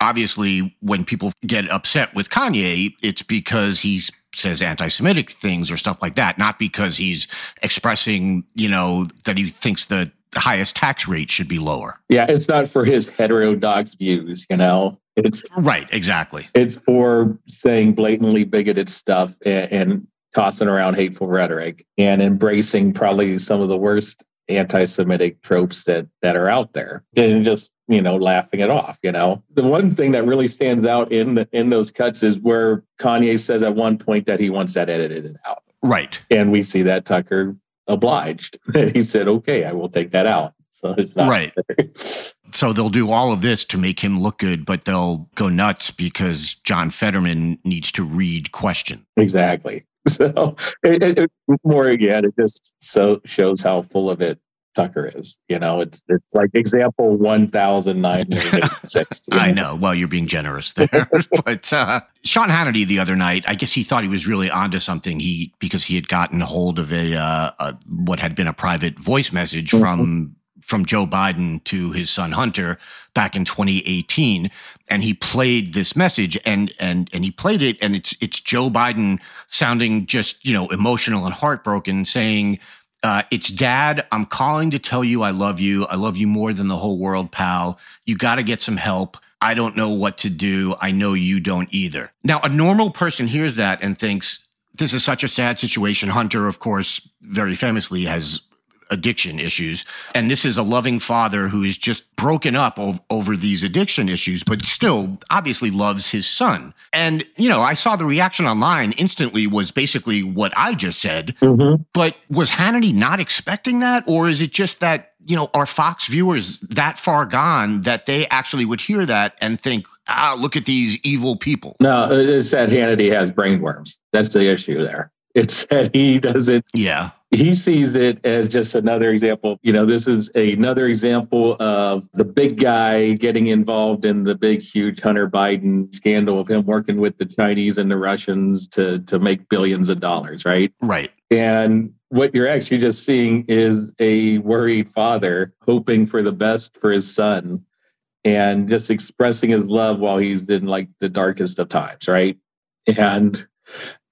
Obviously 0.00 0.76
when 0.80 1.04
people 1.04 1.32
get 1.46 1.70
upset 1.70 2.14
with 2.14 2.30
kanye 2.30 2.94
it's 3.02 3.22
because 3.22 3.80
he's 3.80 4.10
says 4.40 4.62
anti-Semitic 4.62 5.30
things 5.30 5.70
or 5.70 5.76
stuff 5.76 6.00
like 6.02 6.14
that, 6.14 6.38
not 6.38 6.58
because 6.58 6.96
he's 6.96 7.28
expressing, 7.62 8.44
you 8.54 8.68
know, 8.68 9.08
that 9.24 9.38
he 9.38 9.48
thinks 9.48 9.86
the 9.86 10.10
highest 10.34 10.76
tax 10.76 11.06
rate 11.06 11.30
should 11.30 11.48
be 11.48 11.58
lower. 11.58 11.98
Yeah, 12.08 12.26
it's 12.28 12.48
not 12.48 12.68
for 12.68 12.84
his 12.84 13.08
heterodox 13.08 13.94
views, 13.94 14.46
you 14.50 14.56
know. 14.56 14.98
It's 15.16 15.44
right, 15.56 15.88
exactly. 15.92 16.48
It's 16.54 16.74
for 16.74 17.38
saying 17.46 17.94
blatantly 17.94 18.44
bigoted 18.44 18.88
stuff 18.88 19.36
and, 19.46 19.72
and 19.72 20.06
tossing 20.34 20.66
around 20.66 20.94
hateful 20.94 21.28
rhetoric 21.28 21.86
and 21.98 22.20
embracing 22.20 22.92
probably 22.92 23.38
some 23.38 23.60
of 23.60 23.68
the 23.68 23.76
worst 23.76 24.24
anti-Semitic 24.48 25.40
tropes 25.42 25.84
that 25.84 26.06
that 26.20 26.34
are 26.34 26.48
out 26.48 26.72
there. 26.72 27.04
And 27.16 27.44
just 27.44 27.70
you 27.88 28.00
know, 28.00 28.16
laughing 28.16 28.60
it 28.60 28.70
off, 28.70 28.98
you 29.02 29.12
know. 29.12 29.42
The 29.54 29.62
one 29.62 29.94
thing 29.94 30.12
that 30.12 30.24
really 30.24 30.48
stands 30.48 30.86
out 30.86 31.12
in 31.12 31.34
the, 31.34 31.48
in 31.52 31.70
those 31.70 31.90
cuts 31.90 32.22
is 32.22 32.38
where 32.38 32.82
Kanye 32.98 33.38
says 33.38 33.62
at 33.62 33.74
one 33.74 33.98
point 33.98 34.26
that 34.26 34.40
he 34.40 34.50
wants 34.50 34.74
that 34.74 34.88
edited 34.88 35.36
out. 35.46 35.62
Right. 35.82 36.20
And 36.30 36.50
we 36.50 36.62
see 36.62 36.82
that 36.82 37.04
Tucker 37.04 37.56
obliged. 37.86 38.58
And 38.74 38.90
he 38.94 39.02
said, 39.02 39.28
okay, 39.28 39.64
I 39.64 39.72
will 39.72 39.88
take 39.88 40.10
that 40.12 40.26
out. 40.26 40.54
So 40.70 40.94
it's 40.98 41.16
not 41.16 41.28
right. 41.28 41.52
so 41.94 42.72
they'll 42.72 42.88
do 42.88 43.10
all 43.10 43.32
of 43.32 43.42
this 43.42 43.64
to 43.66 43.78
make 43.78 44.00
him 44.00 44.20
look 44.20 44.38
good, 44.38 44.64
but 44.64 44.86
they'll 44.86 45.28
go 45.36 45.48
nuts 45.48 45.92
because 45.92 46.54
John 46.54 46.90
Fetterman 46.90 47.58
needs 47.64 47.92
to 47.92 48.02
read 48.02 48.52
question. 48.52 49.06
Exactly. 49.16 49.86
So 50.06 50.54
it, 50.82 51.18
it, 51.18 51.30
more 51.64 51.88
again, 51.88 52.26
it 52.26 52.34
just 52.38 52.74
so 52.78 53.22
shows 53.24 53.62
how 53.62 53.80
full 53.80 54.10
of 54.10 54.20
it 54.20 54.38
Tucker 54.74 55.10
is. 55.14 55.38
You 55.48 55.58
know, 55.58 55.80
it's 55.80 56.02
it's 56.08 56.34
like 56.34 56.50
example 56.54 57.16
one 57.16 57.48
thousand 57.48 58.00
nine 58.00 58.30
hundred 58.30 58.70
six. 58.82 59.22
I 59.32 59.52
know. 59.52 59.76
Well, 59.76 59.94
you're 59.94 60.08
being 60.08 60.26
generous 60.26 60.72
there, 60.72 61.08
but 61.44 61.72
uh, 61.72 62.00
Sean 62.24 62.48
Hannity 62.48 62.86
the 62.86 62.98
other 62.98 63.16
night, 63.16 63.44
I 63.48 63.54
guess 63.54 63.72
he 63.72 63.82
thought 63.82 64.02
he 64.02 64.08
was 64.08 64.26
really 64.26 64.50
onto 64.50 64.78
something. 64.78 65.20
He 65.20 65.52
because 65.58 65.84
he 65.84 65.94
had 65.94 66.08
gotten 66.08 66.40
hold 66.40 66.78
of 66.78 66.92
a, 66.92 67.14
uh, 67.16 67.50
a 67.58 67.76
what 67.88 68.20
had 68.20 68.34
been 68.34 68.46
a 68.46 68.52
private 68.52 68.98
voice 68.98 69.32
message 69.32 69.70
mm-hmm. 69.70 69.80
from 69.80 70.36
from 70.64 70.86
Joe 70.86 71.06
Biden 71.06 71.62
to 71.64 71.92
his 71.92 72.10
son 72.10 72.32
Hunter 72.32 72.78
back 73.12 73.36
in 73.36 73.44
2018 73.44 74.50
and 74.88 75.02
he 75.02 75.14
played 75.14 75.74
this 75.74 75.94
message 75.94 76.38
and 76.44 76.72
and 76.80 77.10
and 77.12 77.24
he 77.24 77.30
played 77.30 77.62
it 77.62 77.76
and 77.80 77.94
it's 77.94 78.16
it's 78.20 78.40
Joe 78.40 78.70
Biden 78.70 79.20
sounding 79.46 80.06
just 80.06 80.44
you 80.44 80.52
know 80.52 80.68
emotional 80.68 81.26
and 81.26 81.34
heartbroken 81.34 82.04
saying 82.04 82.58
uh, 83.04 83.22
it's 83.30 83.50
dad. 83.50 84.06
I'm 84.10 84.24
calling 84.24 84.70
to 84.70 84.78
tell 84.78 85.04
you 85.04 85.22
I 85.22 85.30
love 85.30 85.60
you. 85.60 85.84
I 85.84 85.94
love 85.96 86.16
you 86.16 86.26
more 86.26 86.54
than 86.54 86.68
the 86.68 86.76
whole 86.78 86.98
world, 86.98 87.30
pal. 87.30 87.78
You 88.06 88.16
got 88.16 88.36
to 88.36 88.42
get 88.42 88.62
some 88.62 88.78
help. 88.78 89.18
I 89.42 89.52
don't 89.52 89.76
know 89.76 89.90
what 89.90 90.16
to 90.18 90.30
do. 90.30 90.74
I 90.80 90.90
know 90.90 91.12
you 91.12 91.38
don't 91.38 91.68
either. 91.70 92.10
Now, 92.24 92.40
a 92.40 92.48
normal 92.48 92.90
person 92.90 93.26
hears 93.26 93.56
that 93.56 93.82
and 93.82 93.98
thinks, 93.98 94.48
this 94.72 94.94
is 94.94 95.04
such 95.04 95.22
a 95.22 95.28
sad 95.28 95.60
situation. 95.60 96.08
Hunter, 96.08 96.48
of 96.48 96.60
course, 96.60 97.06
very 97.20 97.54
famously 97.54 98.04
has 98.04 98.40
addiction 98.90 99.38
issues. 99.38 99.84
And 100.14 100.30
this 100.30 100.44
is 100.44 100.56
a 100.56 100.62
loving 100.62 100.98
father 100.98 101.48
who 101.48 101.62
is 101.62 101.76
just 101.76 102.14
broken 102.16 102.56
up 102.56 102.78
o- 102.78 102.98
over 103.10 103.36
these 103.36 103.62
addiction 103.62 104.08
issues, 104.08 104.42
but 104.44 104.64
still 104.64 105.18
obviously 105.30 105.70
loves 105.70 106.10
his 106.10 106.26
son. 106.26 106.74
And, 106.92 107.24
you 107.36 107.48
know, 107.48 107.60
I 107.60 107.74
saw 107.74 107.96
the 107.96 108.04
reaction 108.04 108.46
online 108.46 108.92
instantly 108.92 109.46
was 109.46 109.70
basically 109.70 110.22
what 110.22 110.52
I 110.56 110.74
just 110.74 111.00
said. 111.00 111.34
Mm-hmm. 111.40 111.82
But 111.92 112.16
was 112.30 112.50
Hannity 112.50 112.94
not 112.94 113.20
expecting 113.20 113.80
that? 113.80 114.04
Or 114.06 114.28
is 114.28 114.40
it 114.40 114.52
just 114.52 114.80
that, 114.80 115.12
you 115.26 115.36
know, 115.36 115.50
are 115.54 115.66
Fox 115.66 116.06
viewers 116.06 116.60
that 116.60 116.98
far 116.98 117.24
gone 117.26 117.82
that 117.82 118.06
they 118.06 118.26
actually 118.28 118.64
would 118.64 118.80
hear 118.80 119.06
that 119.06 119.34
and 119.40 119.60
think, 119.60 119.86
ah, 120.06 120.36
look 120.38 120.54
at 120.56 120.66
these 120.66 120.98
evil 121.02 121.36
people? 121.36 121.76
No, 121.80 122.08
it's 122.10 122.50
that 122.50 122.68
Hannity 122.68 123.10
has 123.10 123.30
brainworms. 123.30 123.98
That's 124.12 124.32
the 124.32 124.50
issue 124.50 124.84
there. 124.84 125.10
It's 125.40 125.66
that 125.66 125.92
he 125.92 126.20
doesn't. 126.20 126.64
Yeah 126.72 127.10
he 127.34 127.54
sees 127.54 127.94
it 127.94 128.24
as 128.24 128.48
just 128.48 128.74
another 128.74 129.10
example. 129.10 129.58
You 129.62 129.72
know, 129.72 129.84
this 129.84 130.06
is 130.06 130.30
another 130.34 130.86
example 130.86 131.56
of 131.60 132.08
the 132.12 132.24
big 132.24 132.60
guy 132.60 133.12
getting 133.14 133.48
involved 133.48 134.06
in 134.06 134.22
the 134.22 134.34
big, 134.34 134.62
huge 134.62 135.00
Hunter 135.00 135.28
Biden 135.28 135.92
scandal 135.94 136.40
of 136.40 136.48
him 136.48 136.64
working 136.64 136.98
with 136.98 137.18
the 137.18 137.26
Chinese 137.26 137.78
and 137.78 137.90
the 137.90 137.96
Russians 137.96 138.68
to 138.68 138.98
to 139.00 139.18
make 139.18 139.48
billions 139.48 139.88
of 139.88 140.00
dollars, 140.00 140.44
right? 140.44 140.72
Right. 140.80 141.10
And 141.30 141.92
what 142.10 142.34
you're 142.34 142.48
actually 142.48 142.78
just 142.78 143.04
seeing 143.04 143.44
is 143.48 143.92
a 143.98 144.38
worried 144.38 144.88
father 144.88 145.54
hoping 145.62 146.06
for 146.06 146.22
the 146.22 146.32
best 146.32 146.78
for 146.80 146.92
his 146.92 147.12
son 147.12 147.64
and 148.24 148.68
just 148.68 148.90
expressing 148.90 149.50
his 149.50 149.66
love 149.66 149.98
while 149.98 150.18
he's 150.18 150.48
in 150.48 150.66
like 150.66 150.88
the 151.00 151.08
darkest 151.08 151.58
of 151.58 151.68
times, 151.68 152.06
right? 152.08 152.38
And 152.86 153.46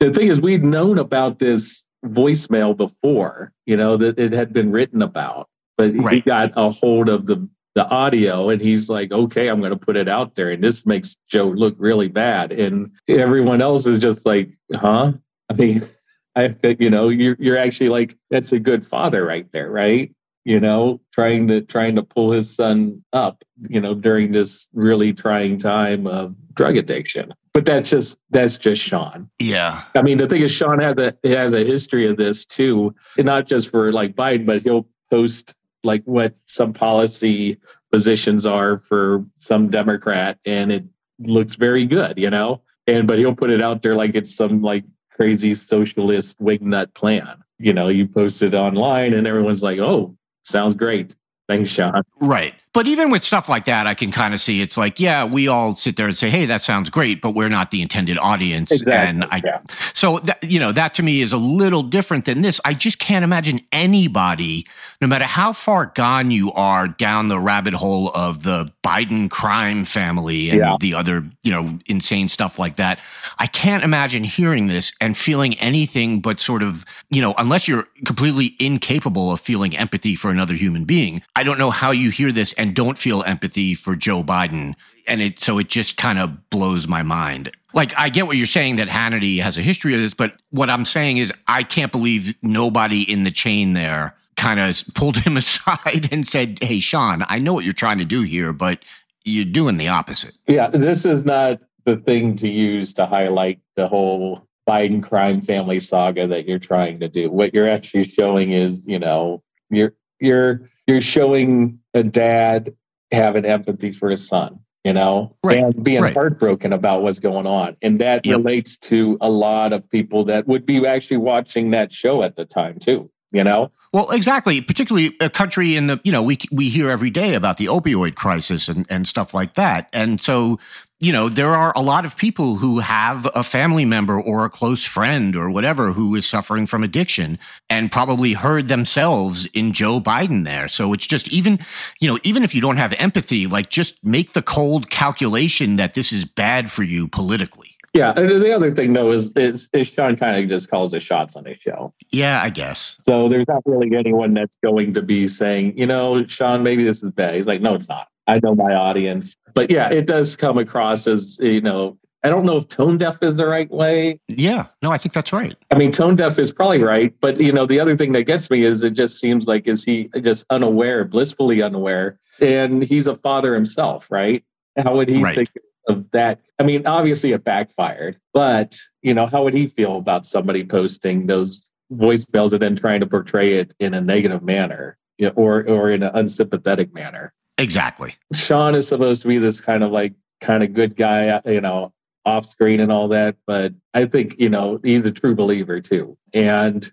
the 0.00 0.12
thing 0.12 0.28
is, 0.28 0.40
we'd 0.40 0.64
known 0.64 0.98
about 0.98 1.38
this 1.38 1.86
voicemail 2.04 2.76
before, 2.76 3.52
you 3.66 3.76
know, 3.76 3.96
that 3.96 4.18
it 4.18 4.32
had 4.32 4.52
been 4.52 4.72
written 4.72 5.02
about, 5.02 5.48
but 5.76 5.94
right. 5.96 6.14
he 6.14 6.20
got 6.20 6.52
a 6.56 6.70
hold 6.70 7.08
of 7.08 7.26
the 7.26 7.48
the 7.74 7.88
audio 7.88 8.50
and 8.50 8.60
he's 8.60 8.88
like, 8.88 9.12
okay, 9.12 9.48
I'm 9.48 9.60
going 9.60 9.70
to 9.70 9.78
put 9.78 9.96
it 9.96 10.08
out 10.08 10.34
there. 10.34 10.50
And 10.50 10.62
this 10.62 10.84
makes 10.84 11.18
Joe 11.28 11.48
look 11.48 11.74
really 11.78 12.08
bad. 12.08 12.52
And 12.52 12.90
everyone 13.08 13.62
else 13.62 13.86
is 13.86 14.00
just 14.00 14.26
like, 14.26 14.50
huh? 14.74 15.12
I 15.48 15.54
mean, 15.54 15.88
I, 16.36 16.54
you 16.78 16.90
know, 16.90 17.08
you're, 17.08 17.36
you're 17.38 17.58
actually 17.58 17.90
like, 17.90 18.16
that's 18.30 18.52
a 18.52 18.60
good 18.60 18.86
father 18.86 19.24
right 19.24 19.50
there. 19.52 19.70
Right. 19.70 20.14
You 20.44 20.58
know, 20.58 21.00
trying 21.12 21.46
to, 21.48 21.60
trying 21.60 21.94
to 21.96 22.02
pull 22.02 22.32
his 22.32 22.52
son 22.52 23.04
up, 23.12 23.44
you 23.68 23.80
know, 23.80 23.94
during 23.94 24.32
this 24.32 24.68
really 24.72 25.12
trying 25.12 25.58
time 25.58 26.06
of 26.06 26.34
drug 26.54 26.76
addiction 26.76 27.32
but 27.52 27.66
that's 27.66 27.90
just 27.90 28.18
that's 28.30 28.56
just 28.58 28.80
Sean. 28.80 29.30
Yeah. 29.38 29.82
I 29.94 30.02
mean, 30.02 30.18
the 30.18 30.26
thing 30.26 30.42
is, 30.42 30.50
Sean 30.50 30.78
has 30.80 30.96
a 30.96 31.14
has 31.28 31.54
a 31.54 31.64
history 31.64 32.06
of 32.06 32.16
this 32.16 32.46
too, 32.46 32.94
and 33.18 33.26
not 33.26 33.46
just 33.46 33.70
for 33.70 33.92
like 33.92 34.14
Biden, 34.14 34.46
but 34.46 34.62
he'll 34.62 34.88
post 35.10 35.56
like 35.84 36.02
what 36.04 36.34
some 36.46 36.72
policy 36.72 37.58
positions 37.90 38.46
are 38.46 38.78
for 38.78 39.24
some 39.38 39.68
Democrat, 39.68 40.38
and 40.46 40.72
it 40.72 40.84
looks 41.18 41.56
very 41.56 41.86
good, 41.86 42.18
you 42.18 42.30
know. 42.30 42.62
And 42.86 43.06
but 43.06 43.18
he'll 43.18 43.34
put 43.34 43.50
it 43.50 43.60
out 43.60 43.82
there 43.82 43.96
like 43.96 44.14
it's 44.14 44.34
some 44.34 44.62
like 44.62 44.84
crazy 45.10 45.54
socialist 45.54 46.40
wingnut 46.40 46.94
plan. 46.94 47.44
You 47.58 47.74
know, 47.74 47.88
you 47.88 48.08
post 48.08 48.42
it 48.42 48.54
online, 48.54 49.12
and 49.12 49.26
everyone's 49.26 49.62
like, 49.62 49.78
"Oh, 49.78 50.16
sounds 50.42 50.74
great." 50.74 51.14
Thanks, 51.48 51.70
Sean. 51.70 52.02
Right. 52.20 52.54
But 52.74 52.86
even 52.86 53.10
with 53.10 53.22
stuff 53.22 53.50
like 53.50 53.66
that, 53.66 53.86
I 53.86 53.92
can 53.92 54.10
kind 54.10 54.32
of 54.32 54.40
see 54.40 54.62
it's 54.62 54.78
like, 54.78 54.98
yeah, 54.98 55.24
we 55.26 55.46
all 55.46 55.74
sit 55.74 55.96
there 55.96 56.06
and 56.06 56.16
say, 56.16 56.30
"Hey, 56.30 56.46
that 56.46 56.62
sounds 56.62 56.88
great," 56.88 57.20
but 57.20 57.30
we're 57.30 57.50
not 57.50 57.70
the 57.70 57.82
intended 57.82 58.16
audience. 58.16 58.72
Exactly, 58.72 58.94
and 58.94 59.24
I, 59.30 59.42
yeah. 59.44 59.60
so 59.92 60.18
that, 60.20 60.42
you 60.42 60.58
know, 60.58 60.72
that 60.72 60.94
to 60.94 61.02
me 61.02 61.20
is 61.20 61.32
a 61.32 61.36
little 61.36 61.82
different 61.82 62.24
than 62.24 62.40
this. 62.40 62.60
I 62.64 62.72
just 62.72 62.98
can't 62.98 63.24
imagine 63.24 63.60
anybody, 63.72 64.66
no 65.02 65.06
matter 65.06 65.26
how 65.26 65.52
far 65.52 65.92
gone 65.94 66.30
you 66.30 66.50
are 66.52 66.88
down 66.88 67.28
the 67.28 67.38
rabbit 67.38 67.74
hole 67.74 68.10
of 68.14 68.42
the 68.42 68.72
Biden 68.82 69.30
crime 69.30 69.84
family 69.84 70.50
and 70.50 70.58
yeah. 70.58 70.76
the 70.80 70.94
other, 70.94 71.24
you 71.42 71.52
know, 71.52 71.78
insane 71.86 72.28
stuff 72.28 72.58
like 72.58 72.76
that. 72.76 72.98
I 73.38 73.46
can't 73.46 73.84
imagine 73.84 74.24
hearing 74.24 74.66
this 74.68 74.92
and 75.00 75.16
feeling 75.16 75.54
anything 75.58 76.20
but 76.20 76.40
sort 76.40 76.62
of, 76.62 76.84
you 77.10 77.20
know, 77.20 77.34
unless 77.38 77.68
you're 77.68 77.86
completely 78.04 78.56
incapable 78.58 79.30
of 79.30 79.40
feeling 79.40 79.76
empathy 79.76 80.14
for 80.14 80.30
another 80.30 80.54
human 80.54 80.84
being. 80.84 81.22
I 81.36 81.42
don't 81.42 81.58
know 81.58 81.70
how 81.70 81.90
you 81.90 82.10
hear 82.10 82.32
this 82.32 82.52
and 82.62 82.76
don't 82.76 82.96
feel 82.96 83.24
empathy 83.24 83.74
for 83.74 83.96
Joe 83.96 84.22
Biden. 84.22 84.76
And 85.08 85.20
it 85.20 85.40
so 85.40 85.58
it 85.58 85.68
just 85.68 85.96
kind 85.96 86.20
of 86.20 86.48
blows 86.48 86.86
my 86.86 87.02
mind. 87.02 87.50
Like 87.74 87.92
I 87.98 88.08
get 88.08 88.28
what 88.28 88.36
you're 88.36 88.46
saying 88.46 88.76
that 88.76 88.86
Hannity 88.86 89.42
has 89.42 89.58
a 89.58 89.62
history 89.62 89.94
of 89.94 90.00
this, 90.00 90.14
but 90.14 90.36
what 90.50 90.70
I'm 90.70 90.84
saying 90.84 91.16
is 91.16 91.32
I 91.48 91.64
can't 91.64 91.90
believe 91.90 92.36
nobody 92.40 93.02
in 93.02 93.24
the 93.24 93.32
chain 93.32 93.72
there 93.72 94.14
kind 94.36 94.60
of 94.60 94.80
pulled 94.94 95.16
him 95.16 95.36
aside 95.44 96.08
and 96.12 96.26
said, 96.26 96.60
"Hey, 96.62 96.78
Sean, 96.78 97.24
I 97.28 97.40
know 97.40 97.52
what 97.52 97.64
you're 97.64 97.72
trying 97.72 97.98
to 97.98 98.04
do 98.04 98.22
here, 98.22 98.52
but 98.52 98.78
you're 99.24 99.44
doing 99.44 99.76
the 99.76 99.88
opposite." 99.88 100.36
Yeah, 100.46 100.68
this 100.68 101.04
is 101.04 101.24
not 101.24 101.58
the 101.82 101.96
thing 101.96 102.36
to 102.36 102.48
use 102.48 102.92
to 102.92 103.06
highlight 103.06 103.58
the 103.74 103.88
whole 103.88 104.46
Biden 104.68 105.02
crime 105.02 105.40
family 105.40 105.80
saga 105.80 106.28
that 106.28 106.46
you're 106.46 106.60
trying 106.60 107.00
to 107.00 107.08
do. 107.08 107.28
What 107.28 107.52
you're 107.54 107.68
actually 107.68 108.04
showing 108.04 108.52
is, 108.52 108.86
you 108.86 109.00
know, 109.00 109.42
you're 109.68 109.94
you're 110.20 110.60
you're 110.86 111.00
showing 111.00 111.78
a 111.94 112.02
dad 112.02 112.74
having 113.10 113.44
empathy 113.44 113.92
for 113.92 114.10
his 114.10 114.26
son, 114.26 114.58
you 114.84 114.92
know, 114.92 115.36
right. 115.44 115.58
and 115.58 115.84
being 115.84 116.02
right. 116.02 116.14
heartbroken 116.14 116.72
about 116.72 117.02
what's 117.02 117.18
going 117.18 117.46
on. 117.46 117.76
And 117.82 118.00
that 118.00 118.24
yep. 118.24 118.38
relates 118.38 118.76
to 118.78 119.18
a 119.20 119.28
lot 119.28 119.72
of 119.72 119.88
people 119.90 120.24
that 120.24 120.46
would 120.48 120.66
be 120.66 120.86
actually 120.86 121.18
watching 121.18 121.70
that 121.70 121.92
show 121.92 122.22
at 122.22 122.36
the 122.36 122.44
time, 122.44 122.78
too, 122.78 123.10
you 123.30 123.44
know? 123.44 123.70
Well, 123.92 124.10
exactly. 124.10 124.62
Particularly 124.62 125.14
a 125.20 125.28
country 125.28 125.76
in 125.76 125.86
the, 125.86 126.00
you 126.02 126.12
know, 126.12 126.22
we 126.22 126.38
we 126.50 126.70
hear 126.70 126.88
every 126.88 127.10
day 127.10 127.34
about 127.34 127.58
the 127.58 127.66
opioid 127.66 128.14
crisis 128.14 128.66
and, 128.68 128.86
and 128.88 129.06
stuff 129.06 129.34
like 129.34 129.52
that. 129.54 129.90
And 129.92 130.18
so 130.18 130.58
you 131.02 131.12
know, 131.12 131.28
there 131.28 131.56
are 131.56 131.72
a 131.74 131.82
lot 131.82 132.04
of 132.04 132.16
people 132.16 132.54
who 132.54 132.78
have 132.78 133.28
a 133.34 133.42
family 133.42 133.84
member 133.84 134.20
or 134.20 134.44
a 134.44 134.50
close 134.50 134.84
friend 134.84 135.34
or 135.34 135.50
whatever 135.50 135.90
who 135.90 136.14
is 136.14 136.24
suffering 136.24 136.64
from 136.64 136.84
addiction 136.84 137.40
and 137.68 137.90
probably 137.90 138.34
heard 138.34 138.68
themselves 138.68 139.46
in 139.46 139.72
Joe 139.72 140.00
Biden 140.00 140.44
there. 140.44 140.68
So 140.68 140.92
it's 140.92 141.04
just 141.04 141.26
even, 141.32 141.58
you 141.98 142.08
know, 142.08 142.20
even 142.22 142.44
if 142.44 142.54
you 142.54 142.60
don't 142.60 142.76
have 142.76 142.92
empathy, 143.00 143.48
like 143.48 143.68
just 143.68 143.96
make 144.04 144.32
the 144.32 144.42
cold 144.42 144.90
calculation 144.90 145.74
that 145.74 145.94
this 145.94 146.12
is 146.12 146.24
bad 146.24 146.70
for 146.70 146.84
you 146.84 147.08
politically. 147.08 147.76
Yeah, 147.94 148.12
and 148.16 148.30
the 148.30 148.52
other 148.52 148.72
thing 148.72 148.92
though 148.92 149.10
is 149.10 149.36
is, 149.36 149.68
is 149.72 149.88
Sean 149.88 150.14
kind 150.14 150.42
of 150.42 150.48
just 150.48 150.70
calls 150.70 150.92
the 150.92 151.00
shots 151.00 151.34
on 151.34 151.44
his 151.44 151.58
show. 151.58 151.92
Yeah, 152.12 152.40
I 152.42 152.48
guess. 152.48 152.96
So 153.00 153.28
there's 153.28 153.48
not 153.48 153.62
really 153.66 153.94
anyone 153.96 154.34
that's 154.34 154.56
going 154.62 154.94
to 154.94 155.02
be 155.02 155.26
saying, 155.26 155.76
you 155.76 155.86
know, 155.86 156.24
Sean, 156.26 156.62
maybe 156.62 156.84
this 156.84 157.02
is 157.02 157.10
bad. 157.10 157.34
He's 157.34 157.48
like, 157.48 157.60
no, 157.60 157.74
it's 157.74 157.88
not. 157.88 158.06
I 158.26 158.40
know 158.42 158.54
my 158.54 158.74
audience. 158.74 159.34
But 159.54 159.70
yeah, 159.70 159.90
it 159.90 160.06
does 160.06 160.36
come 160.36 160.58
across 160.58 161.06
as, 161.06 161.38
you 161.40 161.60
know, 161.60 161.98
I 162.24 162.28
don't 162.28 162.44
know 162.44 162.56
if 162.56 162.68
tone 162.68 162.98
deaf 162.98 163.18
is 163.20 163.36
the 163.36 163.46
right 163.48 163.70
way. 163.70 164.20
Yeah, 164.28 164.66
no, 164.80 164.92
I 164.92 164.98
think 164.98 165.12
that's 165.12 165.32
right. 165.32 165.56
I 165.72 165.74
mean, 165.74 165.90
tone 165.90 166.14
deaf 166.14 166.38
is 166.38 166.52
probably 166.52 166.82
right. 166.82 167.12
But, 167.20 167.40
you 167.40 167.50
know, 167.52 167.66
the 167.66 167.80
other 167.80 167.96
thing 167.96 168.12
that 168.12 168.24
gets 168.24 168.48
me 168.48 168.64
is 168.64 168.82
it 168.82 168.92
just 168.92 169.18
seems 169.18 169.48
like, 169.48 169.66
is 169.66 169.84
he 169.84 170.08
just 170.20 170.46
unaware, 170.50 171.04
blissfully 171.04 171.62
unaware 171.62 172.20
and 172.40 172.82
he's 172.82 173.08
a 173.08 173.16
father 173.16 173.54
himself, 173.54 174.08
right? 174.10 174.44
How 174.78 174.94
would 174.96 175.08
he 175.08 175.22
Right. 175.22 175.34
think 175.34 175.50
of 175.88 176.08
that? 176.12 176.38
I 176.60 176.62
mean, 176.62 176.86
obviously 176.86 177.32
it 177.32 177.42
backfired, 177.42 178.16
but 178.32 178.78
you 179.02 179.14
know, 179.14 179.26
how 179.26 179.42
would 179.42 179.54
he 179.54 179.66
feel 179.66 179.96
about 179.96 180.24
somebody 180.24 180.64
posting 180.64 181.26
those 181.26 181.70
voicemails 181.92 182.52
and 182.52 182.62
then 182.62 182.76
trying 182.76 183.00
to 183.00 183.06
portray 183.06 183.54
it 183.54 183.74
in 183.80 183.94
a 183.94 184.00
negative 184.00 184.42
manner, 184.42 184.96
you 185.18 185.26
know, 185.26 185.32
or 185.34 185.68
or 185.68 185.90
in 185.90 186.04
an 186.04 186.12
unsympathetic 186.14 186.94
manner? 186.94 187.34
Exactly. 187.58 188.14
Sean 188.34 188.74
is 188.74 188.88
supposed 188.88 189.22
to 189.22 189.28
be 189.28 189.38
this 189.38 189.60
kind 189.60 189.82
of 189.82 189.92
like 189.92 190.14
kind 190.40 190.62
of 190.62 190.74
good 190.74 190.96
guy, 190.96 191.40
you 191.44 191.60
know, 191.60 191.92
off 192.24 192.46
screen 192.46 192.80
and 192.80 192.92
all 192.92 193.08
that. 193.08 193.36
But 193.46 193.72
I 193.94 194.06
think, 194.06 194.38
you 194.38 194.48
know, 194.48 194.80
he's 194.82 195.04
a 195.04 195.12
true 195.12 195.34
believer 195.34 195.80
too. 195.80 196.16
And 196.34 196.90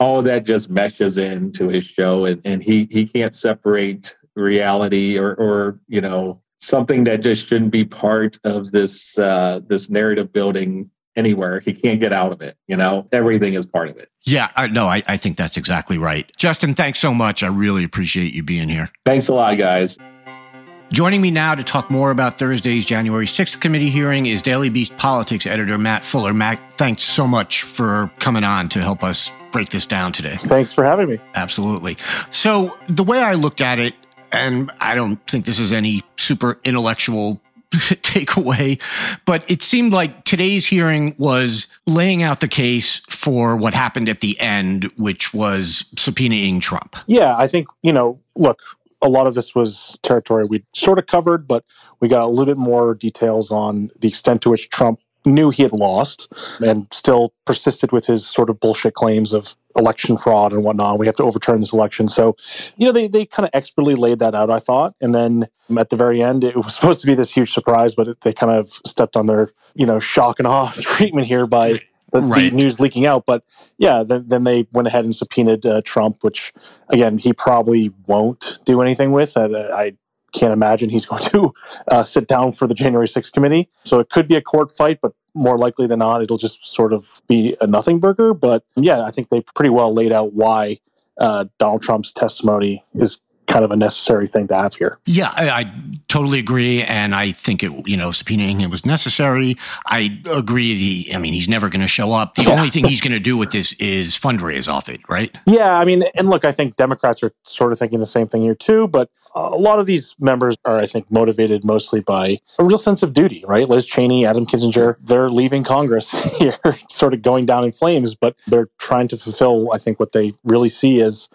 all 0.00 0.22
that 0.22 0.44
just 0.44 0.70
meshes 0.70 1.18
into 1.18 1.68
his 1.68 1.84
show 1.84 2.24
and, 2.24 2.40
and 2.44 2.62
he 2.62 2.88
he 2.90 3.06
can't 3.06 3.34
separate 3.34 4.16
reality 4.36 5.18
or 5.18 5.34
or, 5.34 5.80
you 5.88 6.00
know, 6.00 6.40
something 6.60 7.04
that 7.04 7.22
just 7.22 7.48
shouldn't 7.48 7.72
be 7.72 7.84
part 7.84 8.38
of 8.44 8.70
this 8.70 9.18
uh 9.18 9.60
this 9.66 9.90
narrative 9.90 10.32
building 10.32 10.90
anywhere. 11.18 11.60
He 11.60 11.74
can't 11.74 12.00
get 12.00 12.12
out 12.12 12.32
of 12.32 12.40
it, 12.40 12.56
you 12.68 12.76
know. 12.76 13.06
Everything 13.12 13.54
is 13.54 13.66
part 13.66 13.88
of 13.88 13.96
it. 13.96 14.08
Yeah, 14.22 14.50
I, 14.56 14.68
no, 14.68 14.86
I, 14.86 15.02
I 15.06 15.16
think 15.16 15.36
that's 15.36 15.56
exactly 15.56 15.98
right. 15.98 16.30
Justin, 16.36 16.74
thanks 16.74 16.98
so 16.98 17.12
much. 17.12 17.42
I 17.42 17.48
really 17.48 17.84
appreciate 17.84 18.32
you 18.32 18.42
being 18.42 18.68
here. 18.68 18.88
Thanks 19.04 19.28
a 19.28 19.34
lot, 19.34 19.56
guys. 19.58 19.98
Joining 20.90 21.20
me 21.20 21.30
now 21.30 21.54
to 21.54 21.62
talk 21.62 21.90
more 21.90 22.10
about 22.10 22.38
Thursday's 22.38 22.86
January 22.86 23.26
6th 23.26 23.60
committee 23.60 23.90
hearing 23.90 24.24
is 24.24 24.40
Daily 24.40 24.70
Beast 24.70 24.96
politics 24.96 25.46
editor 25.46 25.76
Matt 25.76 26.02
Fuller. 26.02 26.32
Matt, 26.32 26.62
thanks 26.78 27.02
so 27.02 27.26
much 27.26 27.62
for 27.62 28.10
coming 28.20 28.42
on 28.42 28.70
to 28.70 28.80
help 28.80 29.04
us 29.04 29.30
break 29.52 29.68
this 29.68 29.84
down 29.84 30.12
today. 30.12 30.36
Thanks 30.36 30.72
for 30.72 30.84
having 30.84 31.10
me. 31.10 31.18
Absolutely. 31.34 31.98
So, 32.30 32.78
the 32.88 33.04
way 33.04 33.20
I 33.20 33.34
looked 33.34 33.60
at 33.60 33.78
it, 33.78 33.94
and 34.32 34.70
I 34.80 34.94
don't 34.94 35.16
think 35.26 35.44
this 35.44 35.58
is 35.58 35.72
any 35.72 36.04
super 36.16 36.58
intellectual 36.64 37.40
takeaway, 37.72 38.80
but 39.24 39.48
it 39.50 39.62
seemed 39.62 39.92
like 39.92 40.24
today's 40.24 40.66
hearing 40.66 41.14
was 41.18 41.66
laying 41.86 42.22
out 42.22 42.40
the 42.40 42.48
case 42.48 43.00
for 43.08 43.56
what 43.56 43.74
happened 43.74 44.08
at 44.08 44.20
the 44.20 44.38
end, 44.40 44.84
which 44.96 45.34
was 45.34 45.84
subpoenaing 45.96 46.60
Trump. 46.60 46.96
Yeah, 47.06 47.36
I 47.36 47.46
think, 47.46 47.68
you 47.82 47.92
know, 47.92 48.20
look, 48.36 48.60
a 49.02 49.08
lot 49.08 49.26
of 49.26 49.34
this 49.34 49.54
was 49.54 49.98
territory 50.02 50.44
we 50.44 50.64
sort 50.74 50.98
of 50.98 51.06
covered, 51.06 51.46
but 51.46 51.64
we 52.00 52.08
got 52.08 52.24
a 52.24 52.26
little 52.26 52.46
bit 52.46 52.56
more 52.56 52.94
details 52.94 53.52
on 53.52 53.90
the 54.00 54.08
extent 54.08 54.42
to 54.42 54.50
which 54.50 54.70
Trump 54.70 55.00
knew 55.34 55.50
he 55.50 55.62
had 55.62 55.72
lost 55.72 56.32
and 56.60 56.86
still 56.92 57.32
persisted 57.44 57.92
with 57.92 58.06
his 58.06 58.26
sort 58.26 58.50
of 58.50 58.58
bullshit 58.60 58.94
claims 58.94 59.32
of 59.32 59.56
election 59.76 60.16
fraud 60.16 60.52
and 60.52 60.64
whatnot. 60.64 60.98
We 60.98 61.06
have 61.06 61.16
to 61.16 61.24
overturn 61.24 61.60
this 61.60 61.72
election. 61.72 62.08
So, 62.08 62.36
you 62.76 62.86
know, 62.86 62.92
they, 62.92 63.06
they 63.08 63.26
kind 63.26 63.44
of 63.44 63.50
expertly 63.52 63.94
laid 63.94 64.18
that 64.18 64.34
out, 64.34 64.50
I 64.50 64.58
thought. 64.58 64.94
And 65.00 65.14
then 65.14 65.44
at 65.78 65.90
the 65.90 65.96
very 65.96 66.22
end, 66.22 66.42
it 66.44 66.56
was 66.56 66.74
supposed 66.76 67.00
to 67.02 67.06
be 67.06 67.14
this 67.14 67.32
huge 67.32 67.52
surprise, 67.52 67.94
but 67.94 68.08
it, 68.08 68.20
they 68.22 68.32
kind 68.32 68.52
of 68.52 68.68
stepped 68.86 69.16
on 69.16 69.26
their, 69.26 69.50
you 69.74 69.86
know, 69.86 69.98
shock 70.00 70.38
and 70.40 70.46
awe 70.48 70.70
treatment 70.80 71.26
here 71.26 71.46
by 71.46 71.78
the, 72.12 72.22
Right. 72.22 72.50
the 72.50 72.56
news 72.56 72.80
leaking 72.80 73.04
out. 73.04 73.24
But 73.26 73.44
yeah, 73.76 74.02
then, 74.02 74.28
then 74.28 74.44
they 74.44 74.66
went 74.72 74.88
ahead 74.88 75.04
and 75.04 75.14
subpoenaed 75.14 75.66
uh, 75.66 75.82
Trump, 75.84 76.24
which 76.24 76.52
again, 76.88 77.18
he 77.18 77.32
probably 77.34 77.92
won't 78.06 78.58
do 78.64 78.80
anything 78.80 79.12
with. 79.12 79.36
I, 79.36 79.44
I 79.46 79.92
can't 80.38 80.52
imagine 80.52 80.90
he's 80.90 81.06
going 81.10 81.22
to 81.24 81.52
uh, 81.90 82.02
sit 82.02 82.28
down 82.28 82.52
for 82.52 82.66
the 82.66 82.74
January 82.74 83.06
6th 83.06 83.32
committee. 83.32 83.68
So 83.84 83.98
it 84.00 84.10
could 84.10 84.28
be 84.28 84.36
a 84.36 84.42
court 84.42 84.70
fight, 84.70 85.00
but 85.02 85.12
more 85.34 85.58
likely 85.58 85.86
than 85.86 85.98
not, 86.00 86.22
it'll 86.22 86.36
just 86.36 86.66
sort 86.66 86.92
of 86.92 87.22
be 87.28 87.56
a 87.60 87.66
nothing 87.66 88.00
burger. 88.00 88.34
But 88.34 88.64
yeah, 88.76 89.02
I 89.04 89.10
think 89.10 89.28
they 89.28 89.40
pretty 89.54 89.70
well 89.70 89.92
laid 89.92 90.12
out 90.12 90.32
why 90.32 90.78
uh, 91.18 91.46
Donald 91.58 91.82
Trump's 91.82 92.12
testimony 92.12 92.84
is 92.94 93.20
kind 93.46 93.64
of 93.64 93.70
a 93.70 93.76
necessary 93.76 94.28
thing 94.28 94.46
to 94.46 94.54
have 94.54 94.74
here. 94.74 94.98
Yeah, 95.06 95.32
I, 95.34 95.48
I 95.48 95.72
totally 96.08 96.38
agree, 96.38 96.82
and 96.82 97.14
I 97.14 97.32
think 97.32 97.62
it. 97.62 97.72
You 97.88 97.96
know, 97.96 98.10
subpoenaing 98.10 98.60
him 98.60 98.70
was 98.70 98.84
necessary. 98.84 99.56
I 99.86 100.20
agree. 100.30 100.74
The, 101.04 101.14
I 101.14 101.18
mean, 101.18 101.32
he's 101.32 101.48
never 101.48 101.68
going 101.70 101.80
to 101.80 101.86
show 101.88 102.12
up. 102.12 102.34
The 102.34 102.42
Yeah. 102.42 102.52
only 102.56 102.68
thing 102.68 102.84
he's 102.84 103.00
going 103.00 103.12
to 103.12 103.18
do 103.20 103.36
with 103.38 103.50
this 103.52 103.72
is 103.74 104.18
fundraise 104.18 104.70
off 104.70 104.88
it, 104.90 105.00
right? 105.08 105.34
Yeah, 105.46 105.78
I 105.78 105.84
mean, 105.86 106.02
and 106.14 106.28
look, 106.28 106.44
I 106.44 106.52
think 106.52 106.76
Democrats 106.76 107.22
are 107.22 107.32
sort 107.44 107.72
of 107.72 107.78
thinking 107.78 108.00
the 108.00 108.06
same 108.06 108.28
thing 108.28 108.44
here 108.44 108.54
too, 108.54 108.86
but 108.88 109.08
a 109.34 109.56
lot 109.56 109.78
of 109.78 109.86
these 109.86 110.14
members 110.18 110.56
are, 110.64 110.78
I 110.78 110.86
think, 110.86 111.10
motivated 111.10 111.64
mostly 111.64 112.00
by 112.00 112.40
a 112.58 112.64
real 112.64 112.78
sense 112.78 113.02
of 113.02 113.12
duty, 113.12 113.44
right? 113.46 113.68
Liz 113.68 113.86
Cheney, 113.86 114.26
Adam 114.26 114.46
Kinzinger, 114.46 114.96
they're 115.00 115.28
leaving 115.28 115.64
Congress 115.64 116.10
here, 116.38 116.56
sort 116.88 117.14
of 117.14 117.22
going 117.22 117.46
down 117.46 117.64
in 117.64 117.72
flames, 117.72 118.14
but 118.14 118.36
they're 118.46 118.68
trying 118.78 119.08
to 119.08 119.16
fulfill, 119.16 119.72
I 119.72 119.78
think, 119.78 120.00
what 120.00 120.12
they 120.12 120.32
really 120.44 120.68
see 120.68 121.00
as 121.00 121.28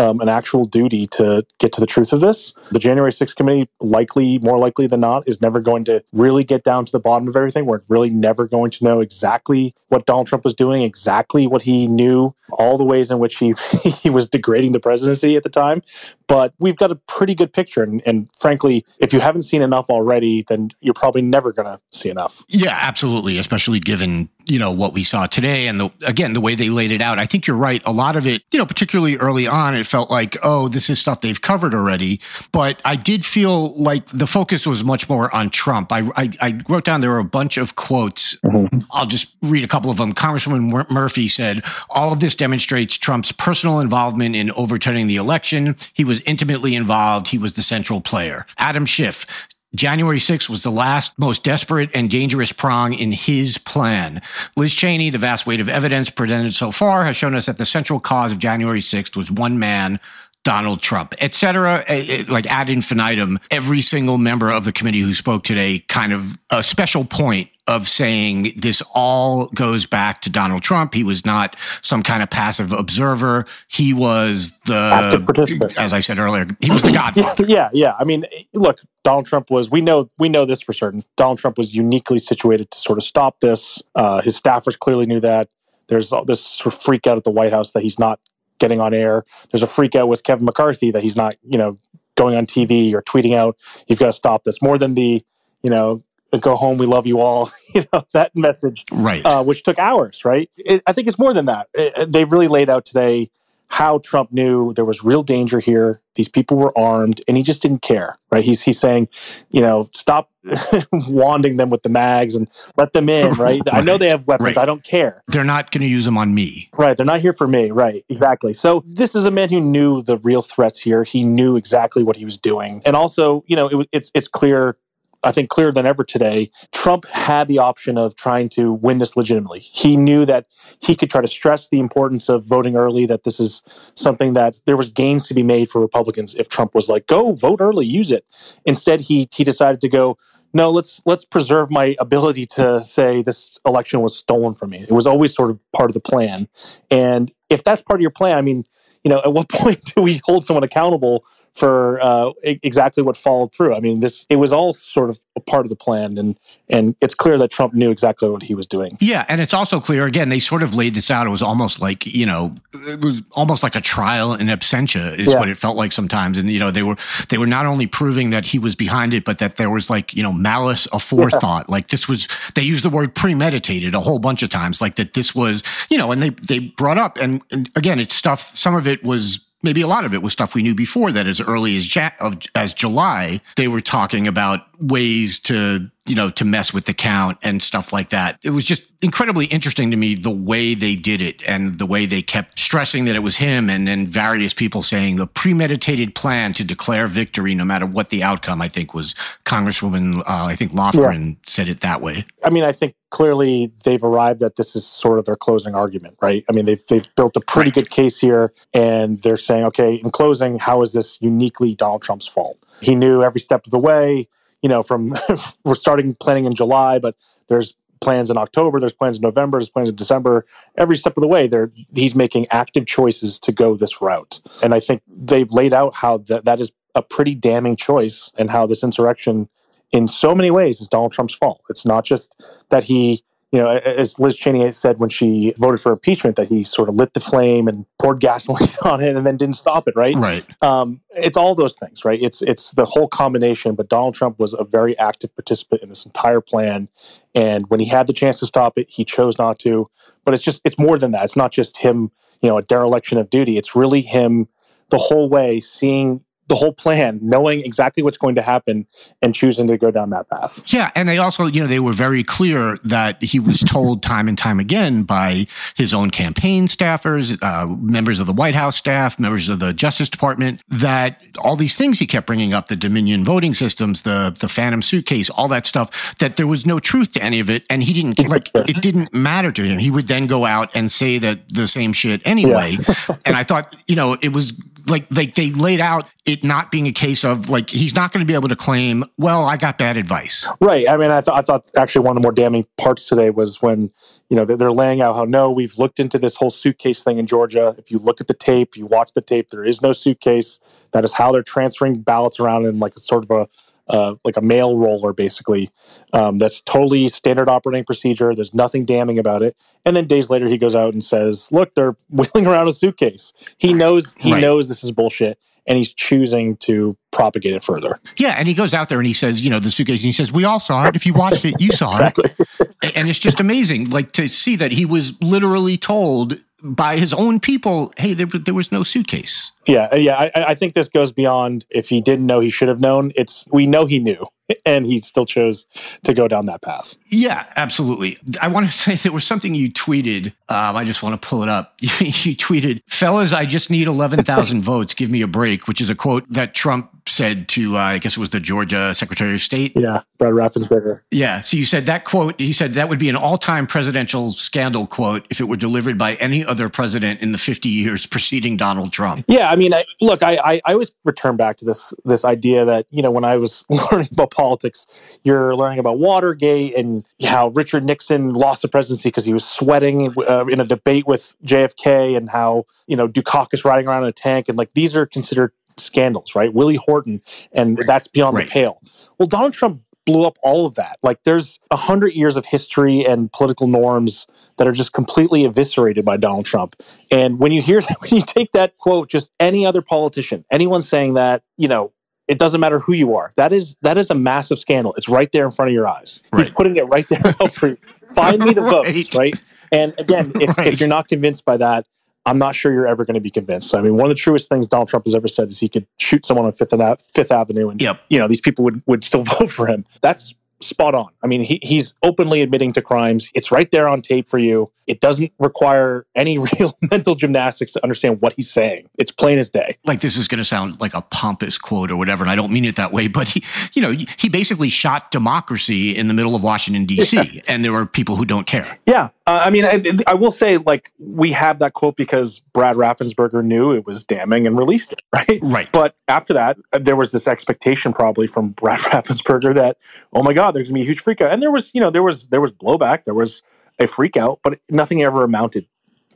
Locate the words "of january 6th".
58.32-59.14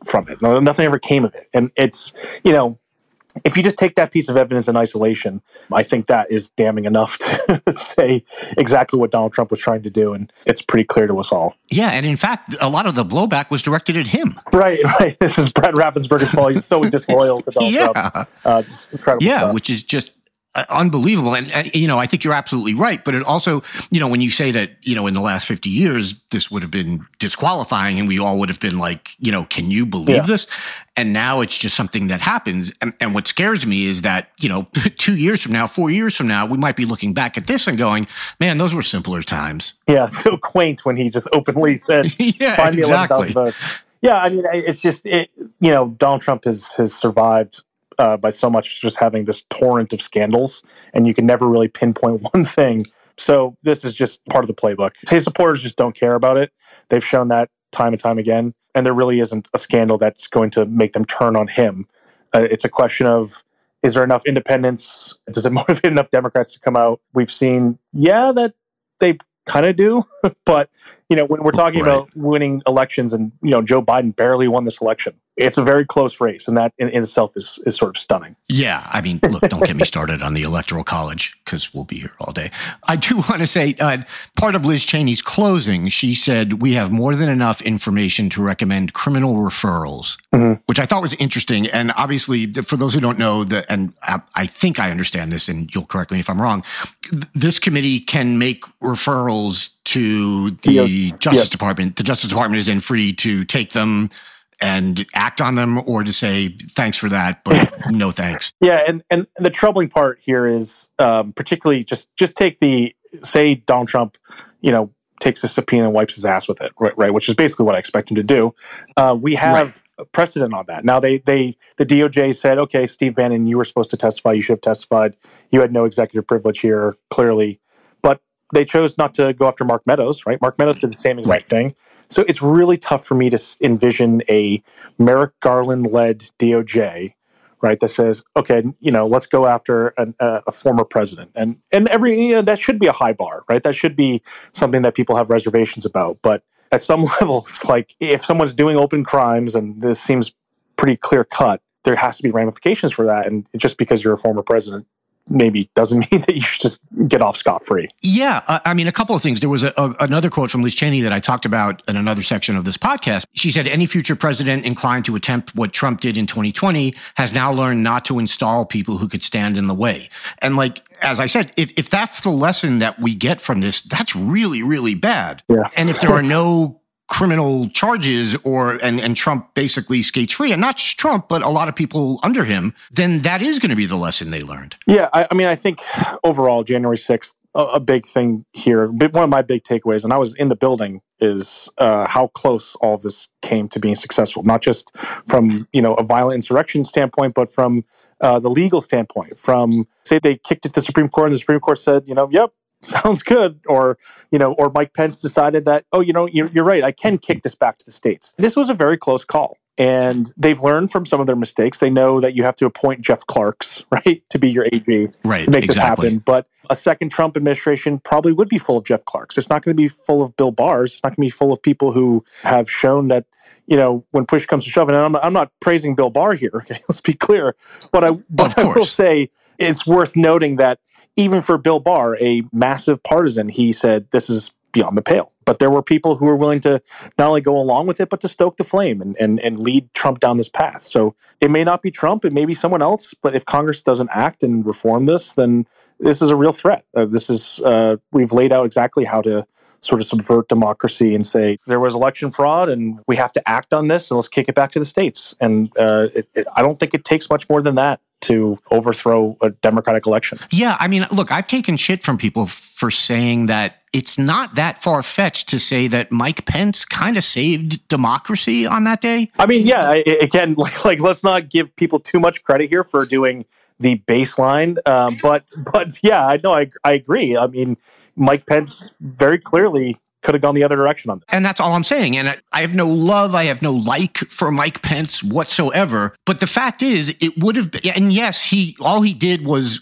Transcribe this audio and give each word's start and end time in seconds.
from 0.04 0.28
it. 0.28 0.40
Nothing 0.42 0.84
ever 0.84 0.98
came 0.98 1.24
of 1.24 1.34
it. 1.34 1.48
And 1.54 1.70
it's, 1.76 2.12
you 2.44 2.52
know, 2.52 2.78
if 3.44 3.56
you 3.56 3.64
just 3.64 3.78
take 3.78 3.96
that 3.96 4.12
piece 4.12 4.28
of 4.28 4.36
evidence 4.36 4.68
in 4.68 4.76
isolation, 4.76 5.42
I 5.72 5.82
think 5.82 6.06
that 6.06 6.30
is 6.30 6.50
damning 6.50 6.84
enough 6.84 7.18
to 7.18 7.62
say 7.70 8.22
exactly 8.56 8.98
what 8.98 9.10
Donald 9.10 9.32
Trump 9.32 9.50
was 9.50 9.58
trying 9.58 9.82
to 9.82 9.90
do. 9.90 10.12
And 10.12 10.32
it's 10.46 10.62
pretty 10.62 10.84
clear 10.84 11.08
to 11.08 11.18
us 11.18 11.32
all. 11.32 11.56
Yeah. 11.68 11.90
And 11.90 12.06
in 12.06 12.16
fact, 12.16 12.54
a 12.60 12.68
lot 12.68 12.86
of 12.86 12.94
the 12.94 13.04
blowback 13.04 13.50
was 13.50 13.60
directed 13.62 13.96
at 13.96 14.08
him. 14.08 14.38
Right, 14.52 14.80
right. 15.00 15.18
This 15.18 15.36
is 15.38 15.52
Brett 15.52 15.74
Raffensperger's 15.74 16.30
fault. 16.30 16.52
He's 16.52 16.64
so 16.64 16.84
disloyal 16.88 17.40
to 17.40 17.50
Donald 17.50 17.72
yeah. 17.72 17.92
Trump. 17.92 18.28
Uh, 18.44 18.62
incredible 18.92 19.24
yeah, 19.24 19.38
stuff. 19.38 19.54
which 19.54 19.70
is 19.70 19.82
just 19.82 20.12
Uh, 20.56 20.64
unbelievable. 20.70 21.34
And, 21.34 21.50
and, 21.50 21.74
you 21.74 21.88
know, 21.88 21.98
I 21.98 22.06
think 22.06 22.22
you're 22.22 22.32
absolutely 22.32 22.74
right. 22.74 23.04
But 23.04 23.16
it 23.16 23.24
also, 23.24 23.62
you 23.90 23.98
know, 23.98 24.06
when 24.06 24.20
you 24.20 24.30
say 24.30 24.52
that, 24.52 24.70
you 24.82 24.94
know, 24.94 25.08
in 25.08 25.14
the 25.14 25.20
last 25.20 25.48
50 25.48 25.68
years, 25.68 26.14
this 26.30 26.48
would 26.48 26.62
have 26.62 26.70
been 26.70 27.04
disqualifying 27.18 27.98
and 27.98 28.06
we 28.06 28.20
all 28.20 28.38
would 28.38 28.48
have 28.48 28.60
been 28.60 28.78
like, 28.78 29.10
you 29.18 29.32
know, 29.32 29.46
can 29.46 29.68
you 29.68 29.84
believe 29.84 30.14
Yeah. 30.16 30.22
this? 30.26 30.46
And 30.96 31.12
now 31.12 31.40
it's 31.40 31.58
just 31.58 31.74
something 31.74 32.06
that 32.06 32.20
happens. 32.20 32.72
And, 32.80 32.92
and 33.00 33.14
what 33.14 33.26
scares 33.26 33.66
me 33.66 33.86
is 33.86 34.02
that, 34.02 34.28
you 34.38 34.48
know, 34.48 34.68
two 34.96 35.16
years 35.16 35.42
from 35.42 35.50
now, 35.50 35.66
four 35.66 35.90
years 35.90 36.14
from 36.14 36.28
now, 36.28 36.46
we 36.46 36.56
might 36.56 36.76
be 36.76 36.84
looking 36.84 37.12
back 37.14 37.36
at 37.36 37.48
this 37.48 37.66
and 37.66 37.76
going, 37.76 38.06
man, 38.38 38.56
those 38.58 38.72
were 38.72 38.82
simpler 38.82 39.22
times. 39.22 39.74
Yeah, 39.88 40.06
so 40.22 40.36
quaint 40.36 40.84
when 40.84 40.96
he 40.96 41.10
just 41.10 41.26
openly 41.32 41.74
said, 41.74 42.12
Yeah, 42.18 42.54
"Find 42.54 42.76
me 42.76 42.82
exactly. 42.82 43.32
11,000 43.32 43.34
votes." 43.34 43.80
Yeah, 44.02 44.18
I 44.18 44.28
mean, 44.28 44.44
it's 44.52 44.80
just 44.82 45.04
it, 45.06 45.30
you 45.60 45.70
know, 45.70 45.88
Donald 45.88 46.20
Trump 46.20 46.44
has 46.44 46.72
has 46.74 46.94
survived 46.94 47.64
uh, 47.98 48.16
by 48.16 48.30
so 48.30 48.50
much 48.50 48.80
just 48.80 48.98
having 49.00 49.24
this 49.24 49.44
torrent 49.50 49.92
of 49.92 50.00
scandals, 50.00 50.62
and 50.92 51.06
you 51.06 51.14
can 51.14 51.26
never 51.26 51.46
really 51.48 51.68
pinpoint 51.68 52.26
one 52.32 52.44
thing. 52.44 52.80
So 53.16 53.56
this 53.62 53.84
is 53.84 53.94
just 53.94 54.24
part 54.26 54.44
of 54.44 54.48
the 54.48 54.54
playbook. 54.54 54.92
His 55.08 55.24
supporters 55.24 55.62
just 55.62 55.76
don't 55.76 55.94
care 55.94 56.14
about 56.14 56.36
it. 56.36 56.52
They've 56.88 57.04
shown 57.04 57.28
that 57.28 57.50
time 57.72 57.92
and 57.92 58.00
time 58.00 58.18
again, 58.18 58.54
and 58.74 58.84
there 58.84 58.94
really 58.94 59.20
isn't 59.20 59.48
a 59.54 59.58
scandal 59.58 59.98
that's 59.98 60.26
going 60.26 60.50
to 60.50 60.66
make 60.66 60.92
them 60.92 61.04
turn 61.04 61.36
on 61.36 61.48
him. 61.48 61.86
Uh, 62.34 62.40
it's 62.50 62.64
a 62.64 62.68
question 62.68 63.06
of 63.06 63.44
is 63.82 63.94
there 63.94 64.02
enough 64.04 64.22
independence? 64.26 65.16
Does 65.30 65.44
it 65.46 65.52
motivate 65.60 65.84
enough 65.84 66.10
Democrats 66.10 66.52
to 66.54 66.60
come 66.60 66.76
out? 66.76 67.00
We've 67.14 67.30
seen, 67.30 67.78
yeah, 67.92 68.32
that 68.32 68.54
they 68.98 69.18
kind 69.46 69.66
of 69.66 69.76
do, 69.76 70.02
but 70.46 70.70
you 71.08 71.16
know, 71.16 71.26
when 71.26 71.42
we're 71.42 71.52
talking 71.52 71.82
Right. 71.82 71.92
about 71.92 72.10
winning 72.14 72.62
elections, 72.66 73.12
and 73.12 73.32
you 73.42 73.50
know, 73.50 73.62
Joe 73.62 73.82
Biden 73.82 74.14
barely 74.16 74.48
won 74.48 74.64
this 74.64 74.80
election, 74.80 75.14
it's 75.36 75.58
a 75.58 75.62
very 75.62 75.84
close 75.84 76.20
race, 76.20 76.46
and 76.46 76.56
that 76.56 76.72
in, 76.78 76.88
in 76.90 77.02
itself 77.02 77.32
is 77.36 77.58
is 77.66 77.76
sort 77.76 77.96
of 77.96 78.00
stunning. 78.00 78.36
Yeah, 78.48 78.86
I 78.92 79.00
mean, 79.00 79.18
look, 79.28 79.42
don't 79.48 79.64
get 79.64 79.74
me 79.76 79.84
started 79.84 80.22
on 80.22 80.34
the 80.34 80.42
electoral 80.42 80.84
college 80.84 81.36
because 81.44 81.74
we'll 81.74 81.84
be 81.84 81.98
here 82.00 82.12
all 82.20 82.32
day. 82.32 82.50
I 82.84 82.96
do 82.96 83.16
want 83.28 83.38
to 83.38 83.46
say 83.46 83.74
uh, 83.80 83.98
part 84.36 84.54
of 84.54 84.64
Liz 84.64 84.84
Cheney's 84.84 85.22
closing, 85.22 85.88
she 85.88 86.14
said, 86.14 86.62
We 86.62 86.74
have 86.74 86.92
more 86.92 87.16
than 87.16 87.28
enough 87.28 87.60
information 87.62 88.30
to 88.30 88.42
recommend 88.42 88.92
criminal 88.92 89.34
referrals, 89.36 90.16
Mhm. 90.32 90.60
which 90.66 90.78
I 90.78 90.86
thought 90.86 91.02
was 91.02 91.14
interesting. 91.14 91.66
And 91.66 91.92
obviously, 91.96 92.46
for 92.52 92.76
those 92.76 92.94
who 92.94 93.00
don't 93.00 93.18
know, 93.18 93.44
that, 93.44 93.66
and 93.68 93.92
I, 94.02 94.20
I 94.34 94.46
think 94.46 94.78
I 94.78 94.90
understand 94.90 95.32
this, 95.32 95.48
and 95.48 95.72
you'll 95.74 95.86
correct 95.86 96.10
me 96.10 96.20
if 96.20 96.30
I'm 96.30 96.40
wrong, 96.40 96.62
th- 97.10 97.24
this 97.34 97.58
committee 97.58 97.98
can 98.00 98.38
make 98.38 98.64
referrals 98.82 99.70
to 99.84 100.50
the 100.62 100.72
Yeah. 100.72 101.16
Justice 101.18 101.44
Yeah. 101.46 101.50
Department. 101.50 101.96
The 101.96 102.02
Justice 102.04 102.28
Department 102.30 102.58
is 102.60 102.66
then 102.66 102.80
free 102.80 103.12
to 103.14 103.44
take 103.44 103.72
them 103.72 104.10
and 104.60 105.06
act 105.14 105.40
on 105.40 105.54
them 105.54 105.82
or 105.86 106.02
to 106.02 106.12
say 106.12 106.48
thanks 106.48 106.96
for 106.96 107.08
that 107.08 107.42
but 107.44 107.72
no 107.90 108.10
thanks 108.10 108.52
Yeah, 108.60 108.82
and 108.86 109.02
and 109.10 109.26
the 109.36 109.50
troubling 109.50 109.88
part 109.88 110.20
here 110.20 110.46
is 110.46 110.88
um, 110.98 111.32
particularly 111.32 111.84
just 111.84 112.08
just 112.16 112.34
take 112.34 112.58
the 112.58 112.94
say 113.22 113.56
Donald 113.56 113.88
Trump, 113.88 114.16
you 114.60 114.72
know, 114.72 114.90
takes 115.20 115.42
a 115.44 115.48
subpoena 115.48 115.84
and 115.84 115.94
wipes 115.94 116.16
his 116.16 116.24
ass 116.24 116.48
with 116.48 116.60
it, 116.60 116.72
right? 116.78 116.96
right 116.96 117.14
which 117.14 117.28
is 117.28 117.34
basically 117.34 117.66
what 117.66 117.74
I 117.74 117.78
expect 117.78 118.10
him 118.10 118.16
to 118.16 118.22
do. 118.22 118.54
Uh, 118.96 119.16
we 119.18 119.34
have 119.34 119.82
a 119.98 120.04
precedent 120.04 120.52
on 120.54 120.64
that. 120.66 120.84
Now 120.84 121.00
they 121.00 121.18
they 121.18 121.56
the 121.76 121.86
DOJ 121.86 122.34
said, 122.34 122.58
okay, 122.58 122.86
Steve 122.86 123.14
Bannon, 123.14 123.46
you 123.46 123.56
were 123.56 123.64
supposed 123.64 123.90
to 123.90 123.96
testify. 123.96 124.32
You 124.32 124.42
should 124.42 124.54
have 124.54 124.60
testified. 124.60 125.16
You 125.50 125.60
had 125.60 125.72
no 125.72 125.84
executive 125.84 126.26
privilege 126.26 126.60
here, 126.60 126.96
clearly, 127.10 127.60
they 128.52 128.64
chose 128.64 128.98
not 128.98 129.14
to 129.14 129.32
go 129.32 129.46
after 129.46 129.64
Mark 129.64 129.86
Meadows, 129.86 130.26
right? 130.26 130.40
Mark 130.40 130.58
Meadows 130.58 130.78
did 130.78 130.90
the 130.90 130.94
same 130.94 131.18
exact 131.18 131.46
thing. 131.46 131.74
So 132.08 132.24
it's 132.28 132.42
really 132.42 132.76
tough 132.76 133.04
for 133.04 133.14
me 133.14 133.30
to 133.30 133.38
envision 133.62 134.22
a 134.28 134.62
Merrick 134.98 135.38
Garland 135.40 135.90
led 135.90 136.18
DOJ 136.38 137.14
right? 137.64 137.80
That 137.80 137.88
says, 137.88 138.22
okay, 138.36 138.62
you 138.78 138.90
know, 138.90 139.06
let's 139.06 139.24
go 139.24 139.46
after 139.46 139.88
an, 139.96 140.14
uh, 140.20 140.42
a 140.46 140.52
former 140.52 140.84
president, 140.84 141.30
and 141.34 141.56
and 141.72 141.88
every 141.88 142.20
you 142.20 142.34
know 142.34 142.42
that 142.42 142.60
should 142.60 142.78
be 142.78 142.86
a 142.86 142.92
high 142.92 143.14
bar, 143.14 143.42
right? 143.48 143.62
That 143.62 143.74
should 143.74 143.96
be 143.96 144.20
something 144.52 144.82
that 144.82 144.94
people 144.94 145.16
have 145.16 145.30
reservations 145.30 145.86
about. 145.86 146.18
But 146.20 146.42
at 146.70 146.82
some 146.82 147.02
level, 147.20 147.46
it's 147.48 147.64
like 147.64 147.96
if 147.98 148.22
someone's 148.22 148.52
doing 148.52 148.76
open 148.76 149.02
crimes, 149.02 149.54
and 149.54 149.80
this 149.80 149.98
seems 149.98 150.32
pretty 150.76 150.96
clear 150.96 151.24
cut, 151.24 151.62
there 151.84 151.96
has 151.96 152.18
to 152.18 152.22
be 152.22 152.30
ramifications 152.30 152.92
for 152.92 153.06
that. 153.06 153.26
And 153.26 153.46
just 153.56 153.78
because 153.78 154.04
you're 154.04 154.14
a 154.14 154.18
former 154.18 154.42
president, 154.42 154.86
maybe 155.30 155.70
doesn't 155.74 155.98
mean 156.12 156.20
that 156.22 156.34
you 156.34 156.40
should 156.40 156.60
just 156.60 156.80
get 157.08 157.22
off 157.22 157.36
scot 157.36 157.64
free. 157.64 157.88
Yeah, 158.02 158.42
uh, 158.46 158.60
I 158.64 158.74
mean, 158.74 158.86
a 158.86 158.92
couple 158.92 159.14
of 159.16 159.22
things. 159.22 159.40
There 159.40 159.48
was 159.48 159.62
a, 159.62 159.72
a, 159.76 159.94
another 160.00 160.30
quote 160.30 160.50
from 160.50 160.62
Liz 160.62 160.74
Cheney 160.74 161.00
that 161.02 161.12
I 161.12 161.20
talked 161.20 161.44
about 161.44 161.82
in 161.88 161.96
another 161.96 162.22
section 162.22 162.56
of 162.56 162.64
this 162.64 162.76
podcast. 162.76 163.24
She 163.34 163.50
said, 163.50 163.66
"Any 163.66 163.86
future 163.86 164.16
president 164.16 164.64
inclined 164.64 165.04
to 165.06 165.16
attempt 165.16 165.54
what 165.54 165.72
Trump 165.72 166.00
did 166.00 166.16
in 166.16 166.26
2020 166.26 166.94
has 167.16 167.32
now 167.32 167.52
learned 167.52 167.82
not 167.82 168.04
to 168.06 168.18
install 168.18 168.64
people 168.64 168.98
who 168.98 169.08
could 169.08 169.22
stand 169.22 169.56
in 169.56 169.66
the 169.66 169.74
way." 169.74 170.08
And 170.38 170.56
like 170.56 170.82
as 171.00 171.20
I 171.20 171.26
said, 171.26 171.52
if 171.56 171.72
if 171.76 171.90
that's 171.90 172.20
the 172.20 172.30
lesson 172.30 172.78
that 172.78 172.98
we 172.98 173.14
get 173.14 173.40
from 173.40 173.60
this, 173.60 173.82
that's 173.82 174.14
really 174.14 174.62
really 174.62 174.94
bad. 174.94 175.42
Yeah. 175.48 175.68
And 175.76 175.88
if 175.88 176.00
there 176.00 176.12
are 176.12 176.22
no 176.22 176.80
criminal 177.14 177.68
charges 177.68 178.36
or 178.42 178.72
and, 178.82 179.00
and 179.00 179.16
Trump 179.16 179.54
basically 179.54 180.02
skates 180.02 180.32
free, 180.32 180.50
and 180.50 180.60
not 180.60 180.78
just 180.78 180.98
Trump, 180.98 181.28
but 181.28 181.42
a 181.42 181.48
lot 181.48 181.68
of 181.68 181.76
people 181.76 182.18
under 182.24 182.44
him, 182.44 182.74
then 182.90 183.22
that 183.22 183.40
is 183.40 183.60
going 183.60 183.70
to 183.70 183.76
be 183.76 183.86
the 183.86 183.96
lesson 183.96 184.32
they 184.32 184.42
learned. 184.42 184.74
Yeah, 184.88 185.08
I, 185.12 185.28
I 185.30 185.34
mean, 185.34 185.46
I 185.46 185.54
think 185.54 185.78
overall, 186.24 186.64
January 186.64 186.96
6th, 186.96 187.34
a, 187.54 187.62
a 187.62 187.80
big 187.80 188.04
thing 188.04 188.44
here, 188.52 188.88
one 188.88 189.22
of 189.22 189.30
my 189.30 189.42
big 189.42 189.62
takeaways, 189.62 190.02
and 190.02 190.12
I 190.12 190.18
was 190.18 190.34
in 190.34 190.48
the 190.48 190.56
building, 190.56 191.02
is 191.20 191.70
uh, 191.78 192.08
how 192.08 192.26
close 192.26 192.74
all 192.76 192.98
this 192.98 193.28
came 193.42 193.68
to 193.68 193.78
being 193.78 193.94
successful, 193.94 194.42
not 194.42 194.60
just 194.60 194.90
from, 195.24 195.68
you 195.72 195.80
know, 195.80 195.94
a 195.94 196.02
violent 196.02 196.34
insurrection 196.34 196.82
standpoint, 196.82 197.34
but 197.34 197.52
from 197.52 197.84
uh, 198.20 198.40
the 198.40 198.50
legal 198.50 198.80
standpoint. 198.80 199.38
From, 199.38 199.86
say, 200.02 200.18
they 200.18 200.36
kicked 200.36 200.66
it 200.66 200.70
to 200.70 200.80
the 200.80 200.82
Supreme 200.84 201.08
Court, 201.08 201.28
and 201.28 201.36
the 201.36 201.38
Supreme 201.38 201.60
Court 201.60 201.78
said, 201.78 202.02
you 202.08 202.14
know, 202.16 202.28
yep, 202.32 202.50
sounds 203.02 203.22
good. 203.22 203.60
Or 203.66 203.98
you 204.30 204.38
know 204.38 204.52
or 204.54 204.70
mike 204.70 204.94
pence 204.94 205.20
decided 205.20 205.64
that 205.64 205.84
oh 205.92 206.00
you 206.00 206.12
know 206.12 206.26
you're, 206.26 206.48
you're 206.48 206.64
right 206.64 206.82
i 206.82 206.92
can 206.92 207.18
kick 207.18 207.42
this 207.42 207.54
back 207.54 207.78
to 207.78 207.84
the 207.84 207.90
states. 207.90 208.34
This 208.38 208.56
was 208.56 208.70
a 208.70 208.74
very 208.74 208.96
close 208.96 209.24
call 209.24 209.56
and 209.76 210.32
they've 210.36 210.60
learned 210.60 210.90
from 210.90 211.04
some 211.04 211.20
of 211.20 211.26
their 211.26 211.36
mistakes 211.36 211.78
they 211.78 211.90
know 211.90 212.20
that 212.20 212.34
you 212.34 212.42
have 212.42 212.56
to 212.56 212.66
appoint 212.66 213.00
jeff 213.00 213.26
clarks 213.26 213.84
right 213.90 214.22
to 214.30 214.38
be 214.38 214.50
your 214.50 214.66
ag 214.72 215.12
Right, 215.24 215.44
to 215.44 215.50
make 215.50 215.64
exactly. 215.64 215.64
this 215.64 215.78
happen 215.78 216.18
but 216.18 216.46
a 216.70 216.74
second 216.74 217.10
trump 217.10 217.36
administration 217.36 217.98
probably 217.98 218.32
would 218.32 218.48
be 218.48 218.58
full 218.58 218.78
of 218.78 218.84
jeff 218.84 219.04
clarks 219.04 219.36
it's 219.36 219.50
not 219.50 219.62
going 219.64 219.76
to 219.76 219.80
be 219.82 219.88
full 219.88 220.22
of 220.22 220.36
bill 220.36 220.52
Barr's. 220.52 220.92
it's 220.92 221.02
not 221.02 221.10
going 221.10 221.16
to 221.16 221.20
be 221.26 221.30
full 221.30 221.52
of 221.52 221.62
people 221.62 221.92
who 221.92 222.24
have 222.42 222.70
shown 222.70 223.08
that 223.08 223.26
you 223.66 223.76
know 223.76 224.04
when 224.12 224.26
push 224.26 224.46
comes 224.46 224.64
to 224.64 224.70
shove 224.70 224.88
and 224.88 224.96
i'm, 224.96 225.16
I'm 225.16 225.32
not 225.32 225.50
praising 225.60 225.94
bill 225.94 226.10
barr 226.10 226.34
here 226.34 226.50
okay 226.56 226.76
let's 226.88 227.00
be 227.00 227.14
clear 227.14 227.56
but 227.92 228.04
i 228.04 228.10
but 228.30 228.58
i 228.58 228.64
will 228.64 228.84
say 228.84 229.30
it's 229.58 229.86
worth 229.86 230.16
noting 230.16 230.56
that 230.56 230.78
even 231.16 231.42
for 231.42 231.58
Bill 231.58 231.80
Barr, 231.80 232.16
a 232.20 232.42
massive 232.52 233.02
partisan, 233.02 233.48
he 233.48 233.72
said 233.72 234.10
this 234.10 234.28
is 234.28 234.54
beyond 234.72 234.96
the 234.96 235.02
pale. 235.02 235.32
But 235.44 235.58
there 235.58 235.70
were 235.70 235.82
people 235.82 236.16
who 236.16 236.26
were 236.26 236.36
willing 236.36 236.60
to 236.60 236.82
not 237.18 237.28
only 237.28 237.40
go 237.40 237.56
along 237.56 237.86
with 237.86 238.00
it, 238.00 238.08
but 238.08 238.20
to 238.22 238.28
stoke 238.28 238.56
the 238.56 238.64
flame 238.64 239.00
and, 239.00 239.16
and, 239.18 239.40
and 239.40 239.58
lead 239.58 239.92
Trump 239.94 240.20
down 240.20 240.36
this 240.36 240.48
path. 240.48 240.82
So 240.82 241.14
it 241.40 241.50
may 241.50 241.64
not 241.64 241.82
be 241.82 241.90
Trump, 241.90 242.24
it 242.24 242.32
may 242.32 242.44
be 242.44 242.54
someone 242.54 242.82
else, 242.82 243.14
but 243.14 243.34
if 243.34 243.44
Congress 243.44 243.82
doesn't 243.82 244.10
act 244.12 244.42
and 244.42 244.64
reform 244.64 245.06
this, 245.06 245.32
then 245.34 245.66
this 246.00 246.20
is 246.20 246.30
a 246.30 246.36
real 246.36 246.52
threat. 246.52 246.84
Uh, 246.94 247.06
this 247.06 247.30
is 247.30 247.60
uh, 247.64 247.96
we've 248.12 248.32
laid 248.32 248.52
out 248.52 248.66
exactly 248.66 249.04
how 249.04 249.22
to 249.22 249.46
sort 249.80 250.00
of 250.00 250.06
subvert 250.06 250.48
democracy 250.48 251.14
and 251.14 251.26
say 251.26 251.58
there 251.66 251.78
was 251.78 251.94
election 251.94 252.30
fraud 252.30 252.68
and 252.68 253.00
we 253.06 253.16
have 253.16 253.32
to 253.32 253.48
act 253.48 253.72
on 253.74 253.88
this 253.88 254.10
and 254.10 254.16
let's 254.16 254.28
kick 254.28 254.48
it 254.48 254.54
back 254.54 254.70
to 254.72 254.78
the 254.78 254.84
states. 254.84 255.34
And 255.40 255.70
uh, 255.78 256.08
it, 256.14 256.28
it, 256.34 256.46
I 256.56 256.62
don't 256.62 256.80
think 256.80 256.94
it 256.94 257.04
takes 257.04 257.28
much 257.28 257.48
more 257.48 257.62
than 257.62 257.74
that 257.74 258.00
to 258.22 258.58
overthrow 258.70 259.36
a 259.42 259.50
democratic 259.50 260.06
election. 260.06 260.38
Yeah, 260.50 260.76
I 260.80 260.88
mean, 260.88 261.06
look, 261.12 261.30
I've 261.30 261.46
taken 261.46 261.76
shit 261.76 262.02
from 262.02 262.16
people 262.16 262.46
for 262.84 262.90
saying 262.90 263.46
that 263.46 263.80
it's 263.94 264.18
not 264.18 264.56
that 264.56 264.82
far 264.82 265.02
fetched 265.02 265.48
to 265.48 265.58
say 265.58 265.88
that 265.88 266.12
Mike 266.12 266.44
Pence 266.44 266.84
kind 266.84 267.16
of 267.16 267.24
saved 267.24 267.88
democracy 267.88 268.66
on 268.66 268.84
that 268.84 269.00
day. 269.00 269.30
I 269.38 269.46
mean, 269.46 269.66
yeah, 269.66 269.88
I, 269.88 270.04
again, 270.20 270.52
like, 270.58 270.84
like 270.84 271.00
let's 271.00 271.24
not 271.24 271.48
give 271.48 271.74
people 271.76 271.98
too 271.98 272.20
much 272.20 272.42
credit 272.42 272.68
here 272.68 272.84
for 272.84 273.06
doing 273.06 273.46
the 273.80 274.02
baseline, 274.06 274.76
um, 274.86 275.16
but 275.22 275.46
but 275.72 275.98
yeah, 276.02 276.26
I 276.26 276.38
know, 276.44 276.52
I 276.52 276.70
I 276.84 276.92
agree. 276.92 277.38
I 277.38 277.46
mean, 277.46 277.78
Mike 278.16 278.44
Pence 278.44 278.94
very 279.00 279.38
clearly 279.38 279.96
could 280.22 280.34
have 280.34 280.42
gone 280.42 280.54
the 280.54 280.64
other 280.64 280.76
direction 280.76 281.10
on 281.10 281.20
this. 281.20 281.26
And 281.30 281.44
that's 281.44 281.60
all 281.60 281.72
I'm 281.72 281.84
saying. 281.84 282.16
And 282.16 282.28
I- 282.30 282.38
I 282.52 282.62
have 282.62 282.74
no 282.74 282.88
love, 282.88 283.34
I 283.34 283.44
have 283.44 283.62
no 283.62 283.72
like 283.72 284.18
for 284.18 284.50
Mike 284.50 284.82
Pence 284.82 285.22
whatsoever. 285.22 286.14
But 286.24 286.40
the 286.40 286.46
fact 286.46 286.82
is, 286.82 287.14
it 287.20 287.38
would 287.38 287.56
have 287.56 287.70
been, 287.70 287.92
and 287.94 288.12
yes, 288.12 288.42
he, 288.42 288.76
all 288.80 289.02
he 289.02 289.12
did 289.12 289.44
was 289.44 289.80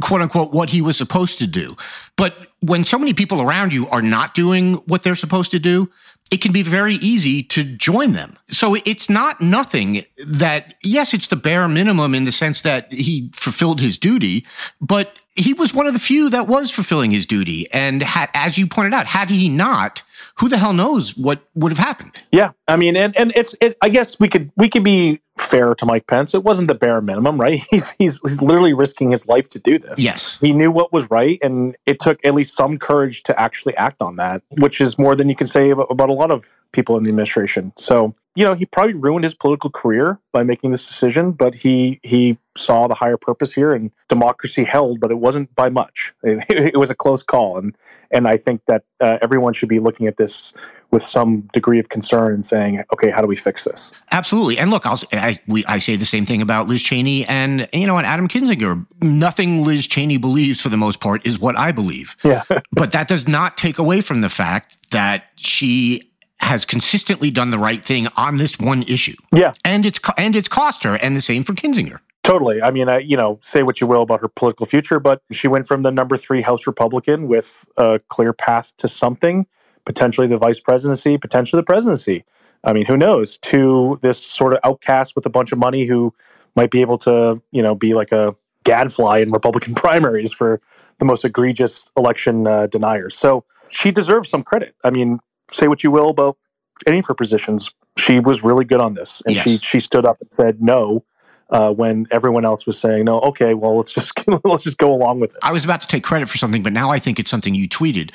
quote 0.00 0.22
unquote 0.22 0.52
what 0.52 0.70
he 0.70 0.80
was 0.80 0.96
supposed 0.96 1.38
to 1.38 1.46
do. 1.46 1.76
But 2.16 2.34
when 2.60 2.84
so 2.84 2.98
many 2.98 3.12
people 3.12 3.40
around 3.40 3.72
you 3.72 3.88
are 3.88 4.02
not 4.02 4.34
doing 4.34 4.74
what 4.86 5.02
they're 5.02 5.14
supposed 5.14 5.50
to 5.50 5.58
do, 5.58 5.90
it 6.30 6.40
can 6.40 6.52
be 6.52 6.62
very 6.62 6.94
easy 6.96 7.42
to 7.42 7.64
join 7.64 8.12
them. 8.12 8.36
So 8.48 8.76
it's 8.86 9.10
not 9.10 9.40
nothing 9.40 10.04
that, 10.26 10.74
yes, 10.82 11.12
it's 11.12 11.26
the 11.26 11.36
bare 11.36 11.68
minimum 11.68 12.14
in 12.14 12.24
the 12.24 12.32
sense 12.32 12.62
that 12.62 12.90
he 12.92 13.30
fulfilled 13.34 13.80
his 13.80 13.98
duty, 13.98 14.46
but 14.80 15.18
he 15.36 15.52
was 15.52 15.74
one 15.74 15.86
of 15.86 15.92
the 15.92 15.98
few 15.98 16.30
that 16.30 16.48
was 16.48 16.70
fulfilling 16.70 17.10
his 17.10 17.26
duty. 17.26 17.70
And 17.72 18.04
as 18.06 18.56
you 18.56 18.66
pointed 18.66 18.94
out, 18.94 19.06
had 19.06 19.28
he 19.28 19.48
not, 19.48 20.02
who 20.36 20.48
the 20.48 20.58
hell 20.58 20.72
knows 20.72 21.16
what 21.16 21.42
would 21.54 21.72
have 21.72 21.78
happened? 21.78 22.22
Yeah, 22.30 22.52
I 22.68 22.76
mean, 22.76 22.96
and 22.96 23.16
and 23.16 23.32
it's 23.36 23.54
it, 23.60 23.76
I 23.80 23.88
guess 23.88 24.18
we 24.18 24.28
could 24.28 24.50
we 24.56 24.68
could 24.68 24.84
be 24.84 25.20
fair 25.38 25.74
to 25.74 25.86
Mike 25.86 26.06
Pence. 26.06 26.34
It 26.34 26.44
wasn't 26.44 26.68
the 26.68 26.74
bare 26.74 27.00
minimum, 27.00 27.40
right? 27.40 27.60
He's 27.70 27.90
he's, 27.92 28.20
he's 28.20 28.42
literally 28.42 28.72
risking 28.72 29.10
his 29.10 29.26
life 29.26 29.48
to 29.50 29.58
do 29.58 29.78
this. 29.78 29.98
Yes, 29.98 30.38
he 30.40 30.52
knew 30.52 30.70
what 30.70 30.92
was 30.92 31.10
right, 31.10 31.38
and 31.42 31.76
it 31.86 32.00
took 32.00 32.18
at 32.24 32.34
least 32.34 32.56
some 32.56 32.78
courage 32.78 33.22
to 33.24 33.40
actually 33.40 33.76
act 33.76 34.02
on 34.02 34.16
that, 34.16 34.42
which 34.58 34.80
is 34.80 34.98
more 34.98 35.16
than 35.16 35.28
you 35.28 35.36
can 35.36 35.46
say 35.46 35.70
about, 35.70 35.88
about 35.90 36.08
a 36.08 36.14
lot 36.14 36.30
of 36.30 36.56
people 36.72 36.96
in 36.96 37.04
the 37.04 37.10
administration. 37.10 37.72
So 37.76 38.14
you 38.34 38.44
know, 38.44 38.54
he 38.54 38.66
probably 38.66 38.94
ruined 38.94 39.22
his 39.22 39.34
political 39.34 39.70
career 39.70 40.18
by 40.32 40.42
making 40.42 40.72
this 40.72 40.86
decision, 40.86 41.32
but 41.32 41.56
he 41.56 42.00
he 42.02 42.38
saw 42.56 42.88
the 42.88 42.94
higher 42.94 43.16
purpose 43.16 43.52
here, 43.52 43.72
and 43.72 43.92
democracy 44.08 44.64
held, 44.64 45.00
but 45.00 45.10
it 45.10 45.18
wasn't 45.18 45.54
by 45.54 45.68
much. 45.68 46.12
It, 46.24 46.74
it 46.74 46.78
was 46.78 46.90
a 46.90 46.94
close 46.94 47.22
call, 47.22 47.58
and 47.58 47.76
and 48.10 48.26
I 48.26 48.36
think 48.36 48.62
that 48.66 48.82
uh, 49.00 49.18
everyone 49.22 49.52
should 49.52 49.68
be 49.68 49.78
looking 49.78 50.06
at 50.06 50.13
this 50.16 50.52
with 50.94 51.02
some 51.02 51.40
degree 51.52 51.80
of 51.80 51.88
concern 51.88 52.32
and 52.32 52.46
saying, 52.46 52.82
okay, 52.92 53.10
how 53.10 53.20
do 53.20 53.26
we 53.26 53.34
fix 53.34 53.64
this? 53.64 53.92
Absolutely. 54.12 54.56
And 54.58 54.70
look, 54.70 54.86
I'll, 54.86 54.98
I, 55.12 55.36
we, 55.48 55.64
I 55.66 55.78
say 55.78 55.96
the 55.96 56.04
same 56.06 56.24
thing 56.24 56.40
about 56.40 56.68
Liz 56.68 56.82
Cheney 56.82 57.26
and, 57.26 57.68
you 57.72 57.86
know, 57.86 57.98
and 57.98 58.06
Adam 58.06 58.28
Kinzinger. 58.28 58.86
Nothing 59.02 59.64
Liz 59.64 59.88
Cheney 59.88 60.18
believes 60.18 60.60
for 60.60 60.68
the 60.68 60.76
most 60.76 61.00
part 61.00 61.26
is 61.26 61.38
what 61.38 61.58
I 61.58 61.72
believe. 61.72 62.16
Yeah. 62.22 62.44
but 62.72 62.92
that 62.92 63.08
does 63.08 63.26
not 63.26 63.58
take 63.58 63.78
away 63.78 64.00
from 64.00 64.20
the 64.20 64.30
fact 64.30 64.78
that 64.92 65.24
she 65.34 66.12
has 66.38 66.64
consistently 66.64 67.30
done 67.30 67.50
the 67.50 67.58
right 67.58 67.82
thing 67.82 68.06
on 68.16 68.36
this 68.36 68.58
one 68.58 68.84
issue. 68.84 69.16
Yeah. 69.34 69.54
And 69.64 69.84
it's, 69.84 69.98
and 70.16 70.36
it's 70.36 70.48
cost 70.48 70.84
her. 70.84 70.96
And 70.96 71.16
the 71.16 71.20
same 71.20 71.42
for 71.42 71.54
Kinzinger. 71.54 71.98
Totally. 72.22 72.62
I 72.62 72.70
mean, 72.70 72.88
I, 72.88 72.98
you 72.98 73.16
know, 73.16 73.40
say 73.42 73.62
what 73.62 73.80
you 73.80 73.86
will 73.86 74.02
about 74.02 74.20
her 74.20 74.28
political 74.28 74.64
future, 74.64 75.00
but 75.00 75.22
she 75.32 75.48
went 75.48 75.66
from 75.66 75.82
the 75.82 75.90
number 75.90 76.16
three 76.16 76.42
House 76.42 76.66
Republican 76.66 77.26
with 77.26 77.66
a 77.76 78.00
clear 78.08 78.32
path 78.32 78.72
to 78.78 78.88
something 78.88 79.46
potentially 79.84 80.26
the 80.26 80.38
vice 80.38 80.60
presidency, 80.60 81.18
potentially 81.18 81.60
the 81.60 81.64
presidency. 81.64 82.24
I 82.62 82.72
mean, 82.72 82.86
who 82.86 82.96
knows? 82.96 83.36
To 83.38 83.98
this 84.02 84.24
sort 84.24 84.54
of 84.54 84.60
outcast 84.64 85.14
with 85.14 85.26
a 85.26 85.30
bunch 85.30 85.52
of 85.52 85.58
money 85.58 85.86
who 85.86 86.14
might 86.56 86.70
be 86.70 86.80
able 86.80 86.98
to, 86.98 87.42
you 87.50 87.62
know, 87.62 87.74
be 87.74 87.92
like 87.92 88.12
a 88.12 88.34
gadfly 88.64 89.18
in 89.18 89.30
Republican 89.30 89.74
primaries 89.84 90.32
for 90.32 90.60
the 90.98 91.04
most 91.04 91.24
egregious 91.24 91.90
election 91.96 92.46
uh, 92.46 92.66
deniers. 92.66 93.16
So 93.16 93.44
she 93.68 93.90
deserves 93.90 94.28
some 94.28 94.42
credit. 94.42 94.74
I 94.82 94.90
mean, 94.90 95.20
say 95.50 95.68
what 95.68 95.82
you 95.82 95.90
will 95.90 96.08
about 96.08 96.38
any 96.86 97.00
of 97.00 97.06
her 97.06 97.14
positions, 97.14 97.72
she 97.98 98.20
was 98.20 98.42
really 98.42 98.64
good 98.64 98.80
on 98.80 98.94
this, 98.94 99.22
and 99.26 99.34
yes. 99.34 99.44
she 99.44 99.58
she 99.58 99.80
stood 99.80 100.04
up 100.04 100.20
and 100.20 100.32
said 100.32 100.60
no 100.60 101.04
uh, 101.50 101.72
when 101.72 102.06
everyone 102.10 102.44
else 102.44 102.66
was 102.66 102.78
saying 102.78 103.04
no. 103.04 103.20
Okay, 103.20 103.54
well 103.54 103.76
let's 103.76 103.92
just 103.92 104.12
let's 104.44 104.64
just 104.64 104.78
go 104.78 104.92
along 104.92 105.20
with 105.20 105.32
it. 105.32 105.38
I 105.42 105.52
was 105.52 105.64
about 105.64 105.80
to 105.82 105.88
take 105.88 106.04
credit 106.04 106.28
for 106.28 106.38
something, 106.38 106.62
but 106.62 106.72
now 106.72 106.90
I 106.90 106.98
think 106.98 107.18
it's 107.18 107.30
something 107.30 107.54
you 107.54 107.68
tweeted. 107.68 108.10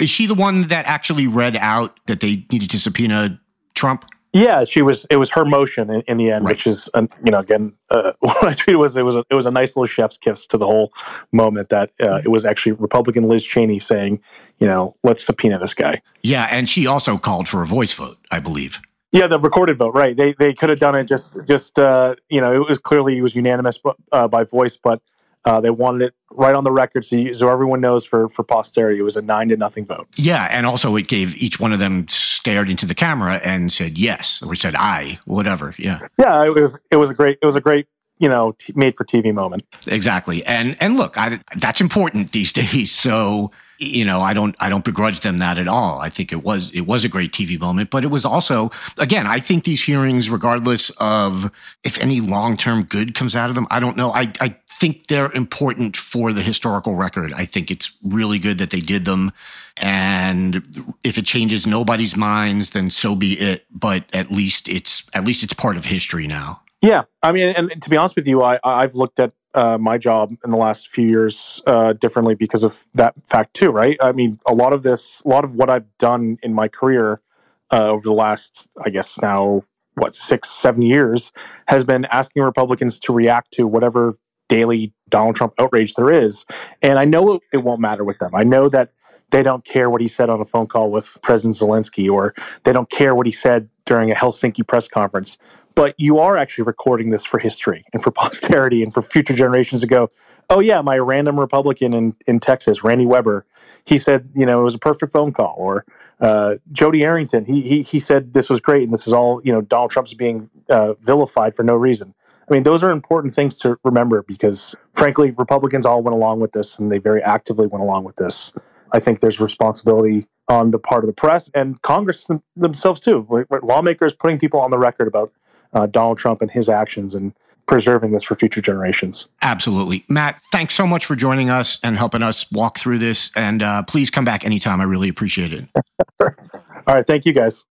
Is 0.00 0.10
she 0.10 0.26
the 0.26 0.34
one 0.34 0.68
that 0.68 0.86
actually 0.86 1.26
read 1.26 1.56
out 1.56 1.98
that 2.06 2.20
they 2.20 2.46
needed 2.50 2.70
to 2.70 2.78
subpoena 2.78 3.40
Trump? 3.74 4.04
Yeah, 4.32 4.64
she 4.64 4.80
was. 4.80 5.04
It 5.10 5.16
was 5.16 5.30
her 5.30 5.44
motion 5.44 5.90
in, 5.90 6.00
in 6.02 6.16
the 6.16 6.30
end, 6.30 6.44
right. 6.44 6.52
which 6.52 6.66
is, 6.66 6.88
um, 6.94 7.10
you 7.22 7.30
know, 7.30 7.40
again, 7.40 7.74
uh, 7.90 8.12
what 8.20 8.44
I 8.44 8.54
tweeted 8.54 8.78
was 8.78 8.96
it 8.96 9.02
was 9.02 9.16
a, 9.16 9.24
it 9.28 9.34
was 9.34 9.44
a 9.44 9.50
nice 9.50 9.76
little 9.76 9.86
chef's 9.86 10.16
kiss 10.16 10.46
to 10.48 10.56
the 10.56 10.66
whole 10.66 10.92
moment 11.32 11.68
that 11.68 11.90
uh, 12.00 12.22
it 12.24 12.28
was 12.28 12.46
actually 12.46 12.72
Republican 12.72 13.28
Liz 13.28 13.44
Cheney 13.44 13.78
saying, 13.78 14.20
you 14.58 14.66
know, 14.66 14.96
let's 15.02 15.24
subpoena 15.24 15.58
this 15.58 15.74
guy. 15.74 16.00
Yeah, 16.22 16.48
and 16.50 16.68
she 16.68 16.86
also 16.86 17.18
called 17.18 17.46
for 17.46 17.60
a 17.60 17.66
voice 17.66 17.92
vote, 17.92 18.18
I 18.30 18.38
believe. 18.38 18.80
Yeah, 19.12 19.26
the 19.26 19.38
recorded 19.38 19.76
vote, 19.76 19.94
right? 19.94 20.16
They 20.16 20.32
they 20.32 20.54
could 20.54 20.70
have 20.70 20.78
done 20.78 20.94
it 20.94 21.06
just 21.06 21.46
just 21.46 21.78
uh, 21.78 22.14
you 22.30 22.40
know 22.40 22.54
it 22.54 22.68
was 22.68 22.78
clearly 22.78 23.18
it 23.18 23.22
was 23.22 23.36
unanimous 23.36 23.80
uh, 24.10 24.26
by 24.26 24.44
voice, 24.44 24.76
but 24.76 25.02
uh, 25.44 25.60
they 25.60 25.70
wanted 25.70 26.02
it 26.02 26.14
right 26.30 26.54
on 26.54 26.64
the 26.64 26.72
record 26.72 27.04
so, 27.04 27.16
you, 27.16 27.34
so 27.34 27.50
everyone 27.50 27.80
knows 27.80 28.06
for 28.06 28.28
for 28.28 28.42
posterity 28.42 28.98
it 28.98 29.02
was 29.02 29.16
a 29.16 29.22
nine 29.22 29.48
to 29.48 29.56
nothing 29.56 29.84
vote. 29.84 30.08
Yeah, 30.16 30.48
and 30.50 30.66
also 30.66 30.96
it 30.96 31.08
gave 31.08 31.36
each 31.36 31.60
one 31.60 31.72
of 31.72 31.78
them 31.78 32.06
stared 32.08 32.70
into 32.70 32.86
the 32.86 32.94
camera 32.94 33.40
and 33.44 33.70
said 33.70 33.98
yes 33.98 34.42
or 34.42 34.54
said 34.54 34.74
aye, 34.76 35.18
whatever. 35.26 35.74
Yeah, 35.78 36.00
yeah, 36.18 36.44
it 36.44 36.54
was 36.54 36.80
it 36.90 36.96
was 36.96 37.10
a 37.10 37.14
great 37.14 37.38
it 37.42 37.46
was 37.46 37.56
a 37.56 37.60
great 37.60 37.86
you 38.18 38.28
know 38.28 38.54
t- 38.58 38.72
made 38.76 38.94
for 38.94 39.04
TV 39.04 39.32
moment. 39.32 39.62
Exactly, 39.86 40.44
and 40.46 40.76
and 40.80 40.96
look, 40.96 41.18
I, 41.18 41.40
that's 41.56 41.80
important 41.80 42.32
these 42.32 42.52
days. 42.62 42.92
So 42.92 43.50
you 43.82 44.04
know, 44.04 44.20
I 44.20 44.32
don't 44.32 44.54
I 44.60 44.68
don't 44.68 44.84
begrudge 44.84 45.20
them 45.20 45.38
that 45.38 45.58
at 45.58 45.68
all. 45.68 45.98
I 45.98 46.08
think 46.08 46.32
it 46.32 46.42
was 46.42 46.70
it 46.70 46.82
was 46.82 47.04
a 47.04 47.08
great 47.08 47.32
TV 47.32 47.58
moment, 47.58 47.90
but 47.90 48.04
it 48.04 48.08
was 48.08 48.24
also 48.24 48.70
again, 48.98 49.26
I 49.26 49.40
think 49.40 49.64
these 49.64 49.82
hearings, 49.82 50.30
regardless 50.30 50.90
of 50.98 51.50
if 51.82 51.98
any 51.98 52.20
long 52.20 52.56
term 52.56 52.84
good 52.84 53.14
comes 53.14 53.34
out 53.34 53.48
of 53.48 53.54
them, 53.54 53.66
I 53.70 53.80
don't 53.80 53.96
know. 53.96 54.12
I 54.12 54.32
I 54.40 54.56
think 54.66 55.06
they're 55.06 55.30
important 55.32 55.96
for 55.96 56.32
the 56.32 56.42
historical 56.42 56.94
record. 56.94 57.32
I 57.32 57.44
think 57.44 57.70
it's 57.70 57.92
really 58.02 58.38
good 58.38 58.58
that 58.58 58.70
they 58.70 58.80
did 58.80 59.04
them. 59.04 59.32
And 59.78 60.94
if 61.02 61.18
it 61.18 61.24
changes 61.24 61.66
nobody's 61.66 62.16
minds, 62.16 62.70
then 62.70 62.90
so 62.90 63.14
be 63.14 63.38
it. 63.38 63.64
But 63.70 64.04
at 64.12 64.30
least 64.30 64.68
it's 64.68 65.04
at 65.12 65.24
least 65.24 65.42
it's 65.42 65.54
part 65.54 65.76
of 65.76 65.86
history 65.86 66.26
now. 66.26 66.62
Yeah, 66.82 67.04
I 67.22 67.32
mean, 67.32 67.50
and 67.56 67.80
to 67.80 67.90
be 67.90 67.96
honest 67.96 68.16
with 68.16 68.26
you, 68.28 68.42
I 68.42 68.58
I've 68.64 68.94
looked 68.94 69.20
at 69.20 69.32
uh, 69.54 69.78
my 69.78 69.98
job 69.98 70.32
in 70.44 70.50
the 70.50 70.56
last 70.56 70.88
few 70.88 71.06
years 71.06 71.62
uh, 71.66 71.92
differently 71.94 72.34
because 72.34 72.64
of 72.64 72.84
that 72.94 73.14
fact 73.28 73.54
too, 73.54 73.70
right? 73.70 73.96
I 74.00 74.12
mean, 74.12 74.40
a 74.46 74.54
lot 74.54 74.72
of 74.72 74.82
this, 74.82 75.22
a 75.24 75.28
lot 75.28 75.44
of 75.44 75.54
what 75.54 75.70
I've 75.70 75.86
done 75.98 76.38
in 76.42 76.54
my 76.54 76.68
career 76.68 77.20
uh, 77.72 77.88
over 77.88 78.02
the 78.02 78.12
last, 78.12 78.68
I 78.84 78.90
guess 78.90 79.20
now, 79.20 79.62
what 79.96 80.14
six, 80.14 80.50
seven 80.50 80.82
years, 80.82 81.32
has 81.68 81.84
been 81.84 82.04
asking 82.06 82.42
Republicans 82.42 82.98
to 83.00 83.12
react 83.12 83.52
to 83.54 83.66
whatever 83.66 84.16
daily 84.48 84.92
Donald 85.08 85.36
Trump 85.36 85.54
outrage 85.58 85.94
there 85.94 86.10
is, 86.10 86.44
and 86.82 86.98
I 86.98 87.04
know 87.04 87.40
it 87.52 87.58
won't 87.58 87.80
matter 87.80 88.04
with 88.04 88.18
them. 88.18 88.34
I 88.34 88.42
know 88.44 88.68
that 88.70 88.92
they 89.30 89.42
don't 89.42 89.64
care 89.64 89.88
what 89.90 90.00
he 90.00 90.08
said 90.08 90.30
on 90.30 90.40
a 90.40 90.44
phone 90.44 90.66
call 90.66 90.90
with 90.90 91.18
President 91.22 91.54
Zelensky, 91.56 92.10
or 92.10 92.34
they 92.64 92.72
don't 92.72 92.90
care 92.90 93.14
what 93.14 93.26
he 93.26 93.32
said 93.32 93.68
during 93.86 94.10
a 94.10 94.14
Helsinki 94.14 94.66
press 94.66 94.88
conference 94.88 95.38
but 95.74 95.94
you 95.98 96.18
are 96.18 96.36
actually 96.36 96.64
recording 96.64 97.10
this 97.10 97.24
for 97.24 97.38
history 97.38 97.84
and 97.92 98.02
for 98.02 98.10
posterity 98.22 98.82
and 98.82 98.92
for 98.92 99.02
future 99.02 99.34
generations 99.34 99.80
to 99.80 99.86
go, 99.86 100.10
oh, 100.50 100.60
yeah, 100.60 100.82
my 100.82 100.98
random 100.98 101.38
Republican 101.38 101.94
in, 101.94 102.14
in 102.26 102.38
Texas, 102.38 102.84
Randy 102.84 103.06
Weber, 103.06 103.46
he 103.86 103.98
said, 103.98 104.28
you 104.34 104.44
know, 104.44 104.60
it 104.60 104.64
was 104.64 104.74
a 104.74 104.78
perfect 104.78 105.12
phone 105.12 105.32
call. 105.32 105.54
Or 105.56 105.84
uh, 106.20 106.56
Jodey 106.72 107.02
Arrington, 107.02 107.46
he, 107.46 107.62
he, 107.62 107.82
he 107.82 108.00
said 108.00 108.34
this 108.34 108.50
was 108.50 108.60
great 108.60 108.82
and 108.82 108.92
this 108.92 109.06
is 109.06 109.12
all, 109.12 109.40
you 109.44 109.52
know, 109.52 109.60
Donald 109.60 109.90
Trump's 109.90 110.14
being 110.14 110.50
uh, 110.68 110.94
vilified 110.94 111.54
for 111.54 111.62
no 111.62 111.74
reason. 111.74 112.14
I 112.48 112.52
mean, 112.52 112.64
those 112.64 112.82
are 112.82 112.90
important 112.90 113.34
things 113.34 113.58
to 113.60 113.78
remember 113.84 114.22
because, 114.22 114.74
frankly, 114.92 115.30
Republicans 115.30 115.86
all 115.86 116.02
went 116.02 116.14
along 116.14 116.40
with 116.40 116.52
this 116.52 116.78
and 116.78 116.90
they 116.90 116.98
very 116.98 117.22
actively 117.22 117.66
went 117.66 117.82
along 117.82 118.04
with 118.04 118.16
this. 118.16 118.52
I 118.92 119.00
think 119.00 119.20
there's 119.20 119.40
responsibility 119.40 120.26
on 120.48 120.70
the 120.70 120.78
part 120.78 121.02
of 121.02 121.06
the 121.06 121.14
press 121.14 121.50
and 121.54 121.80
Congress 121.82 122.28
themselves 122.56 123.00
too. 123.00 123.46
Lawmakers 123.62 124.12
putting 124.12 124.38
people 124.38 124.60
on 124.60 124.70
the 124.70 124.78
record 124.78 125.08
about 125.08 125.32
uh, 125.72 125.86
Donald 125.86 126.18
Trump 126.18 126.42
and 126.42 126.50
his 126.50 126.68
actions 126.68 127.14
and 127.14 127.32
preserving 127.66 128.12
this 128.12 128.24
for 128.24 128.34
future 128.34 128.60
generations. 128.60 129.28
Absolutely. 129.40 130.04
Matt, 130.08 130.40
thanks 130.50 130.74
so 130.74 130.86
much 130.86 131.06
for 131.06 131.16
joining 131.16 131.48
us 131.48 131.78
and 131.82 131.96
helping 131.96 132.22
us 132.22 132.50
walk 132.50 132.78
through 132.78 132.98
this. 132.98 133.30
And 133.36 133.62
uh, 133.62 133.82
please 133.84 134.10
come 134.10 134.24
back 134.24 134.44
anytime. 134.44 134.80
I 134.80 134.84
really 134.84 135.08
appreciate 135.08 135.52
it. 135.52 135.68
All 136.20 136.30
right. 136.86 137.06
Thank 137.06 137.24
you, 137.24 137.32
guys. 137.32 137.64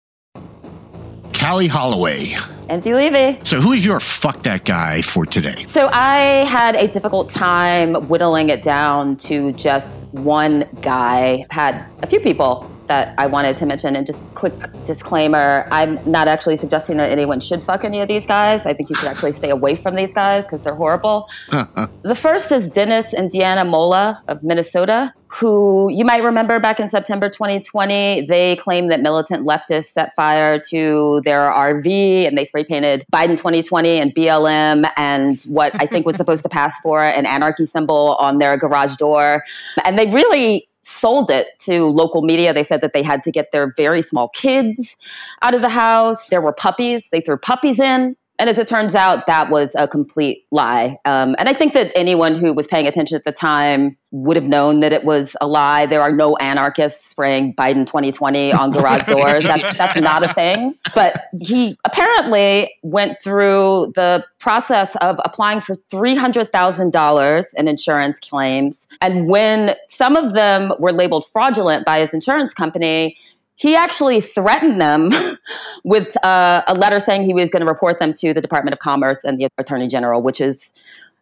Kali 1.33 1.67
Holloway. 1.67 2.37
Andy 2.69 2.93
Levy. 2.93 3.39
So, 3.45 3.61
who 3.61 3.73
is 3.73 3.85
your 3.85 4.01
fuck 4.01 4.43
that 4.43 4.65
guy 4.65 5.03
for 5.03 5.25
today? 5.25 5.65
So, 5.67 5.89
I 5.93 6.45
had 6.45 6.75
a 6.75 6.89
difficult 6.89 7.31
time 7.31 7.95
whittling 8.09 8.51
it 8.51 8.63
down 8.63 9.17
to 9.19 9.53
just 9.53 10.07
one 10.09 10.69
guy. 10.83 11.47
Had 11.51 11.87
a 12.03 12.07
few 12.07 12.21
people 12.21 12.71
that 12.89 13.15
I 13.19 13.27
wanted 13.27 13.57
to 13.59 13.67
mention. 13.67 13.97
And 13.97 14.07
just 14.07 14.23
quick 14.35 14.55
disclaimer 14.87 15.67
I'm 15.71 15.99
not 16.11 16.29
actually 16.29 16.57
suggesting 16.57 16.97
that 16.99 17.11
anyone 17.11 17.41
should 17.41 17.63
fuck 17.63 17.85
any 17.85 18.01
of 18.01 18.09
these 18.09 18.27
guys. 18.27 18.67
I 18.67 18.75
think 18.75 18.89
you 18.89 18.97
should 18.97 19.09
actually 19.09 19.33
stay 19.33 19.51
away 19.51 19.77
from 19.77 19.95
these 19.95 20.13
guys 20.13 20.45
because 20.45 20.63
they're 20.63 20.75
horrible. 20.75 21.29
The 22.03 22.15
first 22.15 22.53
is 22.53 22.69
Dennis 22.69 23.13
and 23.13 23.31
Deanna 23.31 23.69
Molla 23.69 24.23
of 24.29 24.43
Minnesota, 24.43 25.13
who 25.29 25.91
you 25.91 26.05
might 26.05 26.23
remember 26.23 26.59
back 26.59 26.81
in 26.81 26.89
September 26.89 27.29
2020, 27.29 28.27
they 28.27 28.57
claimed 28.57 28.91
that 28.91 29.01
militant 29.01 29.47
leftists 29.47 29.93
set 29.93 30.15
fire 30.15 30.59
to 30.71 31.21
their 31.25 31.41
RV 31.41 32.27
and 32.27 32.37
they 32.39 32.47
spray 32.47 32.65
painted 32.65 33.05
Biden 33.13 33.37
2020 33.37 34.01
and 34.01 34.15
BLM 34.15 34.91
and 34.97 35.43
what 35.43 35.73
I 35.81 35.87
think 35.87 36.07
was 36.07 36.17
supposed 36.23 36.43
to 36.45 36.49
pass 36.49 36.75
for 36.83 37.05
an 37.05 37.27
anarchy 37.27 37.67
symbol 37.67 38.17
on 38.19 38.39
their 38.39 38.57
garage 38.57 38.97
door. 38.97 39.45
And 39.85 39.99
they 39.99 40.07
really 40.07 40.69
sold 40.89 41.31
it 41.31 41.49
to 41.61 41.87
local 41.87 42.23
media. 42.23 42.55
They 42.55 42.65
said 42.65 42.81
that 42.81 42.93
they 42.93 43.03
had 43.03 43.23
to 43.25 43.31
get 43.31 43.53
their 43.53 43.73
very 43.77 44.03
small 44.03 44.29
kids 44.31 44.97
out 45.43 45.55
of 45.55 45.63
the 45.63 45.69
house. 45.69 46.29
There 46.29 46.41
were 46.41 46.53
puppies. 46.53 47.09
They 47.11 47.21
threw 47.21 47.37
puppies 47.37 47.79
in 47.79 48.17
And 48.39 48.49
as 48.49 48.59
it 48.59 48.69
turns 48.69 48.95
out, 48.95 49.27
that 49.27 49.51
was 49.51 49.75
a 49.75 49.89
complete 49.89 50.47
lie. 50.51 50.97
Um, 51.05 51.35
and 51.39 51.49
I 51.49 51.55
think 51.55 51.75
that 51.75 51.91
anyone 51.97 52.39
who 52.39 52.53
was 52.53 52.67
paying 52.67 52.87
attention 52.87 53.17
at 53.17 53.25
the 53.25 53.33
time 53.33 53.97
would 54.11 54.37
have 54.37 54.47
known 54.47 54.81
that 54.81 54.93
it 54.93 55.05
was 55.05 55.37
a 55.41 55.47
lie. 55.47 55.85
There 55.85 56.01
are 56.01 56.13
no 56.13 56.37
anarchists 56.37 57.05
spraying 57.05 57.55
Biden 57.55 57.87
2020 57.87 58.53
on 58.53 58.71
garage 58.71 59.07
doors. 59.07 59.45
That's, 59.45 59.77
that's 59.77 60.01
not 60.01 60.25
a 60.25 60.33
thing. 60.33 60.75
But 60.95 61.25
he 61.41 61.77
apparently 61.85 62.75
went 62.83 63.19
through 63.23 63.93
the 63.97 64.25
process 64.39 64.97
of 64.97 65.19
applying 65.25 65.61
for 65.61 65.75
$300,000 65.93 67.45
in 67.57 67.69
insurance 67.69 68.19
claims. 68.21 68.87
And 69.01 69.29
when 69.29 69.75
some 69.87 70.17
of 70.17 70.33
them 70.33 70.73
were 70.79 70.93
labeled 70.93 71.27
fraudulent 71.31 71.85
by 71.85 72.01
his 72.01 72.15
insurance 72.15 72.55
company, 72.55 73.17
he 73.59 73.75
actually 73.75 74.21
threatened 74.21 74.81
them 74.81 75.11
with 75.85 76.17
uh, 76.25 76.63
a 76.67 76.75
letter 76.75 77.01
saying 77.01 77.25
he 77.25 77.35
was 77.35 77.51
going 77.51 77.61
to 77.61 77.67
report 77.67 77.99
them 77.99 78.15
to 78.15 78.33
the 78.33 78.41
Department 78.41 78.73
of 78.73 78.79
Commerce 78.79 79.19
and 79.25 79.39
the 79.39 79.49
Attorney 79.59 79.89
General, 79.89 80.23
which 80.23 80.41
is, 80.41 80.73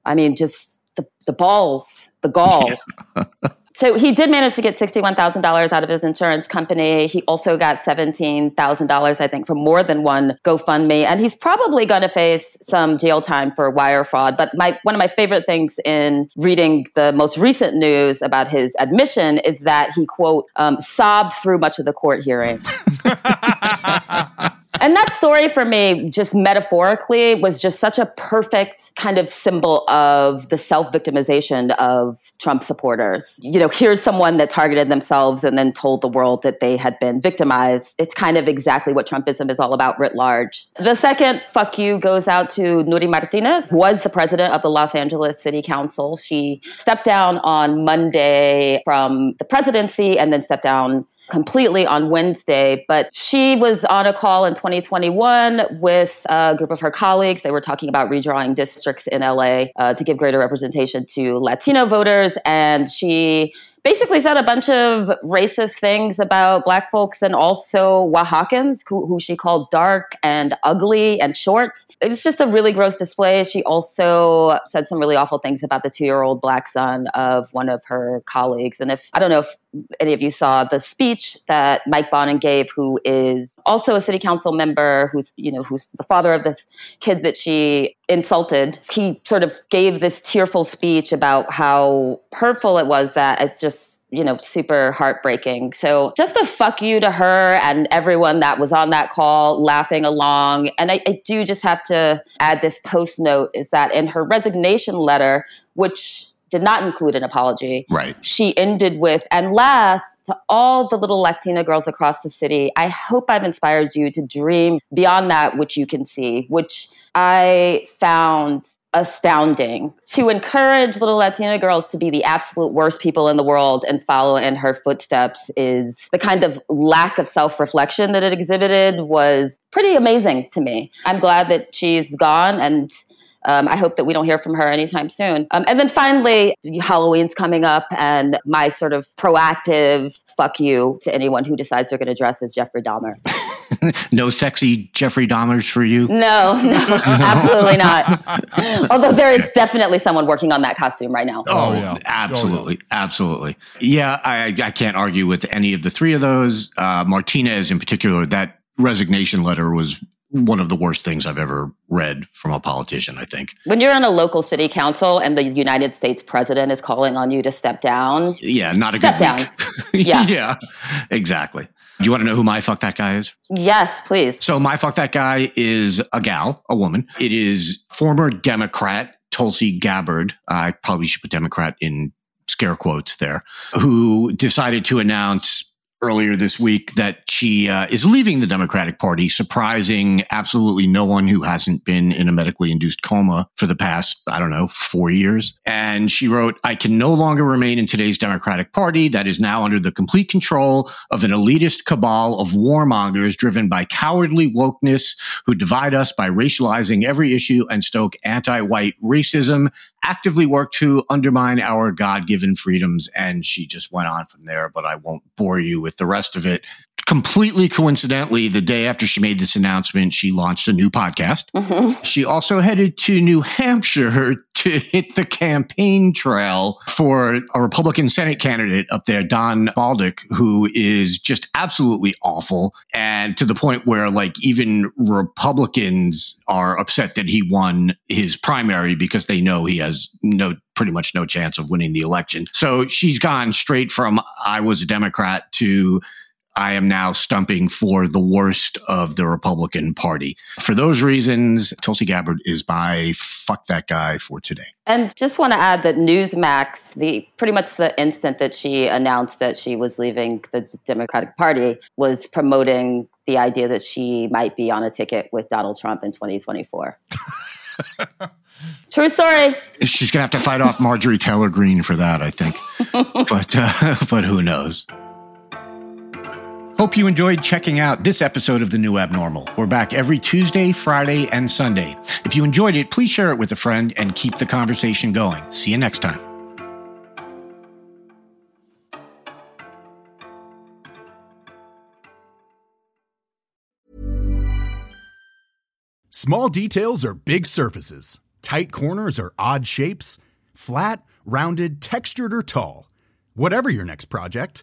I 0.04 0.14
mean, 0.14 0.36
just 0.36 0.78
the, 0.96 1.06
the 1.26 1.32
balls, 1.32 2.10
the 2.20 2.28
gall. 2.28 2.70
So 3.76 3.98
he 3.98 4.10
did 4.10 4.30
manage 4.30 4.54
to 4.54 4.62
get 4.62 4.78
$61,000 4.78 5.70
out 5.70 5.84
of 5.84 5.90
his 5.90 6.02
insurance 6.02 6.46
company. 6.46 7.06
He 7.08 7.20
also 7.28 7.58
got 7.58 7.80
$17,000, 7.80 9.20
I 9.20 9.28
think, 9.28 9.46
from 9.46 9.58
more 9.58 9.82
than 9.82 10.02
one 10.02 10.38
GoFundMe. 10.46 11.04
And 11.04 11.20
he's 11.20 11.34
probably 11.34 11.84
going 11.84 12.00
to 12.00 12.08
face 12.08 12.56
some 12.62 12.96
jail 12.96 13.20
time 13.20 13.52
for 13.52 13.68
wire 13.68 14.02
fraud. 14.02 14.38
But 14.38 14.54
my, 14.54 14.78
one 14.84 14.94
of 14.94 14.98
my 14.98 15.08
favorite 15.08 15.44
things 15.44 15.78
in 15.84 16.30
reading 16.36 16.86
the 16.94 17.12
most 17.12 17.36
recent 17.36 17.76
news 17.76 18.22
about 18.22 18.48
his 18.48 18.74
admission 18.78 19.36
is 19.40 19.58
that 19.58 19.90
he, 19.94 20.06
quote, 20.06 20.46
um, 20.56 20.80
sobbed 20.80 21.34
through 21.42 21.58
much 21.58 21.78
of 21.78 21.84
the 21.84 21.92
court 21.92 22.22
hearing. 22.22 22.62
And 24.80 24.94
that 24.94 25.12
story 25.14 25.48
for 25.48 25.64
me, 25.64 26.10
just 26.10 26.34
metaphorically, 26.34 27.34
was 27.34 27.60
just 27.60 27.80
such 27.80 27.98
a 27.98 28.06
perfect 28.16 28.94
kind 28.96 29.18
of 29.18 29.32
symbol 29.32 29.88
of 29.88 30.48
the 30.48 30.58
self 30.58 30.92
victimization 30.92 31.74
of 31.76 32.18
Trump 32.38 32.62
supporters. 32.62 33.36
You 33.40 33.58
know, 33.58 33.68
here's 33.68 34.02
someone 34.02 34.36
that 34.36 34.50
targeted 34.50 34.90
themselves 34.90 35.44
and 35.44 35.56
then 35.56 35.72
told 35.72 36.02
the 36.02 36.08
world 36.08 36.42
that 36.42 36.60
they 36.60 36.76
had 36.76 36.98
been 37.00 37.20
victimized. 37.20 37.94
It's 37.98 38.14
kind 38.14 38.36
of 38.36 38.48
exactly 38.48 38.92
what 38.92 39.08
Trumpism 39.08 39.50
is 39.50 39.58
all 39.58 39.72
about 39.72 39.98
writ 39.98 40.14
large. 40.14 40.66
The 40.78 40.94
second 40.94 41.42
fuck 41.50 41.78
you 41.78 41.98
goes 41.98 42.28
out 42.28 42.50
to 42.50 42.84
Nury 42.84 43.08
Martinez, 43.08 43.72
was 43.72 44.02
the 44.02 44.08
president 44.10 44.52
of 44.52 44.62
the 44.62 44.70
Los 44.70 44.94
Angeles 44.94 45.40
City 45.40 45.62
Council. 45.62 46.16
She 46.16 46.60
stepped 46.78 47.04
down 47.04 47.38
on 47.38 47.84
Monday 47.84 48.82
from 48.84 49.34
the 49.38 49.44
presidency 49.44 50.18
and 50.18 50.32
then 50.32 50.40
stepped 50.40 50.62
down 50.62 51.06
completely 51.30 51.86
on 51.86 52.10
Wednesday, 52.10 52.84
but 52.88 53.10
she 53.12 53.56
was 53.56 53.84
on 53.86 54.06
a 54.06 54.12
call 54.12 54.44
in 54.44 54.54
2021 54.54 55.80
with 55.80 56.12
a 56.26 56.54
group 56.56 56.70
of 56.70 56.80
her 56.80 56.90
colleagues. 56.90 57.42
They 57.42 57.50
were 57.50 57.60
talking 57.60 57.88
about 57.88 58.10
redrawing 58.10 58.54
districts 58.54 59.06
in 59.08 59.20
LA 59.20 59.66
uh, 59.76 59.94
to 59.94 60.04
give 60.04 60.16
greater 60.16 60.38
representation 60.38 61.04
to 61.06 61.38
Latino 61.38 61.86
voters. 61.86 62.36
And 62.44 62.90
she 62.90 63.52
basically 63.86 64.20
said 64.20 64.36
a 64.36 64.42
bunch 64.42 64.68
of 64.68 65.16
racist 65.22 65.74
things 65.78 66.18
about 66.18 66.64
black 66.64 66.90
folks 66.90 67.22
and 67.22 67.36
also 67.36 68.10
Oaxacans, 68.12 68.80
who, 68.88 69.06
who, 69.06 69.20
she 69.20 69.36
called 69.36 69.70
dark 69.70 70.16
and 70.24 70.56
ugly 70.64 71.20
and 71.20 71.36
short. 71.36 71.86
It 72.00 72.08
was 72.08 72.20
just 72.20 72.40
a 72.40 72.48
really 72.48 72.72
gross 72.72 72.96
display. 72.96 73.44
She 73.44 73.62
also 73.62 74.58
said 74.66 74.88
some 74.88 74.98
really 74.98 75.14
awful 75.14 75.38
things 75.38 75.62
about 75.62 75.84
the 75.84 75.90
two 75.90 76.04
year 76.04 76.22
old 76.22 76.40
black 76.40 76.66
son 76.66 77.06
of 77.14 77.48
one 77.52 77.68
of 77.68 77.80
her 77.84 78.24
colleagues. 78.26 78.80
And 78.80 78.90
if 78.90 79.08
I 79.12 79.20
don't 79.20 79.30
know 79.30 79.38
if 79.38 79.54
any 80.00 80.12
of 80.12 80.20
you 80.20 80.32
saw 80.32 80.64
the 80.64 80.80
speech 80.80 81.38
that 81.46 81.82
Mike 81.86 82.10
Bonin 82.10 82.38
gave, 82.38 82.68
who 82.74 82.98
is 83.04 83.52
also 83.66 83.94
a 83.94 84.00
city 84.00 84.18
council 84.18 84.52
member, 84.52 85.10
who's 85.12 85.34
you 85.36 85.52
know 85.52 85.62
who's 85.62 85.88
the 85.96 86.04
father 86.04 86.32
of 86.32 86.44
this 86.44 86.66
kid 87.00 87.22
that 87.24 87.36
she 87.36 87.96
insulted. 88.08 88.78
He 88.90 89.20
sort 89.24 89.42
of 89.42 89.52
gave 89.70 90.00
this 90.00 90.20
tearful 90.20 90.64
speech 90.64 91.12
about 91.12 91.52
how 91.52 92.20
hurtful 92.32 92.78
it 92.78 92.86
was 92.86 93.14
that 93.14 93.40
it's 93.40 93.60
just 93.60 93.96
you 94.10 94.22
know, 94.22 94.36
super 94.36 94.92
heartbreaking. 94.92 95.72
So 95.72 96.14
just 96.16 96.36
a 96.36 96.46
fuck 96.46 96.80
you 96.80 97.00
to 97.00 97.10
her 97.10 97.54
and 97.62 97.88
everyone 97.90 98.40
that 98.40 98.58
was 98.58 98.72
on 98.72 98.90
that 98.90 99.10
call 99.10 99.62
laughing 99.62 100.04
along. 100.04 100.70
And 100.78 100.92
I, 100.92 101.00
I 101.06 101.20
do 101.24 101.44
just 101.44 101.62
have 101.62 101.82
to 101.84 102.22
add 102.38 102.60
this 102.60 102.78
post 102.84 103.18
note 103.18 103.50
is 103.52 103.70
that 103.70 103.92
in 103.92 104.06
her 104.06 104.22
resignation 104.22 104.94
letter, 104.94 105.44
which 105.74 106.28
did 106.50 106.62
not 106.62 106.84
include 106.84 107.16
an 107.16 107.24
apology, 107.24 107.84
right? 107.90 108.16
She 108.24 108.56
ended 108.56 108.98
with, 108.98 109.22
and 109.32 109.52
last, 109.52 110.04
to 110.26 110.36
all 110.48 110.88
the 110.88 110.96
little 110.96 111.20
Latina 111.20 111.64
girls 111.64 111.86
across 111.86 112.22
the 112.22 112.30
city, 112.30 112.70
I 112.76 112.88
hope 112.88 113.30
I've 113.30 113.44
inspired 113.44 113.94
you 113.94 114.10
to 114.12 114.22
dream 114.22 114.78
beyond 114.94 115.30
that 115.30 115.56
which 115.56 115.76
you 115.76 115.86
can 115.86 116.04
see, 116.04 116.46
which 116.48 116.88
I 117.14 117.88
found 117.98 118.66
astounding 118.96 119.92
to 120.06 120.30
encourage 120.30 120.96
little 120.96 121.16
Latina 121.16 121.58
girls 121.58 121.86
to 121.88 121.98
be 121.98 122.08
the 122.08 122.24
absolute 122.24 122.72
worst 122.72 122.98
people 122.98 123.28
in 123.28 123.36
the 123.36 123.42
world 123.42 123.84
and 123.86 124.02
follow 124.04 124.36
in 124.36 124.56
her 124.56 124.72
footsteps 124.72 125.50
is 125.54 125.94
the 126.12 126.18
kind 126.18 126.42
of 126.42 126.58
lack 126.70 127.18
of 127.18 127.28
self 127.28 127.60
reflection 127.60 128.12
that 128.12 128.22
it 128.22 128.32
exhibited 128.32 129.02
was 129.02 129.60
pretty 129.70 129.94
amazing 129.94 130.48
to 130.54 130.62
me. 130.62 130.90
I'm 131.04 131.20
glad 131.20 131.50
that 131.50 131.74
she's 131.74 132.14
gone 132.16 132.58
and 132.58 132.90
um, 133.46 133.68
I 133.68 133.76
hope 133.76 133.96
that 133.96 134.04
we 134.04 134.12
don't 134.12 134.24
hear 134.24 134.38
from 134.38 134.54
her 134.54 134.68
anytime 134.68 135.08
soon. 135.08 135.46
Um, 135.52 135.64
and 135.66 135.80
then 135.80 135.88
finally, 135.88 136.56
Halloween's 136.80 137.34
coming 137.34 137.64
up, 137.64 137.86
and 137.92 138.38
my 138.44 138.68
sort 138.68 138.92
of 138.92 139.06
proactive 139.16 140.18
fuck 140.36 140.60
you 140.60 140.98
to 141.02 141.14
anyone 141.14 141.44
who 141.44 141.56
decides 141.56 141.88
they're 141.88 141.98
going 141.98 142.08
to 142.08 142.14
dress 142.14 142.42
as 142.42 142.52
Jeffrey 142.52 142.82
Dahmer. 142.82 143.14
no 144.12 144.30
sexy 144.30 144.90
Jeffrey 144.92 145.26
Dahmers 145.26 145.70
for 145.70 145.82
you? 145.82 146.08
No, 146.08 146.60
no, 146.60 147.00
absolutely 147.04 147.76
not. 147.78 148.90
Although 148.90 149.12
there 149.12 149.32
is 149.32 149.46
definitely 149.54 149.98
someone 149.98 150.26
working 150.26 150.52
on 150.52 150.62
that 150.62 150.76
costume 150.76 151.12
right 151.12 151.26
now. 151.26 151.44
Oh, 151.48 151.70
oh 151.70 151.72
yeah. 151.72 151.96
absolutely. 152.04 152.74
Oh, 152.74 152.86
yeah. 152.90 153.02
Absolutely. 153.06 153.56
Yeah, 153.80 154.20
I, 154.24 154.48
I 154.62 154.70
can't 154.70 154.96
argue 154.96 155.26
with 155.26 155.46
any 155.50 155.72
of 155.72 155.82
the 155.82 155.90
three 155.90 156.12
of 156.12 156.20
those. 156.20 156.72
Uh, 156.76 157.04
Martinez, 157.06 157.70
in 157.70 157.78
particular, 157.78 158.26
that 158.26 158.58
resignation 158.78 159.42
letter 159.42 159.72
was 159.72 160.00
one 160.30 160.60
of 160.60 160.68
the 160.68 160.76
worst 160.76 161.02
things 161.02 161.26
I've 161.26 161.38
ever 161.38 161.70
read 161.88 162.26
from 162.32 162.52
a 162.52 162.60
politician, 162.60 163.16
I 163.18 163.24
think. 163.24 163.50
When 163.64 163.80
you're 163.80 163.94
in 163.94 164.04
a 164.04 164.10
local 164.10 164.42
city 164.42 164.68
council 164.68 165.18
and 165.18 165.38
the 165.38 165.44
United 165.44 165.94
States 165.94 166.22
president 166.22 166.72
is 166.72 166.80
calling 166.80 167.16
on 167.16 167.30
you 167.30 167.42
to 167.42 167.52
step 167.52 167.80
down. 167.80 168.36
Yeah, 168.40 168.72
not 168.72 168.94
a 168.94 168.98
step 168.98 169.18
good 169.18 169.24
down. 169.24 169.48
yeah. 169.94 170.26
yeah, 170.26 170.54
exactly. 171.10 171.68
Do 171.98 172.04
you 172.04 172.10
want 172.10 172.22
to 172.22 172.26
know 172.26 172.34
who 172.34 172.44
my 172.44 172.60
fuck 172.60 172.80
that 172.80 172.96
guy 172.96 173.16
is? 173.16 173.34
Yes, 173.50 173.90
please. 174.06 174.44
So 174.44 174.60
my 174.60 174.76
fuck 174.76 174.96
that 174.96 175.12
guy 175.12 175.50
is 175.56 176.02
a 176.12 176.20
gal, 176.20 176.62
a 176.68 176.76
woman. 176.76 177.06
It 177.18 177.32
is 177.32 177.84
former 177.90 178.28
Democrat 178.28 179.14
Tulsi 179.30 179.78
Gabbard. 179.78 180.34
I 180.48 180.72
probably 180.72 181.06
should 181.06 181.22
put 181.22 181.30
Democrat 181.30 181.76
in 181.80 182.12
scare 182.48 182.76
quotes 182.76 183.16
there, 183.16 183.44
who 183.72 184.32
decided 184.32 184.84
to 184.86 184.98
announce 184.98 185.72
earlier 186.02 186.36
this 186.36 186.60
week 186.60 186.94
that 186.94 187.22
she 187.28 187.68
uh, 187.68 187.86
is 187.88 188.04
leaving 188.04 188.40
the 188.40 188.46
Democratic 188.46 188.98
Party, 188.98 189.28
surprising 189.28 190.24
absolutely 190.30 190.86
no 190.86 191.04
one 191.04 191.26
who 191.26 191.42
hasn't 191.42 191.84
been 191.84 192.12
in 192.12 192.28
a 192.28 192.32
medically 192.32 192.70
induced 192.70 193.02
coma 193.02 193.48
for 193.56 193.66
the 193.66 193.74
past, 193.74 194.20
I 194.26 194.38
don't 194.38 194.50
know, 194.50 194.68
four 194.68 195.10
years. 195.10 195.58
And 195.64 196.12
she 196.12 196.28
wrote, 196.28 196.60
I 196.64 196.74
can 196.74 196.98
no 196.98 197.12
longer 197.14 197.44
remain 197.44 197.78
in 197.78 197.86
today's 197.86 198.18
Democratic 198.18 198.72
Party 198.72 199.08
that 199.08 199.26
is 199.26 199.40
now 199.40 199.64
under 199.64 199.80
the 199.80 199.92
complete 199.92 200.30
control 200.30 200.90
of 201.10 201.24
an 201.24 201.30
elitist 201.30 201.84
cabal 201.84 202.40
of 202.40 202.50
warmongers 202.50 203.36
driven 203.36 203.68
by 203.68 203.84
cowardly 203.84 204.52
wokeness 204.52 205.16
who 205.46 205.54
divide 205.54 205.94
us 205.94 206.12
by 206.12 206.28
racializing 206.28 207.04
every 207.04 207.34
issue 207.34 207.66
and 207.70 207.84
stoke 207.84 208.16
anti 208.24 208.60
white 208.60 208.94
racism, 209.02 209.72
actively 210.06 210.46
work 210.46 210.72
to 210.72 211.04
undermine 211.10 211.60
our 211.60 211.90
God 211.92 212.26
given 212.26 212.54
freedoms. 212.54 213.08
And 213.16 213.44
she 213.44 213.66
just 213.66 213.92
went 213.92 214.08
on 214.08 214.26
from 214.26 214.44
there, 214.44 214.68
but 214.68 214.86
I 214.86 214.94
won't 214.94 215.22
bore 215.36 215.58
you 215.58 215.80
with 215.80 215.96
the 215.96 216.06
rest 216.06 216.36
of 216.36 216.46
it. 216.46 216.64
Completely 217.06 217.68
coincidentally, 217.68 218.48
the 218.48 218.60
day 218.60 218.86
after 218.86 219.06
she 219.06 219.20
made 219.20 219.38
this 219.38 219.54
announcement, 219.54 220.12
she 220.12 220.32
launched 220.32 220.66
a 220.66 220.72
new 220.72 220.90
podcast. 220.90 221.44
Mm-hmm. 221.54 222.02
She 222.02 222.24
also 222.24 222.58
headed 222.58 222.98
to 222.98 223.20
New 223.20 223.42
Hampshire 223.42 224.34
to 224.54 224.70
hit 224.70 225.14
the 225.14 225.24
campaign 225.24 226.12
trail 226.12 226.80
for 226.88 227.40
a 227.54 227.62
Republican 227.62 228.08
Senate 228.08 228.40
candidate 228.40 228.88
up 228.90 229.04
there, 229.04 229.22
Don 229.22 229.68
Bolduc, 229.68 230.18
who 230.30 230.68
is 230.74 231.18
just 231.18 231.46
absolutely 231.54 232.14
awful. 232.22 232.74
And 232.92 233.36
to 233.36 233.44
the 233.44 233.54
point 233.54 233.86
where, 233.86 234.10
like, 234.10 234.34
even 234.42 234.90
Republicans 234.96 236.40
are 236.48 236.76
upset 236.76 237.14
that 237.14 237.28
he 237.28 237.40
won 237.40 237.94
his 238.08 238.36
primary 238.36 238.96
because 238.96 239.26
they 239.26 239.40
know 239.40 239.64
he 239.64 239.78
has 239.78 240.08
no 240.24 240.56
pretty 240.74 240.92
much 240.92 241.14
no 241.14 241.24
chance 241.24 241.56
of 241.56 241.70
winning 241.70 241.92
the 241.92 242.00
election. 242.00 242.46
So 242.52 242.88
she's 242.88 243.18
gone 243.18 243.52
straight 243.52 243.90
from 243.90 244.20
I 244.44 244.60
was 244.60 244.82
a 244.82 244.86
Democrat 244.86 245.50
to 245.52 246.00
I 246.56 246.72
am 246.72 246.88
now 246.88 247.12
stumping 247.12 247.68
for 247.68 248.08
the 248.08 248.18
worst 248.18 248.78
of 248.88 249.16
the 249.16 249.26
Republican 249.26 249.92
Party. 249.92 250.38
For 250.58 250.74
those 250.74 251.02
reasons, 251.02 251.74
Tulsi 251.82 252.06
Gabbard 252.06 252.40
is 252.46 252.66
my 252.66 253.12
fuck 253.14 253.66
that 253.66 253.86
guy 253.88 254.16
for 254.16 254.40
today. 254.40 254.66
And 254.86 255.14
just 255.16 255.38
want 255.38 255.52
to 255.52 255.58
add 255.58 255.82
that 255.82 255.96
Newsmax, 255.96 256.94
the 256.94 257.28
pretty 257.36 257.52
much 257.52 257.76
the 257.76 257.98
instant 258.00 258.38
that 258.38 258.54
she 258.54 258.86
announced 258.86 259.38
that 259.38 259.58
she 259.58 259.76
was 259.76 259.98
leaving 259.98 260.42
the 260.52 260.66
Democratic 260.86 261.36
Party, 261.36 261.78
was 261.96 262.26
promoting 262.26 263.06
the 263.26 263.36
idea 263.36 263.68
that 263.68 263.82
she 263.82 264.28
might 264.28 264.56
be 264.56 264.70
on 264.70 264.82
a 264.82 264.90
ticket 264.90 265.28
with 265.32 265.48
Donald 265.50 265.78
Trump 265.78 266.02
in 266.04 266.12
2024. 266.12 266.98
True 268.90 269.08
story. 269.10 269.56
She's 269.82 270.10
gonna 270.10 270.22
have 270.22 270.30
to 270.30 270.38
fight 270.38 270.62
off 270.62 270.80
Marjorie 270.80 271.18
Taylor 271.18 271.50
Greene 271.50 271.82
for 271.82 271.96
that, 271.96 272.22
I 272.22 272.30
think. 272.30 272.56
but 272.92 273.54
uh, 273.56 273.96
but 274.10 274.24
who 274.24 274.40
knows? 274.40 274.86
Hope 276.78 276.94
you 276.94 277.06
enjoyed 277.06 277.42
checking 277.42 277.78
out 277.78 278.04
this 278.04 278.20
episode 278.20 278.60
of 278.60 278.68
The 278.68 278.76
New 278.76 278.98
Abnormal. 278.98 279.48
We're 279.56 279.64
back 279.66 279.94
every 279.94 280.18
Tuesday, 280.18 280.72
Friday, 280.72 281.26
and 281.28 281.50
Sunday. 281.50 281.96
If 282.26 282.36
you 282.36 282.44
enjoyed 282.44 282.74
it, 282.74 282.90
please 282.90 283.08
share 283.08 283.32
it 283.32 283.38
with 283.38 283.50
a 283.50 283.56
friend 283.56 283.94
and 283.96 284.14
keep 284.14 284.36
the 284.36 284.44
conversation 284.44 285.14
going. 285.14 285.42
See 285.50 285.70
you 285.70 285.78
next 285.78 286.00
time. 286.00 286.20
Small 296.10 296.50
details 296.50 297.06
are 297.06 297.14
big 297.14 297.46
surfaces, 297.46 298.20
tight 298.42 298.70
corners 298.70 299.18
are 299.18 299.32
odd 299.38 299.66
shapes, 299.66 300.18
flat, 300.52 301.02
rounded, 301.24 301.80
textured, 301.80 302.34
or 302.34 302.42
tall. 302.42 302.90
Whatever 303.34 303.70
your 303.70 303.86
next 303.86 304.06
project, 304.06 304.62